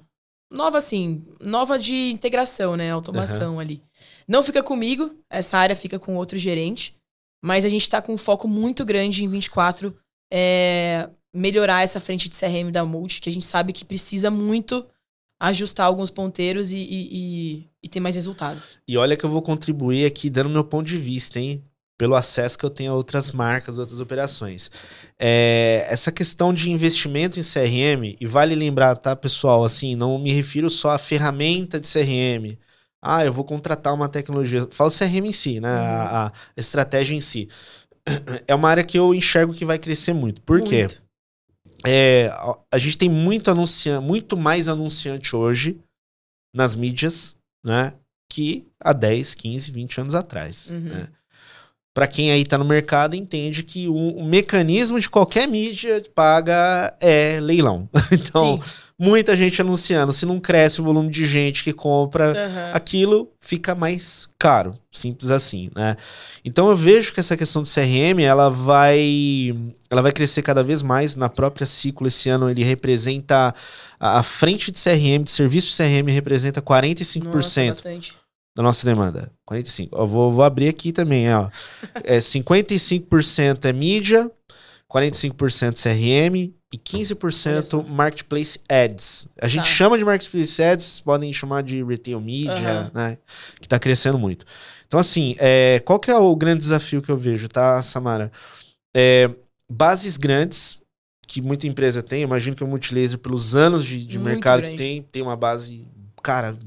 Nova, 0.50 0.78
assim, 0.78 1.24
nova 1.40 1.78
de 1.78 2.10
integração, 2.10 2.76
né? 2.76 2.92
Automação 2.92 3.54
uhum. 3.54 3.60
ali. 3.60 3.82
Não 4.28 4.42
fica 4.42 4.62
comigo, 4.62 5.16
essa 5.30 5.56
área 5.56 5.74
fica 5.74 5.98
com 5.98 6.16
outro 6.16 6.38
gerente, 6.38 6.94
mas 7.42 7.64
a 7.64 7.70
gente 7.70 7.82
está 7.82 8.02
com 8.02 8.12
um 8.12 8.18
foco 8.18 8.46
muito 8.46 8.84
grande 8.84 9.24
em 9.24 9.28
24 9.28 9.96
é, 10.32 11.08
melhorar 11.32 11.82
essa 11.82 11.98
frente 11.98 12.28
de 12.28 12.38
CRM 12.38 12.70
da 12.70 12.84
Multi, 12.84 13.20
que 13.20 13.28
a 13.28 13.32
gente 13.32 13.44
sabe 13.44 13.72
que 13.72 13.84
precisa 13.84 14.30
muito 14.30 14.86
ajustar 15.38 15.86
alguns 15.86 16.10
ponteiros 16.10 16.72
e, 16.72 16.76
e, 16.76 17.08
e, 17.10 17.70
e, 17.82 17.88
ter 17.88 18.00
mais 18.00 18.14
resultado. 18.14 18.62
E 18.86 18.96
olha 18.96 19.16
que 19.16 19.24
eu 19.24 19.30
vou 19.30 19.42
contribuir 19.42 20.06
aqui 20.06 20.30
dando 20.30 20.50
meu 20.50 20.64
ponto 20.64 20.86
de 20.86 20.96
vista, 20.96 21.38
hein? 21.40 21.62
Pelo 21.96 22.14
acesso 22.14 22.58
que 22.58 22.64
eu 22.64 22.70
tenho 22.70 22.92
a 22.92 22.94
outras 22.94 23.30
marcas, 23.30 23.78
outras 23.78 24.00
operações. 24.00 24.70
É, 25.18 25.86
essa 25.88 26.10
questão 26.10 26.52
de 26.52 26.70
investimento 26.70 27.38
em 27.38 27.42
CRM, 27.42 28.16
e 28.20 28.26
vale 28.26 28.54
lembrar, 28.54 28.96
tá, 28.96 29.14
pessoal? 29.14 29.64
Assim, 29.64 29.94
não 29.94 30.18
me 30.18 30.32
refiro 30.32 30.68
só 30.68 30.90
à 30.90 30.98
ferramenta 30.98 31.78
de 31.78 31.86
CRM. 31.86 32.58
Ah, 33.00 33.24
eu 33.24 33.32
vou 33.32 33.44
contratar 33.44 33.94
uma 33.94 34.08
tecnologia. 34.08 34.66
Falo 34.70 34.90
CRM 34.90 35.26
em 35.26 35.32
si, 35.32 35.60
né? 35.60 35.68
Uhum. 35.70 35.84
A, 35.84 36.26
a, 36.26 36.32
estratégia 36.56 37.14
em 37.14 37.20
si. 37.20 37.48
É 38.46 38.54
uma 38.54 38.68
área 38.68 38.82
que 38.82 38.98
eu 38.98 39.14
enxergo 39.14 39.54
que 39.54 39.64
vai 39.64 39.78
crescer 39.78 40.12
muito. 40.12 40.40
Por 40.42 40.58
muito. 40.58 40.70
quê? 40.70 40.86
É, 41.86 42.30
a 42.70 42.78
gente 42.78 42.98
tem 42.98 43.08
muito 43.08 43.50
anunciante, 43.50 44.06
muito 44.06 44.36
mais 44.36 44.68
anunciante 44.68 45.36
hoje 45.36 45.78
nas 46.54 46.74
mídias, 46.74 47.36
né? 47.64 47.94
Que 48.30 48.66
há 48.80 48.92
10, 48.92 49.34
15, 49.34 49.70
20 49.70 50.00
anos 50.00 50.14
atrás. 50.14 50.70
Uhum. 50.70 50.80
Né? 50.80 51.08
Para 51.94 52.06
quem 52.06 52.32
aí 52.32 52.42
está 52.42 52.58
no 52.58 52.64
mercado, 52.64 53.14
entende 53.14 53.62
que 53.62 53.86
o, 53.86 53.94
o, 53.94 54.24
mecanismo 54.24 54.98
de 54.98 55.08
qualquer 55.08 55.46
mídia 55.46 56.02
paga 56.14 56.96
é 57.00 57.38
leilão. 57.40 57.88
então, 58.10 58.60
Sim 58.60 58.83
muita 58.98 59.36
gente 59.36 59.60
anunciando. 59.60 60.12
Se 60.12 60.24
não 60.24 60.38
cresce 60.38 60.80
o 60.80 60.84
volume 60.84 61.10
de 61.10 61.26
gente 61.26 61.64
que 61.64 61.72
compra 61.72 62.28
uhum. 62.28 62.74
aquilo, 62.74 63.32
fica 63.40 63.74
mais 63.74 64.28
caro. 64.38 64.78
Simples 64.90 65.30
assim, 65.30 65.70
né? 65.74 65.96
Então 66.44 66.70
eu 66.70 66.76
vejo 66.76 67.12
que 67.12 67.20
essa 67.20 67.36
questão 67.36 67.62
do 67.62 67.68
CRM, 67.68 68.20
ela 68.20 68.48
vai 68.48 69.54
ela 69.90 70.02
vai 70.02 70.12
crescer 70.12 70.42
cada 70.42 70.62
vez 70.62 70.82
mais 70.82 71.16
na 71.16 71.28
própria 71.28 71.66
ciclo. 71.66 72.06
Esse 72.06 72.28
ano 72.28 72.48
ele 72.48 72.62
representa 72.62 73.54
a, 73.98 74.22
frente 74.22 74.70
de 74.70 74.78
CRM, 74.80 75.24
de 75.24 75.30
serviço 75.30 75.70
de 75.70 75.76
CRM 75.76 76.08
representa 76.10 76.62
45% 76.62 77.24
Nossa, 77.34 77.82
da 78.56 78.62
nossa 78.62 78.86
demanda. 78.86 79.32
45. 79.44 79.96
Eu 79.96 80.06
vou, 80.06 80.30
vou 80.30 80.44
abrir 80.44 80.68
aqui 80.68 80.92
também, 80.92 81.32
ó. 81.32 81.48
É 82.04 82.18
55% 82.18 83.64
é 83.64 83.72
mídia, 83.72 84.30
45% 84.88 85.82
CRM 85.82 86.54
e 86.74 86.78
15% 86.78 87.86
Marketplace 87.86 88.58
Ads. 88.68 89.28
A 89.40 89.46
gente 89.46 89.62
tá. 89.62 89.70
chama 89.70 89.96
de 89.96 90.04
Marketplace 90.04 90.60
Ads, 90.60 91.00
podem 91.00 91.32
chamar 91.32 91.62
de 91.62 91.84
Retail 91.84 92.20
Media, 92.20 92.52
uhum. 92.52 92.90
né? 92.92 93.18
Que 93.60 93.66
está 93.66 93.78
crescendo 93.78 94.18
muito. 94.18 94.44
Então, 94.84 94.98
assim, 94.98 95.36
é, 95.38 95.80
qual 95.84 96.00
que 96.00 96.10
é 96.10 96.16
o 96.16 96.34
grande 96.34 96.58
desafio 96.58 97.00
que 97.00 97.10
eu 97.10 97.16
vejo, 97.16 97.46
tá, 97.46 97.80
Samara? 97.80 98.32
É, 98.92 99.30
bases 99.70 100.16
grandes, 100.16 100.80
que 101.28 101.40
muita 101.40 101.68
empresa 101.68 102.02
tem, 102.02 102.22
imagino 102.22 102.56
que 102.56 102.64
o 102.64 102.66
Multilaser, 102.66 103.20
pelos 103.20 103.54
anos 103.54 103.84
de, 103.84 104.04
de 104.04 104.18
mercado 104.18 104.62
grande. 104.62 104.76
que 104.76 104.82
tem, 104.82 105.02
tem 105.02 105.22
uma 105.22 105.36
base 105.36 105.86
cara, 106.24 106.58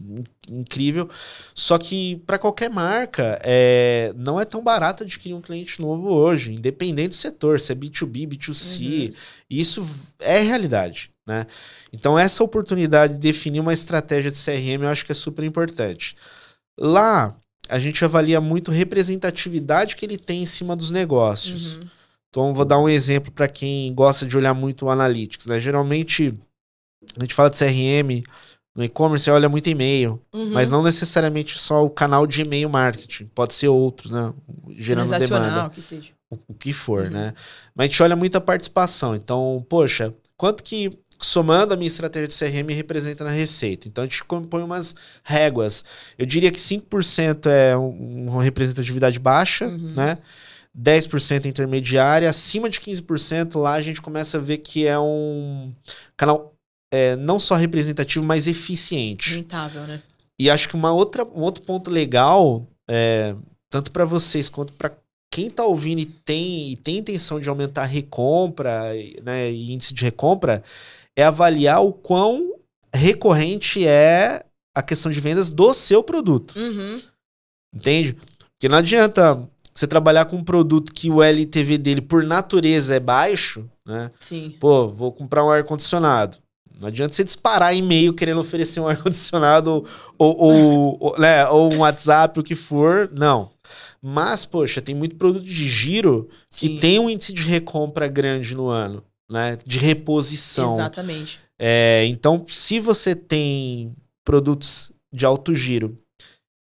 incrível. 0.48 1.10
Só 1.56 1.78
que 1.78 2.18
para 2.28 2.38
qualquer 2.38 2.70
marca, 2.70 3.40
é, 3.44 4.14
não 4.16 4.40
é 4.40 4.46
tão 4.46 4.64
barato 4.64 5.04
adquirir 5.04 5.34
um 5.34 5.42
cliente 5.42 5.82
novo 5.82 6.14
hoje, 6.14 6.54
independente 6.54 7.10
do 7.10 7.16
setor, 7.16 7.60
se 7.60 7.72
é 7.72 7.76
B2B, 7.76 8.28
B2C, 8.28 9.10
uhum. 9.10 9.16
isso 9.50 9.90
é 10.20 10.40
realidade, 10.42 11.10
né? 11.26 11.48
Então 11.92 12.18
essa 12.18 12.44
oportunidade 12.44 13.14
de 13.14 13.20
definir 13.20 13.60
uma 13.60 13.74
estratégia 13.74 14.30
de 14.30 14.38
CRM 14.38 14.84
eu 14.84 14.90
acho 14.90 15.06
que 15.06 15.12
é 15.12 15.16
super 15.16 15.44
importante. 15.44 16.16
Lá, 16.80 17.36
a 17.68 17.80
gente 17.80 18.06
avalia 18.06 18.40
muito 18.40 18.72
representatividade 18.72 19.96
que 19.96 20.06
ele 20.06 20.18
tem 20.18 20.44
em 20.44 20.46
cima 20.46 20.76
dos 20.76 20.92
negócios. 20.92 21.76
Uhum. 21.76 21.82
Então, 22.30 22.54
vou 22.54 22.66
dar 22.66 22.80
um 22.80 22.88
exemplo 22.88 23.32
para 23.32 23.48
quem 23.48 23.94
gosta 23.96 24.26
de 24.26 24.38
olhar 24.38 24.54
muito 24.54 24.86
o 24.86 24.90
Analytics. 24.90 25.48
Né? 25.48 25.60
Geralmente, 25.60 26.38
a 27.16 27.22
gente 27.24 27.34
fala 27.34 27.50
de 27.50 27.58
CRM, 27.58 28.24
no 28.78 28.84
e-commerce 28.84 29.26
você 29.26 29.32
olha 29.32 29.50
muito 29.50 29.68
e-mail, 29.68 30.22
uhum. 30.32 30.52
mas 30.52 30.70
não 30.70 30.84
necessariamente 30.84 31.58
só 31.58 31.84
o 31.84 31.90
canal 31.90 32.28
de 32.28 32.44
e-mail 32.44 32.70
marketing. 32.70 33.26
Pode 33.34 33.56
ser 33.56 33.70
outros, 33.70 34.12
né? 34.12 34.32
Gerando 34.70 35.10
demanda. 35.10 35.70
que 35.72 35.82
seja. 35.82 36.12
O, 36.30 36.38
o 36.50 36.54
que 36.54 36.72
for, 36.72 37.06
uhum. 37.06 37.10
né? 37.10 37.34
Mas 37.76 37.86
a 37.86 37.88
gente 37.88 38.04
olha 38.04 38.16
muito 38.16 38.36
a 38.38 38.42
participação. 38.42 39.16
Então, 39.16 39.66
poxa, 39.68 40.14
quanto 40.38 40.64
que 40.64 40.92
somando 41.18 41.74
a 41.74 41.78
minha 41.78 41.88
estratégia 41.88 42.28
de 42.28 42.36
CRM 42.36 42.72
representa 42.76 43.24
na 43.24 43.32
receita. 43.32 43.88
Então 43.88 44.04
a 44.04 44.08
gente 44.08 44.24
compõe 44.24 44.62
umas 44.62 44.94
réguas. 45.24 45.84
Eu 46.16 46.28
diria 46.28 46.52
que 46.52 46.60
5% 46.60 47.48
é 47.48 47.76
uma 47.76 48.44
representatividade 48.44 49.20
baixa, 49.20 49.66
uhum. 49.66 49.94
né? 49.96 50.20
10% 50.80 51.46
intermediária, 51.46 52.30
acima 52.30 52.70
de 52.70 52.80
15% 52.80 53.60
lá 53.60 53.74
a 53.74 53.82
gente 53.82 54.00
começa 54.00 54.38
a 54.38 54.40
ver 54.40 54.60
que 54.60 54.86
é 54.86 55.00
um 55.00 55.74
canal 56.16 56.54
é, 56.92 57.16
não 57.16 57.40
só 57.40 57.56
representativo, 57.56 58.24
mas 58.24 58.48
eficiente. 58.48 59.36
Rentável, 59.36 59.84
né? 59.86 60.02
E 60.40 60.50
acho 60.50 60.70
que 60.70 60.76
uma 60.76 60.92
outra, 60.92 61.24
um 61.24 61.42
outro 61.42 61.64
ponto 61.64 61.90
legal, 61.90 62.68
é, 62.88 63.36
tanto 63.70 63.92
para 63.92 64.06
vocês 64.06 64.50
quanto 64.50 64.74
para 64.74 64.96
quem 65.32 65.48
está 65.48 65.66
ouvindo 65.66 66.00
e 66.00 66.06
tem, 66.06 66.72
e 66.72 66.78
tem 66.78 66.98
intenção 66.98 67.40
de 67.40 67.50
aumentar 67.50 67.84
a 67.84 67.86
recompra 67.86 68.92
né, 69.24 69.52
e 69.52 69.74
índice 69.74 69.94
de 69.94 70.04
recompra, 70.04 70.64
é 71.16 71.24
avaliar 71.24 71.84
o 71.84 71.92
quão 71.92 72.54
recorrente 72.94 73.86
é 73.86 74.46
a 74.76 74.82
questão 74.82 75.12
de 75.12 75.20
vendas 75.20 75.50
do 75.50 75.74
seu 75.74 76.04
produto. 76.04 76.58
Uhum. 76.58 77.02
Entende? 77.74 78.14
Porque 78.14 78.70
não 78.70 78.78
adianta 78.78 79.48
você 79.74 79.86
trabalhar 79.86 80.26
com 80.26 80.38
um 80.38 80.44
produto 80.44 80.94
que 80.94 81.10
o 81.10 81.22
LTV 81.22 81.78
dele, 81.78 82.02
por 82.02 82.24
natureza, 82.24 82.96
é 82.96 83.00
baixo, 83.00 83.70
né? 83.86 84.12
Sim. 84.20 84.56
Pô, 84.60 84.88
vou 84.88 85.12
comprar 85.12 85.44
um 85.44 85.50
ar-condicionado. 85.50 86.38
Não 86.80 86.88
adianta 86.88 87.14
você 87.14 87.24
disparar 87.24 87.76
e-mail 87.76 88.14
querendo 88.14 88.40
oferecer 88.40 88.80
um 88.80 88.88
ar-condicionado 88.88 89.86
ou, 90.18 90.38
ou, 90.38 90.98
ou, 91.00 91.20
né, 91.20 91.48
ou 91.48 91.74
um 91.74 91.80
WhatsApp, 91.80 92.40
o 92.40 92.44
que 92.44 92.56
for. 92.56 93.10
Não. 93.18 93.52
Mas, 94.02 94.46
poxa, 94.46 94.82
tem 94.82 94.96
muito 94.96 95.16
produto 95.16 95.46
de 95.46 95.68
giro 95.68 96.30
Sim. 96.50 96.76
que 96.76 96.80
tem 96.80 97.00
um 97.00 97.10
índice 97.10 97.34
de 97.34 97.44
recompra 97.44 98.08
grande 98.08 98.56
no 98.56 98.68
ano, 98.68 99.04
né? 99.30 99.58
De 99.66 99.80
reposição. 99.80 100.74
Exatamente. 100.74 101.40
É, 101.60 102.06
então, 102.06 102.46
se 102.48 102.80
você 102.80 103.16
tem 103.16 103.96
produtos 104.24 104.92
de 105.12 105.26
alto 105.26 105.56
giro 105.56 105.98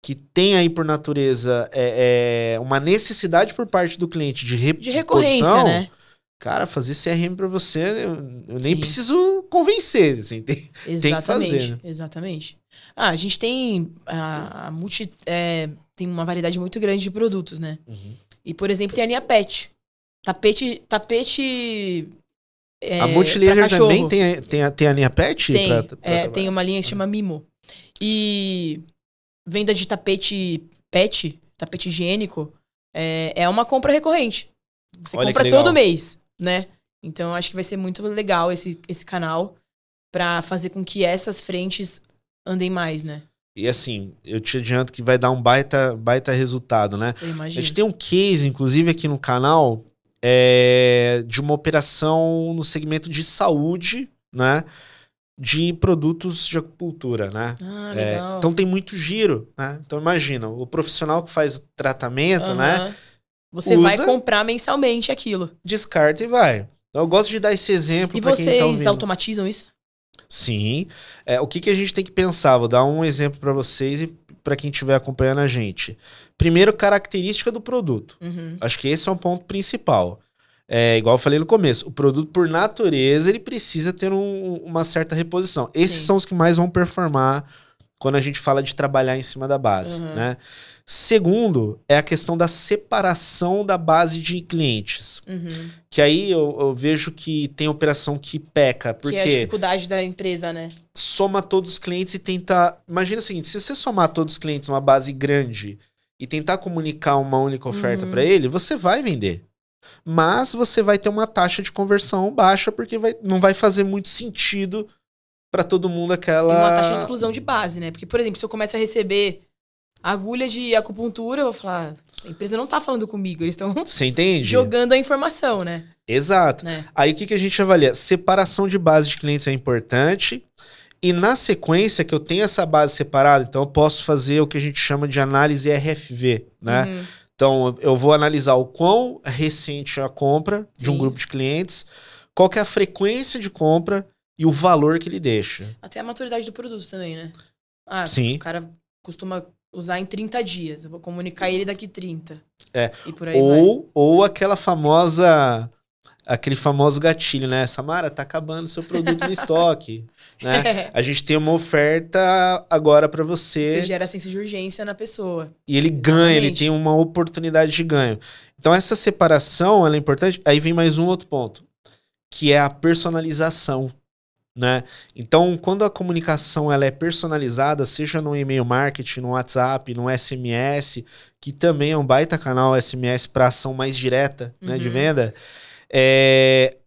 que 0.03 0.15
tem 0.15 0.57
aí 0.57 0.71
por 0.71 0.85
natureza 0.85 1.69
é, 1.73 2.55
é, 2.55 2.61
uma 2.61 2.79
necessidade 2.79 3.53
por 3.55 3.67
parte 3.67 3.99
do 3.99 4.07
cliente 4.07 4.47
de, 4.47 4.55
reposição, 4.55 4.93
de 4.93 4.97
recorrência, 4.97 5.65
né? 5.65 5.91
Cara, 6.39 6.67
fazer 6.67 6.95
CRM 6.95 7.35
para 7.35 7.49
você, 7.49 7.81
eu, 8.05 8.15
eu 8.47 8.61
nem 8.61 8.77
preciso 8.77 9.43
convencer, 9.51 10.19
assim, 10.19 10.43
tem, 10.43 10.71
exatamente, 10.87 11.01
tem 11.01 11.17
que 11.17 11.23
fazer. 11.23 11.71
Né? 11.71 11.79
Exatamente. 11.83 12.59
Ah, 12.95 13.09
a 13.09 13.17
gente 13.17 13.39
tem 13.39 13.91
a, 14.05 14.67
a 14.67 14.71
multi, 14.71 15.11
é, 15.25 15.71
tem 15.95 16.07
uma 16.07 16.27
variedade 16.27 16.61
muito 16.61 16.79
grande 16.79 17.05
de 17.05 17.11
produtos, 17.11 17.59
né? 17.59 17.79
Uhum. 17.87 18.15
E, 18.45 18.53
por 18.53 18.71
exemplo, 18.71 18.95
tem 18.95 19.05
a 19.05 19.07
linha 19.07 19.21
PET. 19.21 19.71
Tapete, 20.23 20.83
tapete 20.87 22.07
é, 22.83 23.01
a 23.01 23.07
Multilaser 23.07 23.71
também 23.71 24.07
tem, 24.07 24.41
tem, 24.43 24.63
a, 24.63 24.71
tem 24.71 24.89
a 24.89 24.93
linha 24.93 25.11
PET? 25.11 25.53
Tem, 25.53 25.69
pra, 25.69 25.83
pra 25.85 25.99
é, 26.03 26.29
tem 26.29 26.49
uma 26.49 26.63
linha 26.63 26.83
que 26.83 26.89
chama 26.89 27.07
Mimo. 27.07 27.47
E 28.01 28.81
venda 29.47 29.73
de 29.73 29.87
tapete 29.87 30.63
PET, 30.91 31.39
tapete 31.57 31.89
higiênico, 31.89 32.53
é, 32.95 33.33
é 33.35 33.49
uma 33.49 33.65
compra 33.65 33.93
recorrente. 33.93 34.51
Você 35.01 35.17
Olha 35.17 35.29
compra 35.29 35.49
todo 35.49 35.73
mês 35.73 36.21
né? 36.39 36.67
Então 37.03 37.35
acho 37.35 37.51
que 37.51 37.55
vai 37.55 37.65
ser 37.65 37.77
muito 37.77 38.03
legal 38.03 38.51
esse, 38.51 38.81
esse 38.89 39.05
canal 39.05 39.57
para 40.13 40.43
fazer 40.43 40.71
com 40.71 40.85
que 40.85 41.05
essas 41.05 41.41
frentes 41.41 42.01
andem 42.47 42.71
mais, 42.71 43.05
né? 43.05 43.23
E 43.57 43.67
assim, 43.67 44.13
eu 44.23 44.39
te 44.39 44.59
adianto 44.59 44.93
que 44.93 45.03
vai 45.03 45.17
dar 45.17 45.31
um 45.31 45.41
baita, 45.41 45.97
baita 45.97 46.31
resultado, 46.31 46.99
né? 46.99 47.15
Eu 47.23 47.31
imagino. 47.31 47.59
A 47.59 47.63
gente 47.63 47.73
tem 47.73 47.85
um 47.85 47.93
case, 47.93 48.47
inclusive, 48.47 48.91
aqui 48.91 49.09
no 49.09 49.19
canal, 49.19 49.83
é, 50.23 51.25
de 51.27 51.41
uma 51.41 51.55
operação 51.55 52.53
no 52.55 52.63
segmento 52.63 53.09
de 53.09 53.25
saúde, 53.25 54.11
né? 54.35 54.63
De 55.39 55.73
produtos 55.73 56.47
de 56.47 56.59
acupuntura, 56.59 57.31
né? 57.31 57.57
Ah, 57.63 57.93
legal. 57.95 58.35
É, 58.35 58.39
então 58.39 58.53
tem 58.53 58.67
muito 58.67 58.95
giro, 58.95 59.49
né? 59.57 59.81
Então 59.85 59.99
imagina, 59.99 60.49
o 60.49 60.67
profissional 60.67 61.23
que 61.23 61.31
faz 61.31 61.57
o 61.57 61.63
tratamento, 61.75 62.51
uhum. 62.51 62.57
né? 62.57 62.95
Você 63.57 63.75
usa, 63.75 63.83
vai 63.83 64.05
comprar 64.05 64.45
mensalmente 64.45 65.11
aquilo. 65.11 65.51
Descarta 65.65 66.23
e 66.23 66.27
vai. 66.27 66.69
Então, 66.91 67.03
eu 67.03 67.07
gosto 67.07 67.31
de 67.31 67.41
dar 67.41 67.55
esse 67.55 67.73
exemplo. 67.73 68.19
E 68.19 68.21
tá 68.21 68.31
vocês 68.31 68.83
tá 68.83 68.91
automatizam 68.91 69.47
isso? 69.49 69.65
Sim. 70.29 70.87
É, 71.25 71.41
o 71.41 71.47
que, 71.47 71.61
que 71.61 71.71
a 71.71 71.75
gente 71.75 71.95
tem 71.95 72.05
que 72.05 72.11
pensar? 72.11 72.59
Vou 72.59 72.69
dar 72.69 72.85
um 72.85 73.03
exemplo 73.03 73.41
para 73.41 73.53
vocês 73.53 74.03
e 74.03 74.07
para 74.45 74.57
quem 74.57 74.71
estiver 74.71 74.95
acompanhando 74.95 75.39
a 75.39 75.47
gente. 75.47 75.97
Primeiro, 76.37 76.73
característica 76.73 77.51
do 77.51 77.61
produto. 77.61 78.19
Uhum. 78.21 78.59
Acho 78.61 78.79
que 78.79 78.89
esse 78.89 79.09
é 79.09 79.13
um 79.13 79.17
ponto 79.17 79.45
principal. 79.47 80.21
É, 80.69 80.99
igual 80.99 81.15
eu 81.15 81.19
falei 81.19 81.39
no 81.39 81.47
começo, 81.47 81.87
o 81.89 81.91
produto, 81.91 82.31
por 82.31 82.49
natureza, 82.49 83.31
ele 83.31 83.39
precisa 83.39 83.93
ter 83.93 84.13
um, 84.13 84.57
uma 84.65 84.85
certa 84.85 85.15
reposição. 85.15 85.69
Esses 85.73 86.01
Sim. 86.01 86.07
são 86.07 86.17
os 86.17 86.25
que 86.25 86.35
mais 86.35 86.59
vão 86.59 86.69
performar 86.69 87.45
quando 87.99 88.17
a 88.17 88.21
gente 88.21 88.39
fala 88.39 88.63
de 88.63 88.77
trabalhar 88.77 89.17
em 89.17 89.23
cima 89.23 89.49
da 89.49 89.57
base, 89.57 90.01
uhum. 90.01 90.15
né? 90.15 90.37
Segundo, 90.89 91.81
é 91.89 91.99
a 91.99 92.03
questão 92.03 92.37
da 92.37 92.47
separação 92.47 93.67
da 93.67 93.77
base 93.77 94.21
de 94.21 94.41
clientes. 94.41 95.21
Uhum. 95.27 95.69
Que 95.91 96.01
aí 96.01 96.31
eu, 96.31 96.57
eu, 96.61 96.75
vejo 96.75 97.11
que 97.11 97.49
tem 97.49 97.67
operação 97.67 98.17
que 98.17 98.39
peca. 98.39 98.95
Porque 98.95 99.17
que 99.17 99.21
é 99.21 99.23
a 99.23 99.27
dificuldade 99.27 99.89
da 99.89 100.01
empresa, 100.01 100.53
né? 100.53 100.69
Soma 100.97 101.43
todos 101.43 101.73
os 101.73 101.79
clientes 101.81 102.15
e 102.15 102.21
tenta. 102.21 102.79
Imagina 102.89 103.19
o 103.19 103.23
seguinte: 103.23 103.49
se 103.49 103.61
você 103.61 103.75
somar 103.75 104.11
todos 104.11 104.35
os 104.35 104.39
clientes 104.39 104.69
numa 104.69 104.81
base 104.81 105.13
grande 105.13 105.77
e 106.21 106.27
tentar 106.27 106.59
comunicar 106.59 107.17
uma 107.17 107.39
única 107.41 107.69
oferta 107.69 108.05
uhum. 108.05 108.13
para 108.13 108.25
ele, 108.25 108.47
você 108.47 108.77
vai 108.77 109.03
vender. 109.03 109.45
Mas 110.05 110.53
você 110.53 110.83
vai 110.83 110.99
ter 110.99 111.09
uma 111.09 111.27
taxa 111.27 111.63
de 111.63 111.73
conversão 111.73 112.33
baixa, 112.33 112.71
porque 112.71 112.97
vai, 112.97 113.17
não 113.25 113.41
vai 113.41 113.55
fazer 113.55 113.83
muito 113.83 114.09
sentido 114.09 114.87
para 115.51 115.65
todo 115.65 115.89
mundo 115.89 116.13
aquela. 116.13 116.55
E 116.55 116.57
uma 116.57 116.71
taxa 116.71 116.93
de 116.93 116.99
exclusão 116.99 117.33
de 117.33 117.41
base, 117.41 117.81
né? 117.81 117.91
Porque, 117.91 118.07
por 118.07 118.21
exemplo, 118.21 118.39
se 118.39 118.45
eu 118.45 118.49
começo 118.49 118.77
a 118.77 118.79
receber 118.79 119.46
agulha 120.13 120.47
de 120.47 120.75
acupuntura, 120.77 121.41
eu 121.41 121.47
vou 121.47 121.53
falar, 121.53 121.97
a 122.25 122.29
empresa 122.29 122.57
não 122.57 122.67
tá 122.67 122.81
falando 122.81 123.09
comigo, 123.09 123.43
eles 123.43 123.55
estão 123.55 123.75
jogando 124.43 124.93
a 124.93 124.97
informação, 124.97 125.59
né? 125.59 125.85
Exato. 126.07 126.65
Né? 126.65 126.85
Aí 126.95 127.11
o 127.11 127.15
que, 127.15 127.27
que 127.27 127.35
a 127.35 127.39
gente 127.39 127.61
avalia? 127.61 127.93
Separação 127.93 128.69
de 128.69 128.79
base 128.79 129.09
de 129.09 129.19
clientes 129.19 129.49
é 129.49 129.53
importante. 129.53 130.45
E 131.03 131.13
na 131.13 131.35
sequência 131.35 132.05
que 132.05 132.15
eu 132.15 132.21
tenho 132.21 132.45
essa 132.45 132.65
base 132.65 132.95
separada, 132.95 133.45
então 133.49 133.63
eu 133.63 133.67
posso 133.67 134.05
fazer 134.05 134.41
o 134.41 134.47
que 134.47 134.57
a 134.57 134.61
gente 134.61 134.79
chama 134.79 135.09
de 135.09 135.19
análise 135.19 135.71
RFV, 135.71 136.47
né? 136.63 136.85
Uhum. 136.85 137.05
Então 137.35 137.77
eu 137.81 137.97
vou 137.97 138.13
analisar 138.13 138.55
o 138.55 138.65
quão 138.65 139.21
recente 139.25 139.99
é 139.99 140.05
a 140.05 140.09
compra 140.09 140.69
Sim. 140.79 140.85
de 140.85 140.91
um 140.91 140.99
grupo 140.99 141.19
de 141.19 141.27
clientes, 141.27 141.85
qual 142.33 142.49
que 142.49 142.59
é 142.59 142.63
a 142.63 142.65
frequência 142.65 143.41
de 143.41 143.51
compra 143.51 144.07
e 144.39 144.47
o 144.47 144.53
valor 144.53 145.01
que 145.01 145.09
ele 145.09 145.21
deixa. 145.21 145.77
Até 145.83 145.99
a 145.99 146.05
maturidade 146.05 146.47
do 146.47 146.53
produto 146.53 146.89
também, 146.89 147.17
né? 147.17 147.33
Ah, 147.87 148.07
Sim. 148.07 148.37
o 148.37 148.39
cara 148.39 148.69
costuma 149.03 149.45
usar 149.77 150.01
em 150.01 150.07
30 150.07 150.43
dias. 150.43 150.85
Eu 150.85 150.91
vou 150.91 150.99
comunicar 150.99 151.51
ele 151.51 151.65
daqui 151.65 151.87
30. 151.87 152.41
É. 152.73 152.91
ou, 153.35 153.91
ou 153.95 154.25
aquela 154.25 154.57
famosa. 154.57 155.71
Aquele 156.27 156.57
famoso 156.57 156.99
gatilho, 156.99 157.47
né? 157.47 157.65
Samara, 157.69 158.11
tá 158.11 158.23
acabando 158.23 158.67
seu 158.67 158.83
produto 158.83 159.25
no 159.25 159.31
estoque. 159.33 160.05
Né? 160.43 160.59
É. 160.67 160.91
A 160.93 161.01
gente 161.01 161.25
tem 161.25 161.37
uma 161.37 161.53
oferta 161.53 162.67
agora 162.69 163.09
para 163.09 163.23
você. 163.23 163.81
Você 163.81 163.83
gera 163.83 164.09
senso 164.09 164.29
de 164.29 164.37
urgência 164.37 164.85
na 164.85 164.93
pessoa. 164.93 165.47
E 165.69 165.77
ele 165.77 165.87
Exatamente. 165.87 166.11
ganha, 166.11 166.37
ele 166.37 166.51
tem 166.51 166.69
uma 166.69 166.97
oportunidade 166.97 167.71
de 167.71 167.85
ganho. 167.85 168.19
Então, 168.59 168.75
essa 168.75 168.97
separação 168.97 169.87
é 169.87 169.97
importante. 169.97 170.41
Aí 170.45 170.59
vem 170.59 170.73
mais 170.73 170.99
um 170.99 171.07
outro 171.07 171.29
ponto, 171.29 171.65
que 172.29 172.53
é 172.53 172.59
a 172.59 172.69
personalização 172.69 173.93
né? 174.57 174.85
Então, 175.15 175.57
quando 175.59 175.85
a 175.85 175.91
comunicação 175.91 176.73
ela 176.73 176.87
é 176.87 176.91
personalizada, 176.91 177.85
seja 177.85 178.23
no 178.23 178.35
e-mail 178.35 178.65
marketing, 178.65 179.21
no 179.21 179.31
WhatsApp, 179.31 179.93
no 179.93 180.09
SMS, 180.09 181.05
que 181.39 181.53
também 181.53 181.91
é 181.93 181.99
um 181.99 182.07
baita 182.07 182.39
canal 182.39 182.75
SMS 182.81 183.27
para 183.27 183.49
ação 183.49 183.75
mais 183.75 183.95
direta 183.97 184.55
uhum. 184.63 184.69
né, 184.69 184.79
de 184.79 184.89
uhum. 184.89 184.95
venda, 184.95 185.35
é, 185.93 186.79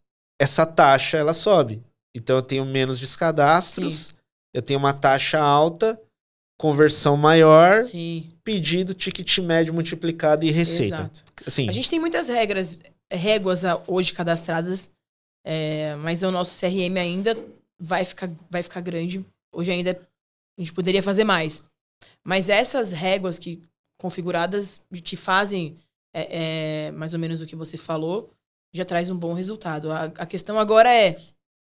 essa 0.41 0.65
taxa 0.65 1.17
ela 1.17 1.33
sobe. 1.33 1.83
Então, 2.15 2.37
eu 2.37 2.41
tenho 2.41 2.65
menos 2.65 2.99
descadastros, 2.99 3.93
Sim. 3.93 4.13
eu 4.55 4.63
tenho 4.63 4.79
uma 4.79 4.91
taxa 4.91 5.39
alta, 5.39 6.01
conversão 6.59 7.15
maior, 7.15 7.85
Sim. 7.85 8.27
pedido, 8.43 8.95
ticket 8.95 9.37
médio 9.39 9.75
multiplicado 9.75 10.43
e 10.43 10.49
receita. 10.49 10.95
Exato. 10.95 11.23
Assim, 11.45 11.69
A 11.69 11.71
gente 11.71 11.87
tem 11.89 11.99
muitas 11.99 12.27
regras, 12.29 12.79
réguas 13.11 13.63
a- 13.63 13.79
hoje 13.85 14.11
cadastradas, 14.11 14.89
é, 15.45 15.95
mas 15.97 16.23
o 16.23 16.31
nosso 16.31 16.59
CRM 16.59 16.97
ainda 16.99 17.37
vai 17.79 18.03
ficar, 18.03 18.29
vai 18.49 18.61
ficar 18.61 18.81
grande. 18.81 19.25
Hoje 19.53 19.71
ainda 19.71 19.91
a 19.91 20.61
gente 20.61 20.73
poderia 20.73 21.01
fazer 21.01 21.23
mais. 21.23 21.63
Mas 22.23 22.49
essas 22.49 22.91
réguas 22.91 23.39
que 23.39 23.61
configuradas, 23.99 24.81
que 25.03 25.15
fazem 25.15 25.77
é, 26.13 26.87
é, 26.87 26.91
mais 26.91 27.13
ou 27.13 27.19
menos 27.19 27.41
o 27.41 27.45
que 27.45 27.55
você 27.55 27.77
falou, 27.77 28.33
já 28.73 28.85
traz 28.85 29.09
um 29.09 29.17
bom 29.17 29.33
resultado. 29.33 29.91
A, 29.91 30.05
a 30.05 30.25
questão 30.25 30.59
agora 30.59 30.93
é, 30.93 31.19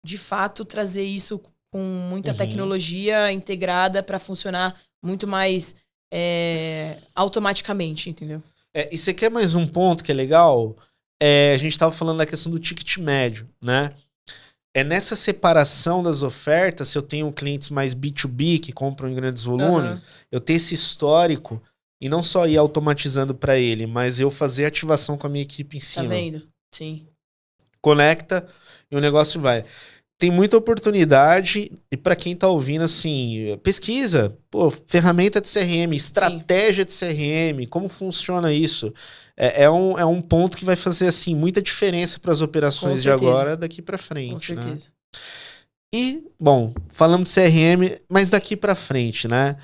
de 0.04 0.18
fato, 0.18 0.64
trazer 0.64 1.04
isso 1.04 1.40
com 1.72 1.82
muita 1.82 2.32
Uhum. 2.32 2.36
tecnologia 2.36 3.32
integrada 3.32 4.02
para 4.02 4.18
funcionar 4.18 4.78
muito 5.02 5.26
mais 5.26 5.74
é, 6.12 6.98
automaticamente, 7.14 8.10
entendeu? 8.10 8.42
É, 8.74 8.92
e 8.92 8.98
você 8.98 9.14
quer 9.14 9.30
mais 9.30 9.54
um 9.54 9.66
ponto 9.66 10.02
que 10.02 10.10
é 10.10 10.14
legal? 10.14 10.76
É, 11.22 11.52
a 11.54 11.56
gente 11.56 11.72
estava 11.72 11.92
falando 11.92 12.18
da 12.18 12.26
questão 12.26 12.50
do 12.50 12.58
ticket 12.58 12.98
médio, 12.98 13.48
né? 13.60 13.94
É 14.74 14.84
nessa 14.84 15.16
separação 15.16 16.02
das 16.02 16.22
ofertas, 16.22 16.88
se 16.88 16.96
eu 16.96 17.02
tenho 17.02 17.32
clientes 17.32 17.70
mais 17.70 17.92
B2B 17.94 18.60
que 18.60 18.72
compram 18.72 19.08
em 19.08 19.14
grandes 19.14 19.42
volumes, 19.42 19.90
Aham. 19.90 20.02
eu 20.30 20.40
ter 20.40 20.54
esse 20.54 20.74
histórico 20.74 21.60
e 22.00 22.08
não 22.08 22.22
só 22.22 22.46
ir 22.46 22.56
automatizando 22.56 23.34
para 23.34 23.58
ele, 23.58 23.86
mas 23.86 24.20
eu 24.20 24.30
fazer 24.30 24.64
ativação 24.64 25.18
com 25.18 25.26
a 25.26 25.30
minha 25.30 25.42
equipe 25.42 25.76
em 25.76 25.80
Tá 25.80 25.86
cima. 25.86 26.08
vendo? 26.08 26.48
Sim. 26.72 27.06
Conecta 27.82 28.46
e 28.90 28.96
o 28.96 29.00
negócio 29.00 29.40
vai. 29.40 29.64
Tem 30.20 30.30
muita 30.30 30.58
oportunidade 30.58 31.72
e 31.90 31.96
para 31.96 32.14
quem 32.14 32.36
tá 32.36 32.46
ouvindo 32.46 32.84
assim, 32.84 33.58
pesquisa, 33.62 34.36
pô, 34.50 34.70
ferramenta 34.70 35.40
de 35.40 35.48
CRM, 35.48 35.94
estratégia 35.94 36.84
de 36.84 36.92
CRM, 36.92 37.66
como 37.70 37.88
funciona 37.88 38.52
isso? 38.52 38.92
É, 39.34 39.64
é 39.64 39.70
um, 39.70 39.98
é 39.98 40.04
um 40.04 40.20
ponto 40.20 40.58
que 40.58 40.64
vai 40.66 40.76
fazer 40.76 41.08
assim 41.08 41.34
muita 41.34 41.62
diferença 41.62 42.20
para 42.20 42.32
as 42.32 42.42
operações 42.42 42.96
Com 42.96 43.00
de 43.00 43.10
agora 43.10 43.56
daqui 43.56 43.80
para 43.80 43.96
Com 43.96 44.04
frente, 44.04 44.54
né? 44.54 44.60
certeza. 44.62 44.88
E, 45.92 46.22
bom, 46.38 46.74
falamos 46.90 47.32
de 47.32 47.40
CRM, 47.40 47.98
mas 48.06 48.28
daqui 48.28 48.54
pra 48.54 48.74
frente, 48.74 49.26
né? 49.26 49.56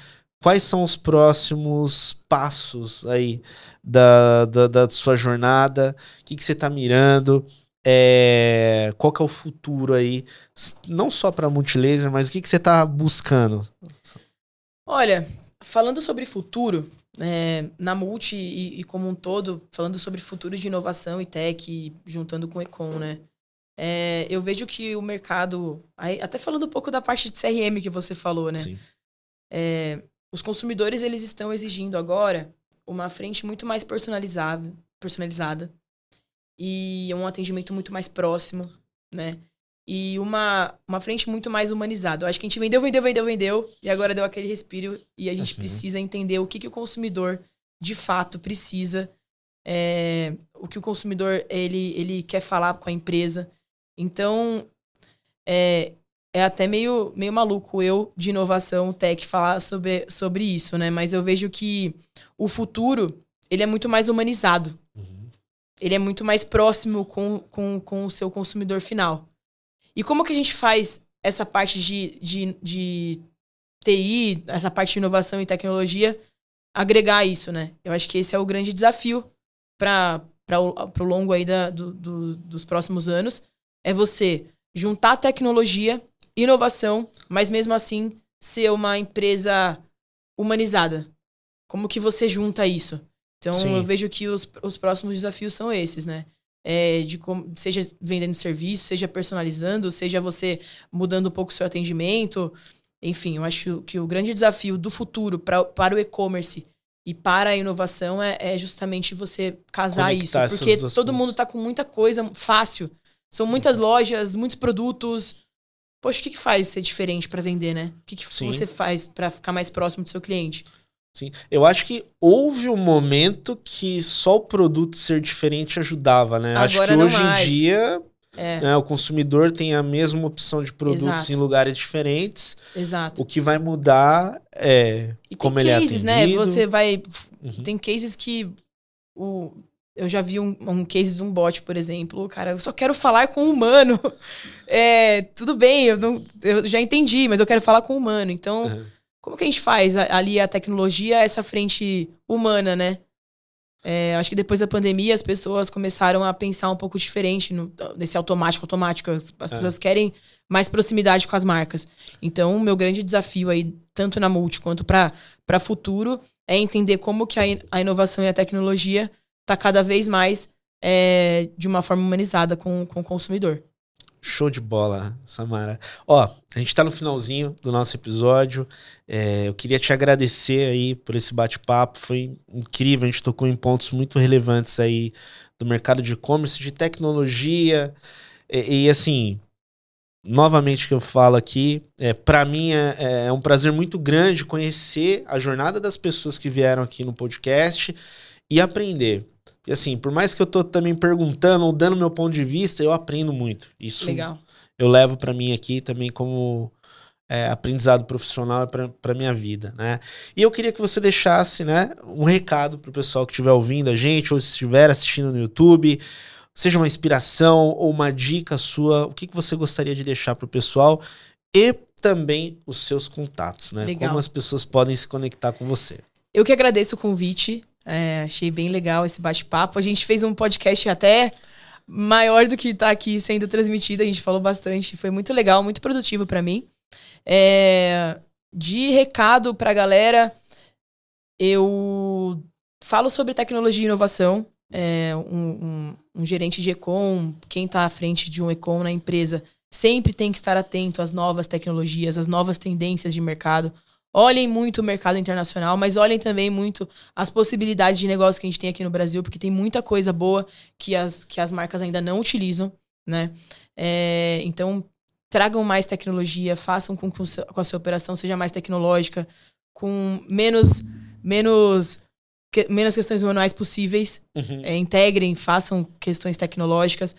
Quais 0.43 0.63
são 0.63 0.83
os 0.83 0.97
próximos 0.97 2.17
passos 2.27 3.07
aí 3.07 3.43
da, 3.85 4.47
da, 4.47 4.67
da 4.67 4.89
sua 4.89 5.17
jornada? 5.17 5.95
O 6.23 6.25
que, 6.25 6.35
que 6.35 6.43
você 6.43 6.55
tá 6.55 6.71
mirando? 6.71 7.47
É, 7.89 8.93
qual 8.99 9.13
que 9.13 9.23
é 9.23 9.25
o 9.25 9.29
futuro 9.29 9.95
aí? 9.95 10.25
Não 10.89 11.09
só 11.09 11.31
pra 11.31 11.49
Multilaser, 11.49 12.11
mas 12.11 12.29
o 12.29 12.33
que, 12.33 12.41
que 12.41 12.49
você 12.49 12.59
tá 12.59 12.85
buscando? 12.85 13.67
Olha, 14.85 15.29
falando 15.63 16.01
sobre 16.01 16.25
futuro, 16.25 16.91
né, 17.17 17.71
na 17.79 17.95
Multi 17.95 18.35
e, 18.35 18.81
e 18.81 18.85
como 18.85 19.09
um 19.09 19.15
todo, 19.15 19.63
falando 19.71 20.01
sobre 20.01 20.21
futuro 20.21 20.57
de 20.57 20.67
inovação 20.67 21.21
e 21.21 21.27
tech, 21.27 21.93
juntando 22.05 22.49
com 22.49 22.59
o 22.59 22.63
Econ, 22.63 22.99
né? 22.99 23.21
é, 23.77 24.27
eu 24.31 24.41
vejo 24.41 24.67
que 24.67 24.97
o 24.97 25.03
mercado, 25.03 25.85
até 25.97 26.39
falando 26.39 26.65
um 26.65 26.69
pouco 26.69 26.91
da 26.91 27.03
parte 27.03 27.31
de 27.31 27.39
CRM 27.39 27.81
que 27.81 27.91
você 27.91 28.15
falou, 28.15 28.51
né? 28.51 28.61
Sim. 28.61 28.79
É, 29.53 30.03
os 30.33 30.41
consumidores 30.41 31.03
eles 31.03 31.23
estão 31.23 31.53
exigindo 31.53 31.99
agora 31.99 32.53
uma 32.87 33.09
frente 33.09 33.45
muito 33.45 33.67
mais 33.67 33.85
personalizável, 33.85 34.75
personalizada 34.99 35.73
e 36.59 37.11
um 37.15 37.27
atendimento 37.27 37.73
muito 37.75 37.93
mais 37.93 38.09
próximo, 38.09 38.69
né? 39.15 39.39
E 39.89 40.19
uma, 40.19 40.75
uma 40.89 41.01
frente 41.01 41.29
muito 41.31 41.49
mais 41.49 41.71
humanizada. 41.71 42.25
Eu 42.25 42.29
acho 42.29 42.41
que 42.41 42.47
a 42.47 42.49
gente 42.49 42.59
vendeu, 42.59 42.81
vendeu, 42.81 43.01
vendeu, 43.03 43.25
vendeu 43.25 43.71
e 43.83 43.89
agora 43.89 44.15
deu 44.15 44.25
aquele 44.25 44.49
respiro 44.49 45.01
e 45.17 45.31
a 45.31 45.35
gente 45.35 45.53
Uhum. 45.53 45.59
precisa 45.59 46.01
entender 46.01 46.39
o 46.41 46.47
que, 46.47 46.59
que 46.59 46.67
o 46.67 46.73
consumidor 46.73 47.41
de 47.81 47.95
fato 47.95 48.39
precisa, 48.39 49.09
é, 49.65 50.35
o 50.55 50.67
que 50.67 50.79
o 50.79 50.83
consumidor 50.83 51.45
ele, 51.49 51.93
ele 51.97 52.23
quer 52.23 52.41
falar 52.41 52.75
com 52.75 52.89
a 52.89 52.93
empresa. 52.93 53.49
Então, 53.97 54.67
é, 55.47 55.93
é 56.35 56.43
até 56.45 56.67
meio, 56.67 57.13
meio 57.15 57.33
maluco 57.33 57.83
eu, 57.83 58.13
de 58.17 58.31
inovação 58.31 58.93
tech, 58.93 59.27
falar 59.27 59.61
sobre, 59.61 60.05
sobre 60.09 60.45
isso, 60.45 60.77
né? 60.77 60.91
Mas 60.91 61.13
eu 61.13 61.23
vejo 61.23 61.49
que 61.49 61.95
o 62.37 62.49
futuro, 62.49 63.23
ele 63.49 63.63
é 63.63 63.67
muito 63.67 63.89
mais 63.89 64.09
humanizado. 64.09 64.79
Ele 65.81 65.95
é 65.95 65.99
muito 65.99 66.25
mais 66.25 66.43
próximo 66.45 67.05
com, 67.05 67.39
com, 67.51 67.81
com 67.81 68.07
o 68.07 68.11
seu 68.11 68.31
consumidor 68.31 68.81
final. 68.81 69.29
E 69.95 70.03
como 70.03 70.25
que 70.25 70.33
a 70.33 70.37
gente 70.37 70.53
faz 70.55 71.01
essa 71.23 71.45
parte 71.45 71.81
de, 71.81 72.19
de, 72.21 72.53
de 72.63 73.21
TI, 73.85 74.45
essa 74.47 74.71
parte 74.71 74.95
de 74.95 74.99
inovação 74.99 75.41
e 75.41 75.47
tecnologia, 75.47 76.19
agregar 76.75 77.25
isso, 77.25 77.51
né? 77.53 77.73
Eu 77.85 77.93
acho 77.93 78.09
que 78.09 78.19
esse 78.19 78.35
é 78.35 78.39
o 78.39 78.47
grande 78.47 78.73
desafio 78.73 79.25
para 79.79 80.23
o 80.61 81.05
longo 81.05 81.33
aí 81.33 81.45
da, 81.45 81.71
do, 81.71 81.93
do- 81.93 82.37
dos 82.37 82.65
próximos 82.65 83.09
anos. 83.09 83.43
É 83.85 83.93
você 83.93 84.47
juntar 84.75 85.17
tecnologia, 85.17 86.03
inovação, 86.37 87.11
mas 87.29 87.51
mesmo 87.51 87.73
assim 87.73 88.21
ser 88.43 88.71
uma 88.71 88.99
empresa 88.99 89.83
humanizada. 90.39 91.11
Como 91.69 91.89
que 91.89 91.99
você 91.99 92.29
junta 92.29 92.67
isso? 92.67 93.01
Então 93.39 93.55
Sim. 93.55 93.77
eu 93.77 93.83
vejo 93.83 94.09
que 94.09 94.29
os, 94.29 94.49
os 94.63 94.79
próximos 94.79 95.15
desafios 95.15 95.55
são 95.55 95.73
esses, 95.73 96.07
né? 96.07 96.27
É, 96.65 97.03
de 97.03 97.17
como, 97.17 97.53
seja 97.57 97.89
vendendo 98.01 98.35
serviço, 98.35 98.85
seja 98.85 99.07
personalizando, 99.07 99.91
seja 99.91 100.21
você 100.21 100.61
mudando 100.91 101.29
um 101.29 101.31
pouco 101.31 101.53
o 101.53 101.55
seu 101.55 101.67
atendimento. 101.67 102.53
Enfim, 103.01 103.37
eu 103.37 103.45
acho 103.45 103.83
que 103.83 104.01
o 104.01 104.07
grande 104.07 104.35
desafio 104.35 104.77
do 104.77 104.91
futuro 104.91 105.39
pra, 105.39 105.65
para 105.65 105.95
o 105.95 105.99
e-commerce 105.99 106.67
e 107.07 107.15
para 107.15 107.51
a 107.51 107.57
inovação 107.57 108.21
é, 108.21 108.37
é 108.41 108.59
justamente 108.59 109.15
você 109.15 109.57
casar 109.71 110.11
Conectar 110.11 110.47
isso. 110.47 110.59
Porque 110.59 110.77
todo 110.77 110.93
coisas. 110.95 111.15
mundo 111.15 111.33
tá 111.33 111.47
com 111.47 111.59
muita 111.59 111.85
coisa 111.85 112.29
fácil. 112.35 112.91
São 113.33 113.47
muitas 113.47 113.77
lojas, 113.77 114.35
muitos 114.35 114.57
produtos. 114.57 115.37
Poxa, 116.03 116.19
o 116.19 116.23
que, 116.23 116.31
que 116.31 116.39
faz 116.39 116.67
ser 116.67 116.81
diferente 116.81 117.29
para 117.29 117.41
vender, 117.41 117.75
né? 117.75 117.93
O 117.97 118.03
que, 118.05 118.17
que 118.17 118.35
Sim. 118.35 118.53
você 118.53 118.67
faz 118.67 119.07
para 119.07 119.31
ficar 119.31 119.53
mais 119.53 119.71
próximo 119.71 120.03
do 120.03 120.09
seu 120.09 120.21
cliente? 120.21 120.65
Sim. 121.17 121.31
Eu 121.51 121.65
acho 121.65 121.87
que 121.87 122.05
houve 122.21 122.69
um 122.69 122.77
momento 122.77 123.59
que 123.65 124.03
só 124.03 124.37
o 124.37 124.41
produto 124.41 124.97
ser 124.99 125.19
diferente 125.21 125.79
ajudava, 125.81 126.39
né? 126.39 126.55
acho 126.57 126.75
Agora 126.77 126.93
que 126.93 126.97
não 126.99 127.07
hoje 127.07 127.17
mais. 127.23 127.41
em 127.49 127.51
dia 127.51 128.03
É, 128.37 128.61
né, 128.61 128.77
o 128.77 128.83
consumidor 128.83 129.51
tem 129.51 129.75
a 129.75 129.83
mesma 129.83 130.27
opção 130.27 130.63
de 130.63 130.71
produtos 130.75 131.05
Exato. 131.07 131.33
em 131.33 131.37
lugares 131.37 131.75
diferentes. 131.77 132.55
exato. 132.77 133.23
O 133.23 133.25
que 133.25 133.41
vai 133.41 133.59
mudar 133.59 134.43
é. 134.55 135.15
E 135.31 135.35
como 135.35 135.59
ele 135.59 135.71
é 135.71 135.81
cases, 135.81 136.03
né? 136.03 136.19
atendido. 136.25 136.45
Você 136.47 136.67
vai. 136.67 137.03
Uhum. 137.43 137.63
Tem 137.65 137.79
cases 137.79 138.15
que. 138.15 138.51
O, 139.15 139.53
eu 139.97 140.07
já 140.11 140.21
vi 140.21 140.39
um, 140.39 140.55
um 140.61 140.85
case 140.85 141.15
de 141.17 141.23
um 141.23 141.31
bot, 141.31 141.63
por 141.63 141.75
exemplo. 141.79 142.29
Cara, 142.29 142.51
eu 142.51 142.59
só 142.59 142.71
quero 142.73 142.93
falar 142.93 143.29
com 143.29 143.45
o 143.45 143.51
humano. 143.51 143.99
É, 144.69 145.23
tudo 145.35 145.55
bem, 145.55 145.85
eu, 145.87 145.97
não- 145.97 146.21
eu 146.43 146.67
já 146.67 146.81
entendi, 146.81 147.29
mas 147.29 147.39
eu 147.39 147.47
quero 147.47 147.61
falar 147.61 147.83
com 147.83 147.95
o 147.95 147.97
humano. 147.97 148.33
Então, 148.33 148.65
Uhum. 148.65 148.85
Como 149.27 149.37
que 149.37 149.43
a 149.43 149.47
gente 149.47 149.61
faz 149.61 149.97
ali 149.97 150.39
a 150.39 150.47
tecnologia, 150.47 151.19
essa 151.19 151.43
frente 151.43 152.09
humana, 152.29 152.77
né? 152.77 152.99
É, 153.83 154.15
acho 154.15 154.31
que 154.31 154.37
depois 154.37 154.61
da 154.61 154.69
pandemia 154.69 155.13
as 155.13 155.21
pessoas 155.21 155.69
começaram 155.69 156.23
a 156.23 156.33
pensar 156.33 156.71
um 156.71 156.77
pouco 156.77 156.97
diferente 156.97 157.53
no, 157.53 157.73
nesse 157.97 158.17
automático, 158.17 158.65
automático. 158.65 159.11
As, 159.11 159.35
as 159.41 159.51
É. 159.51 159.55
pessoas 159.57 159.79
querem 159.81 160.13
mais 160.49 160.69
proximidade 160.69 161.27
com 161.27 161.35
as 161.35 161.43
marcas. 161.43 161.89
Então, 162.23 162.57
o 162.57 162.61
meu 162.61 162.77
grande 162.77 163.03
desafio 163.03 163.51
aí, 163.51 163.75
tanto 163.93 164.21
na 164.21 164.29
Multi 164.29 164.61
quanto 164.61 164.85
para 164.85 165.59
futuro, 165.59 166.21
é 166.49 166.57
entender 166.57 166.99
como 166.99 167.27
que 167.27 167.41
a, 167.41 167.47
in- 167.49 167.59
a 167.69 167.81
inovação 167.81 168.23
e 168.23 168.29
a 168.29 168.33
tecnologia 168.33 169.11
tá 169.45 169.57
cada 169.57 169.83
vez 169.83 170.07
mais 170.07 170.49
é, 170.81 171.51
de 171.59 171.67
uma 171.67 171.83
forma 171.83 172.01
humanizada 172.05 172.57
com, 172.57 172.87
com 172.87 173.01
o 173.01 173.05
consumidor. 173.05 173.61
Show 174.27 174.51
de 174.51 174.61
bola, 174.61 175.17
Samara. 175.25 175.79
Ó, 176.07 176.29
a 176.55 176.59
gente 176.59 176.75
tá 176.75 176.83
no 176.83 176.91
finalzinho 176.91 177.55
do 177.63 177.71
nosso 177.71 177.97
episódio. 177.97 178.67
É, 179.07 179.47
eu 179.47 179.55
queria 179.55 179.79
te 179.79 179.93
agradecer 179.93 180.69
aí 180.69 180.97
por 180.97 181.15
esse 181.15 181.33
bate-papo. 181.33 181.99
Foi 181.99 182.37
incrível, 182.53 183.05
a 183.05 183.11
gente 183.11 183.23
tocou 183.23 183.47
em 183.47 183.55
pontos 183.55 183.93
muito 183.93 184.19
relevantes 184.19 184.81
aí 184.81 185.13
do 185.59 185.65
mercado 185.65 186.03
de 186.03 186.15
e-commerce, 186.15 186.59
de 186.59 186.73
tecnologia. 186.73 187.95
E, 188.51 188.85
e, 188.85 188.91
assim, 188.91 189.41
novamente 190.25 190.89
que 190.89 190.95
eu 190.95 191.01
falo 191.01 191.37
aqui, 191.37 191.83
é, 191.99 192.13
para 192.13 192.45
mim 192.45 192.73
é, 192.73 193.27
é 193.27 193.33
um 193.33 193.41
prazer 193.41 193.71
muito 193.71 193.97
grande 193.97 194.45
conhecer 194.45 195.23
a 195.29 195.39
jornada 195.39 195.79
das 195.79 195.97
pessoas 195.97 196.37
que 196.37 196.51
vieram 196.51 196.83
aqui 196.83 197.05
no 197.05 197.13
podcast 197.13 197.95
e 198.51 198.61
aprender. 198.61 199.25
E 199.67 199.73
assim, 199.73 199.97
por 199.97 200.13
mais 200.13 200.35
que 200.35 200.41
eu 200.41 200.47
tô 200.47 200.63
também 200.63 200.95
perguntando 200.95 201.65
ou 201.65 201.73
dando 201.73 201.97
meu 201.97 202.11
ponto 202.11 202.33
de 202.33 202.45
vista, 202.45 202.83
eu 202.83 202.93
aprendo 202.93 203.33
muito. 203.33 203.69
Isso 203.81 204.07
Legal. 204.07 204.39
eu 204.79 204.89
levo 204.89 205.17
para 205.17 205.35
mim 205.35 205.53
aqui 205.53 205.81
também 205.81 206.09
como 206.09 206.71
é, 207.29 207.49
aprendizado 207.49 208.05
profissional 208.05 208.67
para 208.69 209.15
minha 209.15 209.35
vida, 209.35 209.75
né? 209.77 209.99
E 210.37 210.43
eu 210.43 210.51
queria 210.51 210.73
que 210.73 210.81
você 210.81 211.01
deixasse, 211.01 211.65
né, 211.65 211.91
um 212.05 212.25
recado 212.25 212.79
pro 212.79 212.93
pessoal 212.93 213.27
que 213.27 213.33
estiver 213.33 213.51
ouvindo 213.51 213.91
a 213.91 213.97
gente 213.97 214.33
ou 214.33 214.41
se 214.41 214.49
estiver 214.49 214.89
assistindo 214.89 215.33
no 215.33 215.39
YouTube, 215.39 216.01
seja 216.55 216.79
uma 216.79 216.87
inspiração 216.87 217.69
ou 217.71 217.91
uma 217.91 218.13
dica 218.13 218.57
sua, 218.57 219.07
o 219.07 219.13
que, 219.13 219.27
que 219.27 219.35
você 219.35 219.57
gostaria 219.57 219.95
de 219.95 220.05
deixar 220.05 220.37
pro 220.37 220.47
pessoal 220.47 221.03
e 221.55 221.75
também 222.01 222.59
os 222.67 222.79
seus 222.79 223.09
contatos, 223.09 223.73
né? 223.73 223.85
Legal. 223.85 224.11
Como 224.11 224.19
as 224.19 224.29
pessoas 224.29 224.65
podem 224.65 224.95
se 224.95 225.09
conectar 225.09 225.53
com 225.53 225.67
você. 225.67 225.99
Eu 226.33 226.45
que 226.45 226.53
agradeço 226.53 226.95
o 226.95 226.99
convite. 226.99 227.65
É, 227.87 228.25
achei 228.25 228.51
bem 228.51 228.69
legal 228.69 229.07
esse 229.07 229.21
bate-papo. 229.21 229.79
A 229.79 229.83
gente 229.83 230.05
fez 230.05 230.25
um 230.25 230.35
podcast 230.35 230.89
até 230.89 231.33
maior 231.87 232.49
do 232.49 232.57
que 232.57 232.71
está 232.71 232.91
aqui 232.91 233.21
sendo 233.21 233.47
transmitido. 233.47 234.03
A 234.03 234.07
gente 234.07 234.21
falou 234.21 234.41
bastante. 234.41 234.97
Foi 234.97 235.11
muito 235.11 235.33
legal, 235.33 235.63
muito 235.63 235.81
produtivo 235.81 236.27
para 236.27 236.43
mim. 236.43 236.67
É, 237.25 238.19
de 238.53 238.91
recado 238.91 239.55
para 239.55 239.71
a 239.71 239.75
galera, 239.75 240.35
eu 241.39 242.43
falo 242.83 243.09
sobre 243.09 243.35
tecnologia 243.35 243.83
e 243.83 243.87
inovação. 243.87 244.47
É, 244.73 245.15
um, 245.15 245.49
um, 245.49 245.97
um, 246.17 246.27
gerente 246.27 246.61
de 246.61 246.71
Econ, 246.71 247.33
quem 247.49 247.67
está 247.67 247.85
à 247.85 247.89
frente 247.89 248.29
de 248.29 248.43
um 248.43 248.51
Econ 248.51 248.83
na 248.83 248.91
empresa, 248.91 249.45
sempre 249.71 250.13
tem 250.13 250.33
que 250.33 250.39
estar 250.39 250.57
atento 250.57 251.01
às 251.01 251.13
novas 251.13 251.47
tecnologias, 251.47 252.19
às 252.19 252.27
novas 252.27 252.59
tendências 252.59 253.15
de 253.15 253.21
mercado. 253.21 253.73
Olhem 254.19 254.49
muito 254.49 254.79
o 254.79 254.83
mercado 254.83 255.19
internacional, 255.19 255.77
mas 255.77 255.99
olhem 255.99 256.19
também 256.19 256.49
muito 256.49 256.89
as 257.15 257.29
possibilidades 257.29 258.01
de 258.01 258.09
negócio 258.09 258.41
que 258.41 258.47
a 258.47 258.51
gente 258.51 258.59
tem 258.59 258.71
aqui 258.71 258.83
no 258.83 258.89
Brasil, 258.89 259.23
porque 259.23 259.39
tem 259.39 259.51
muita 259.51 259.83
coisa 259.83 260.11
boa 260.11 260.47
que 260.79 260.97
as, 260.97 261.23
que 261.23 261.39
as 261.39 261.53
marcas 261.53 261.83
ainda 261.83 262.01
não 262.01 262.19
utilizam, 262.19 262.73
né? 263.07 263.31
É, 263.77 264.41
então, 264.43 264.83
tragam 265.31 265.63
mais 265.63 265.85
tecnologia, 265.85 266.57
façam 266.57 266.97
com 266.97 267.11
que 267.11 267.21
a 267.55 267.65
sua 267.65 267.77
operação 267.77 268.17
seja 268.17 268.39
mais 268.39 268.51
tecnológica, 268.51 269.29
com 269.75 270.25
menos, 270.27 270.83
menos, 271.23 271.99
que, 272.51 272.67
menos 272.71 272.95
questões 272.95 273.23
manuais 273.23 273.53
possíveis. 273.53 274.23
Uhum. 274.35 274.63
É, 274.65 274.75
integrem, 274.77 275.35
façam 275.35 275.87
questões 276.01 276.39
tecnológicas. 276.39 277.15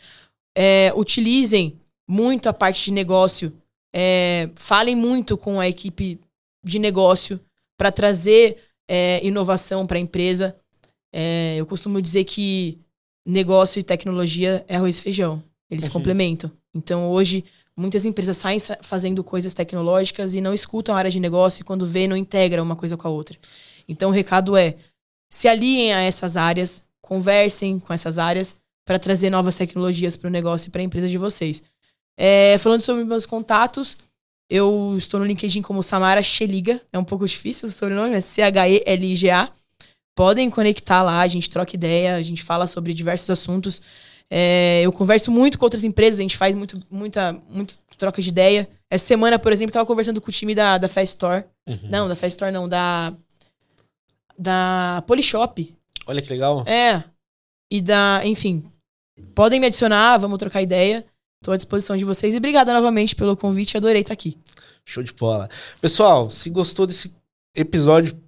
É, 0.58 0.92
utilizem 0.96 1.80
muito 2.10 2.50
a 2.50 2.54
parte 2.54 2.86
de 2.86 2.92
negócio. 2.92 3.54
É, 3.96 4.50
falem 4.56 4.96
muito 4.96 5.38
com 5.38 5.60
a 5.60 5.68
equipe 5.68 6.20
de 6.68 6.80
negócio 6.80 7.40
para 7.78 7.92
trazer 7.92 8.58
é, 8.88 9.20
inovação 9.26 9.86
para 9.86 9.98
a 9.98 10.02
empresa. 10.02 10.56
É, 11.14 11.56
eu 11.58 11.66
costumo 11.66 12.02
dizer 12.02 12.24
que 12.24 12.80
negócio 13.26 13.80
e 13.80 13.84
tecnologia 13.84 14.64
é 14.68 14.76
arroz 14.76 15.00
e 15.00 15.02
feijão. 15.02 15.44
Eles 15.70 15.84
se 15.84 15.92
complementam. 15.92 16.52
Então, 16.74 17.10
hoje, 17.10 17.44
muitas 17.76 18.06
empresas 18.06 18.38
saem 18.38 18.58
fazendo 18.82 19.24
coisas 19.24 19.54
tecnológicas 19.54 20.34
e 20.34 20.40
não 20.40 20.54
escutam 20.54 20.96
a 20.96 20.98
área 20.98 21.12
de 21.12 21.20
negócio 21.20 21.62
e, 21.62 21.64
quando 21.64 21.86
vê, 21.86 22.08
não 22.08 22.16
integra 22.16 22.64
uma 22.64 22.76
coisa 22.76 22.96
com 22.96 23.08
a 23.08 23.12
outra. 23.12 23.38
Então, 23.88 24.10
o 24.10 24.14
recado 24.14 24.56
é: 24.56 24.76
se 25.30 25.48
aliem 25.48 25.94
a 25.94 26.02
essas 26.02 26.38
áreas, 26.38 26.84
conversem 27.02 27.80
com 27.80 27.94
essas 27.94 28.18
áreas 28.18 28.56
para 28.86 28.98
trazer 28.98 29.30
novas 29.30 29.58
tecnologias 29.58 30.16
para 30.16 30.30
o 30.30 30.32
negócio 30.32 30.70
e 30.70 30.72
para 30.72 30.82
a 30.82 30.86
empresa 30.86 31.10
de 31.10 31.18
vocês. 31.18 31.62
É, 32.18 32.58
falando 32.58 32.82
sobre 32.82 33.04
meus 33.04 33.26
contatos, 33.26 33.98
eu 34.50 34.96
estou 34.98 35.20
no 35.20 35.26
LinkedIn 35.26 35.62
como 35.62 35.84
Samara 35.84 36.24
Cheliga. 36.24 36.82
É 36.92 36.98
um 36.98 37.04
pouco 37.04 37.26
difícil 37.26 37.68
o 37.68 37.72
sobrenome, 37.72 38.16
é 38.16 38.22
C-H-E-L-I-G-A. 38.22 39.52
Podem 40.16 40.50
conectar 40.50 41.04
lá, 41.04 41.22
a 41.22 41.28
gente 41.28 41.50
troca 41.50 41.76
ideia, 41.76 42.16
a 42.16 42.22
gente 42.22 42.42
fala 42.42 42.66
sobre 42.66 42.94
diversos 42.94 43.30
assuntos. 43.30 43.82
É, 44.30 44.82
eu 44.84 44.92
converso 44.92 45.32
muito 45.32 45.58
com 45.58 45.66
outras 45.66 45.84
empresas, 45.84 46.20
a 46.20 46.24
gente 46.24 46.38
faz 46.38 46.56
muito, 46.56 46.80
muita, 46.90 47.34
muita 47.50 47.76
troca 47.98 48.22
de 48.22 48.30
ideia. 48.30 48.70
Essa 48.90 49.06
semana, 49.06 49.38
por 49.38 49.52
exemplo, 49.52 49.70
eu 49.70 49.72
estava 49.72 49.86
conversando 49.86 50.22
com 50.22 50.30
o 50.30 50.34
time 50.34 50.56
da, 50.56 50.78
da 50.78 50.88
Fast 50.88 51.10
Store. 51.10 51.44
Uhum. 51.68 51.90
Não, 51.90 52.08
da 52.08 52.16
Fast 52.16 52.34
Store 52.34 52.52
não, 52.52 52.68
da. 52.68 53.14
Da 54.40 55.04
Polishop. 55.08 55.76
Olha 56.06 56.22
que 56.22 56.30
legal. 56.30 56.64
É. 56.68 57.04
E 57.72 57.82
da. 57.82 58.22
Enfim. 58.24 58.72
Podem 59.34 59.60
me 59.60 59.68
adicionar, 59.68 60.18
vamos 60.18 60.38
trocar 60.38 60.62
ideia. 60.62 61.06
Estou 61.42 61.54
à 61.54 61.58
disposição 61.58 61.96
de 61.96 62.04
vocês 62.04 62.34
e 62.34 62.38
obrigada 62.38 62.74
novamente 62.74 63.16
pelo 63.16 63.38
convite, 63.38 63.78
adorei 63.78 64.02
estar 64.02 64.14
aqui. 64.14 64.38
Show 64.84 65.04
de 65.04 65.14
bola. 65.14 65.50
Pessoal, 65.80 66.30
se 66.30 66.50
gostou 66.50 66.88
desse 66.88 67.14
episódio, 67.56 68.20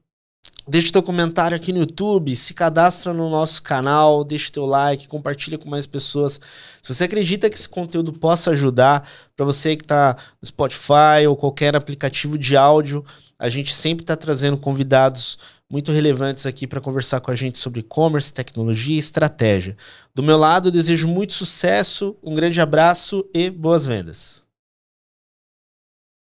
deixe 0.67 0.91
teu 0.91 1.01
comentário 1.01 1.57
aqui 1.57 1.73
no 1.73 1.79
YouTube, 1.79 2.35
se 2.35 2.53
cadastra 2.53 3.11
no 3.11 3.29
nosso 3.29 3.63
canal, 3.63 4.23
deixe 4.23 4.51
teu 4.51 4.65
like, 4.65 5.07
compartilha 5.07 5.57
com 5.57 5.67
mais 5.67 5.87
pessoas. 5.87 6.39
Se 6.81 6.93
você 6.93 7.05
acredita 7.05 7.49
que 7.49 7.55
esse 7.55 7.67
conteúdo 7.67 8.13
possa 8.13 8.51
ajudar 8.51 9.09
para 9.35 9.45
você 9.45 9.75
que 9.75 9.83
está 9.83 10.15
no 10.41 10.47
Spotify 10.47 11.25
ou 11.27 11.35
qualquer 11.35 11.75
aplicativo 11.75 12.37
de 12.37 12.55
áudio, 12.55 13.03
a 13.37 13.49
gente 13.49 13.73
sempre 13.73 14.03
está 14.03 14.15
trazendo 14.15 14.57
convidados 14.57 15.37
muito 15.69 15.91
relevantes 15.91 16.45
aqui 16.45 16.65
para 16.65 16.81
conversar 16.81 17.19
com 17.19 17.29
a 17.29 17.35
gente 17.35 17.59
sobre 17.59 17.81
e-commerce, 17.81 18.33
tecnologia 18.33 18.95
e 18.95 18.99
estratégia. 18.99 19.77
Do 20.15 20.23
meu 20.23 20.37
lado, 20.37 20.71
desejo 20.71 21.07
muito 21.07 21.33
sucesso, 21.33 22.17
um 22.23 22.33
grande 22.33 22.59
abraço 22.59 23.23
e 23.33 23.49
boas 23.51 23.85
vendas. 23.85 24.48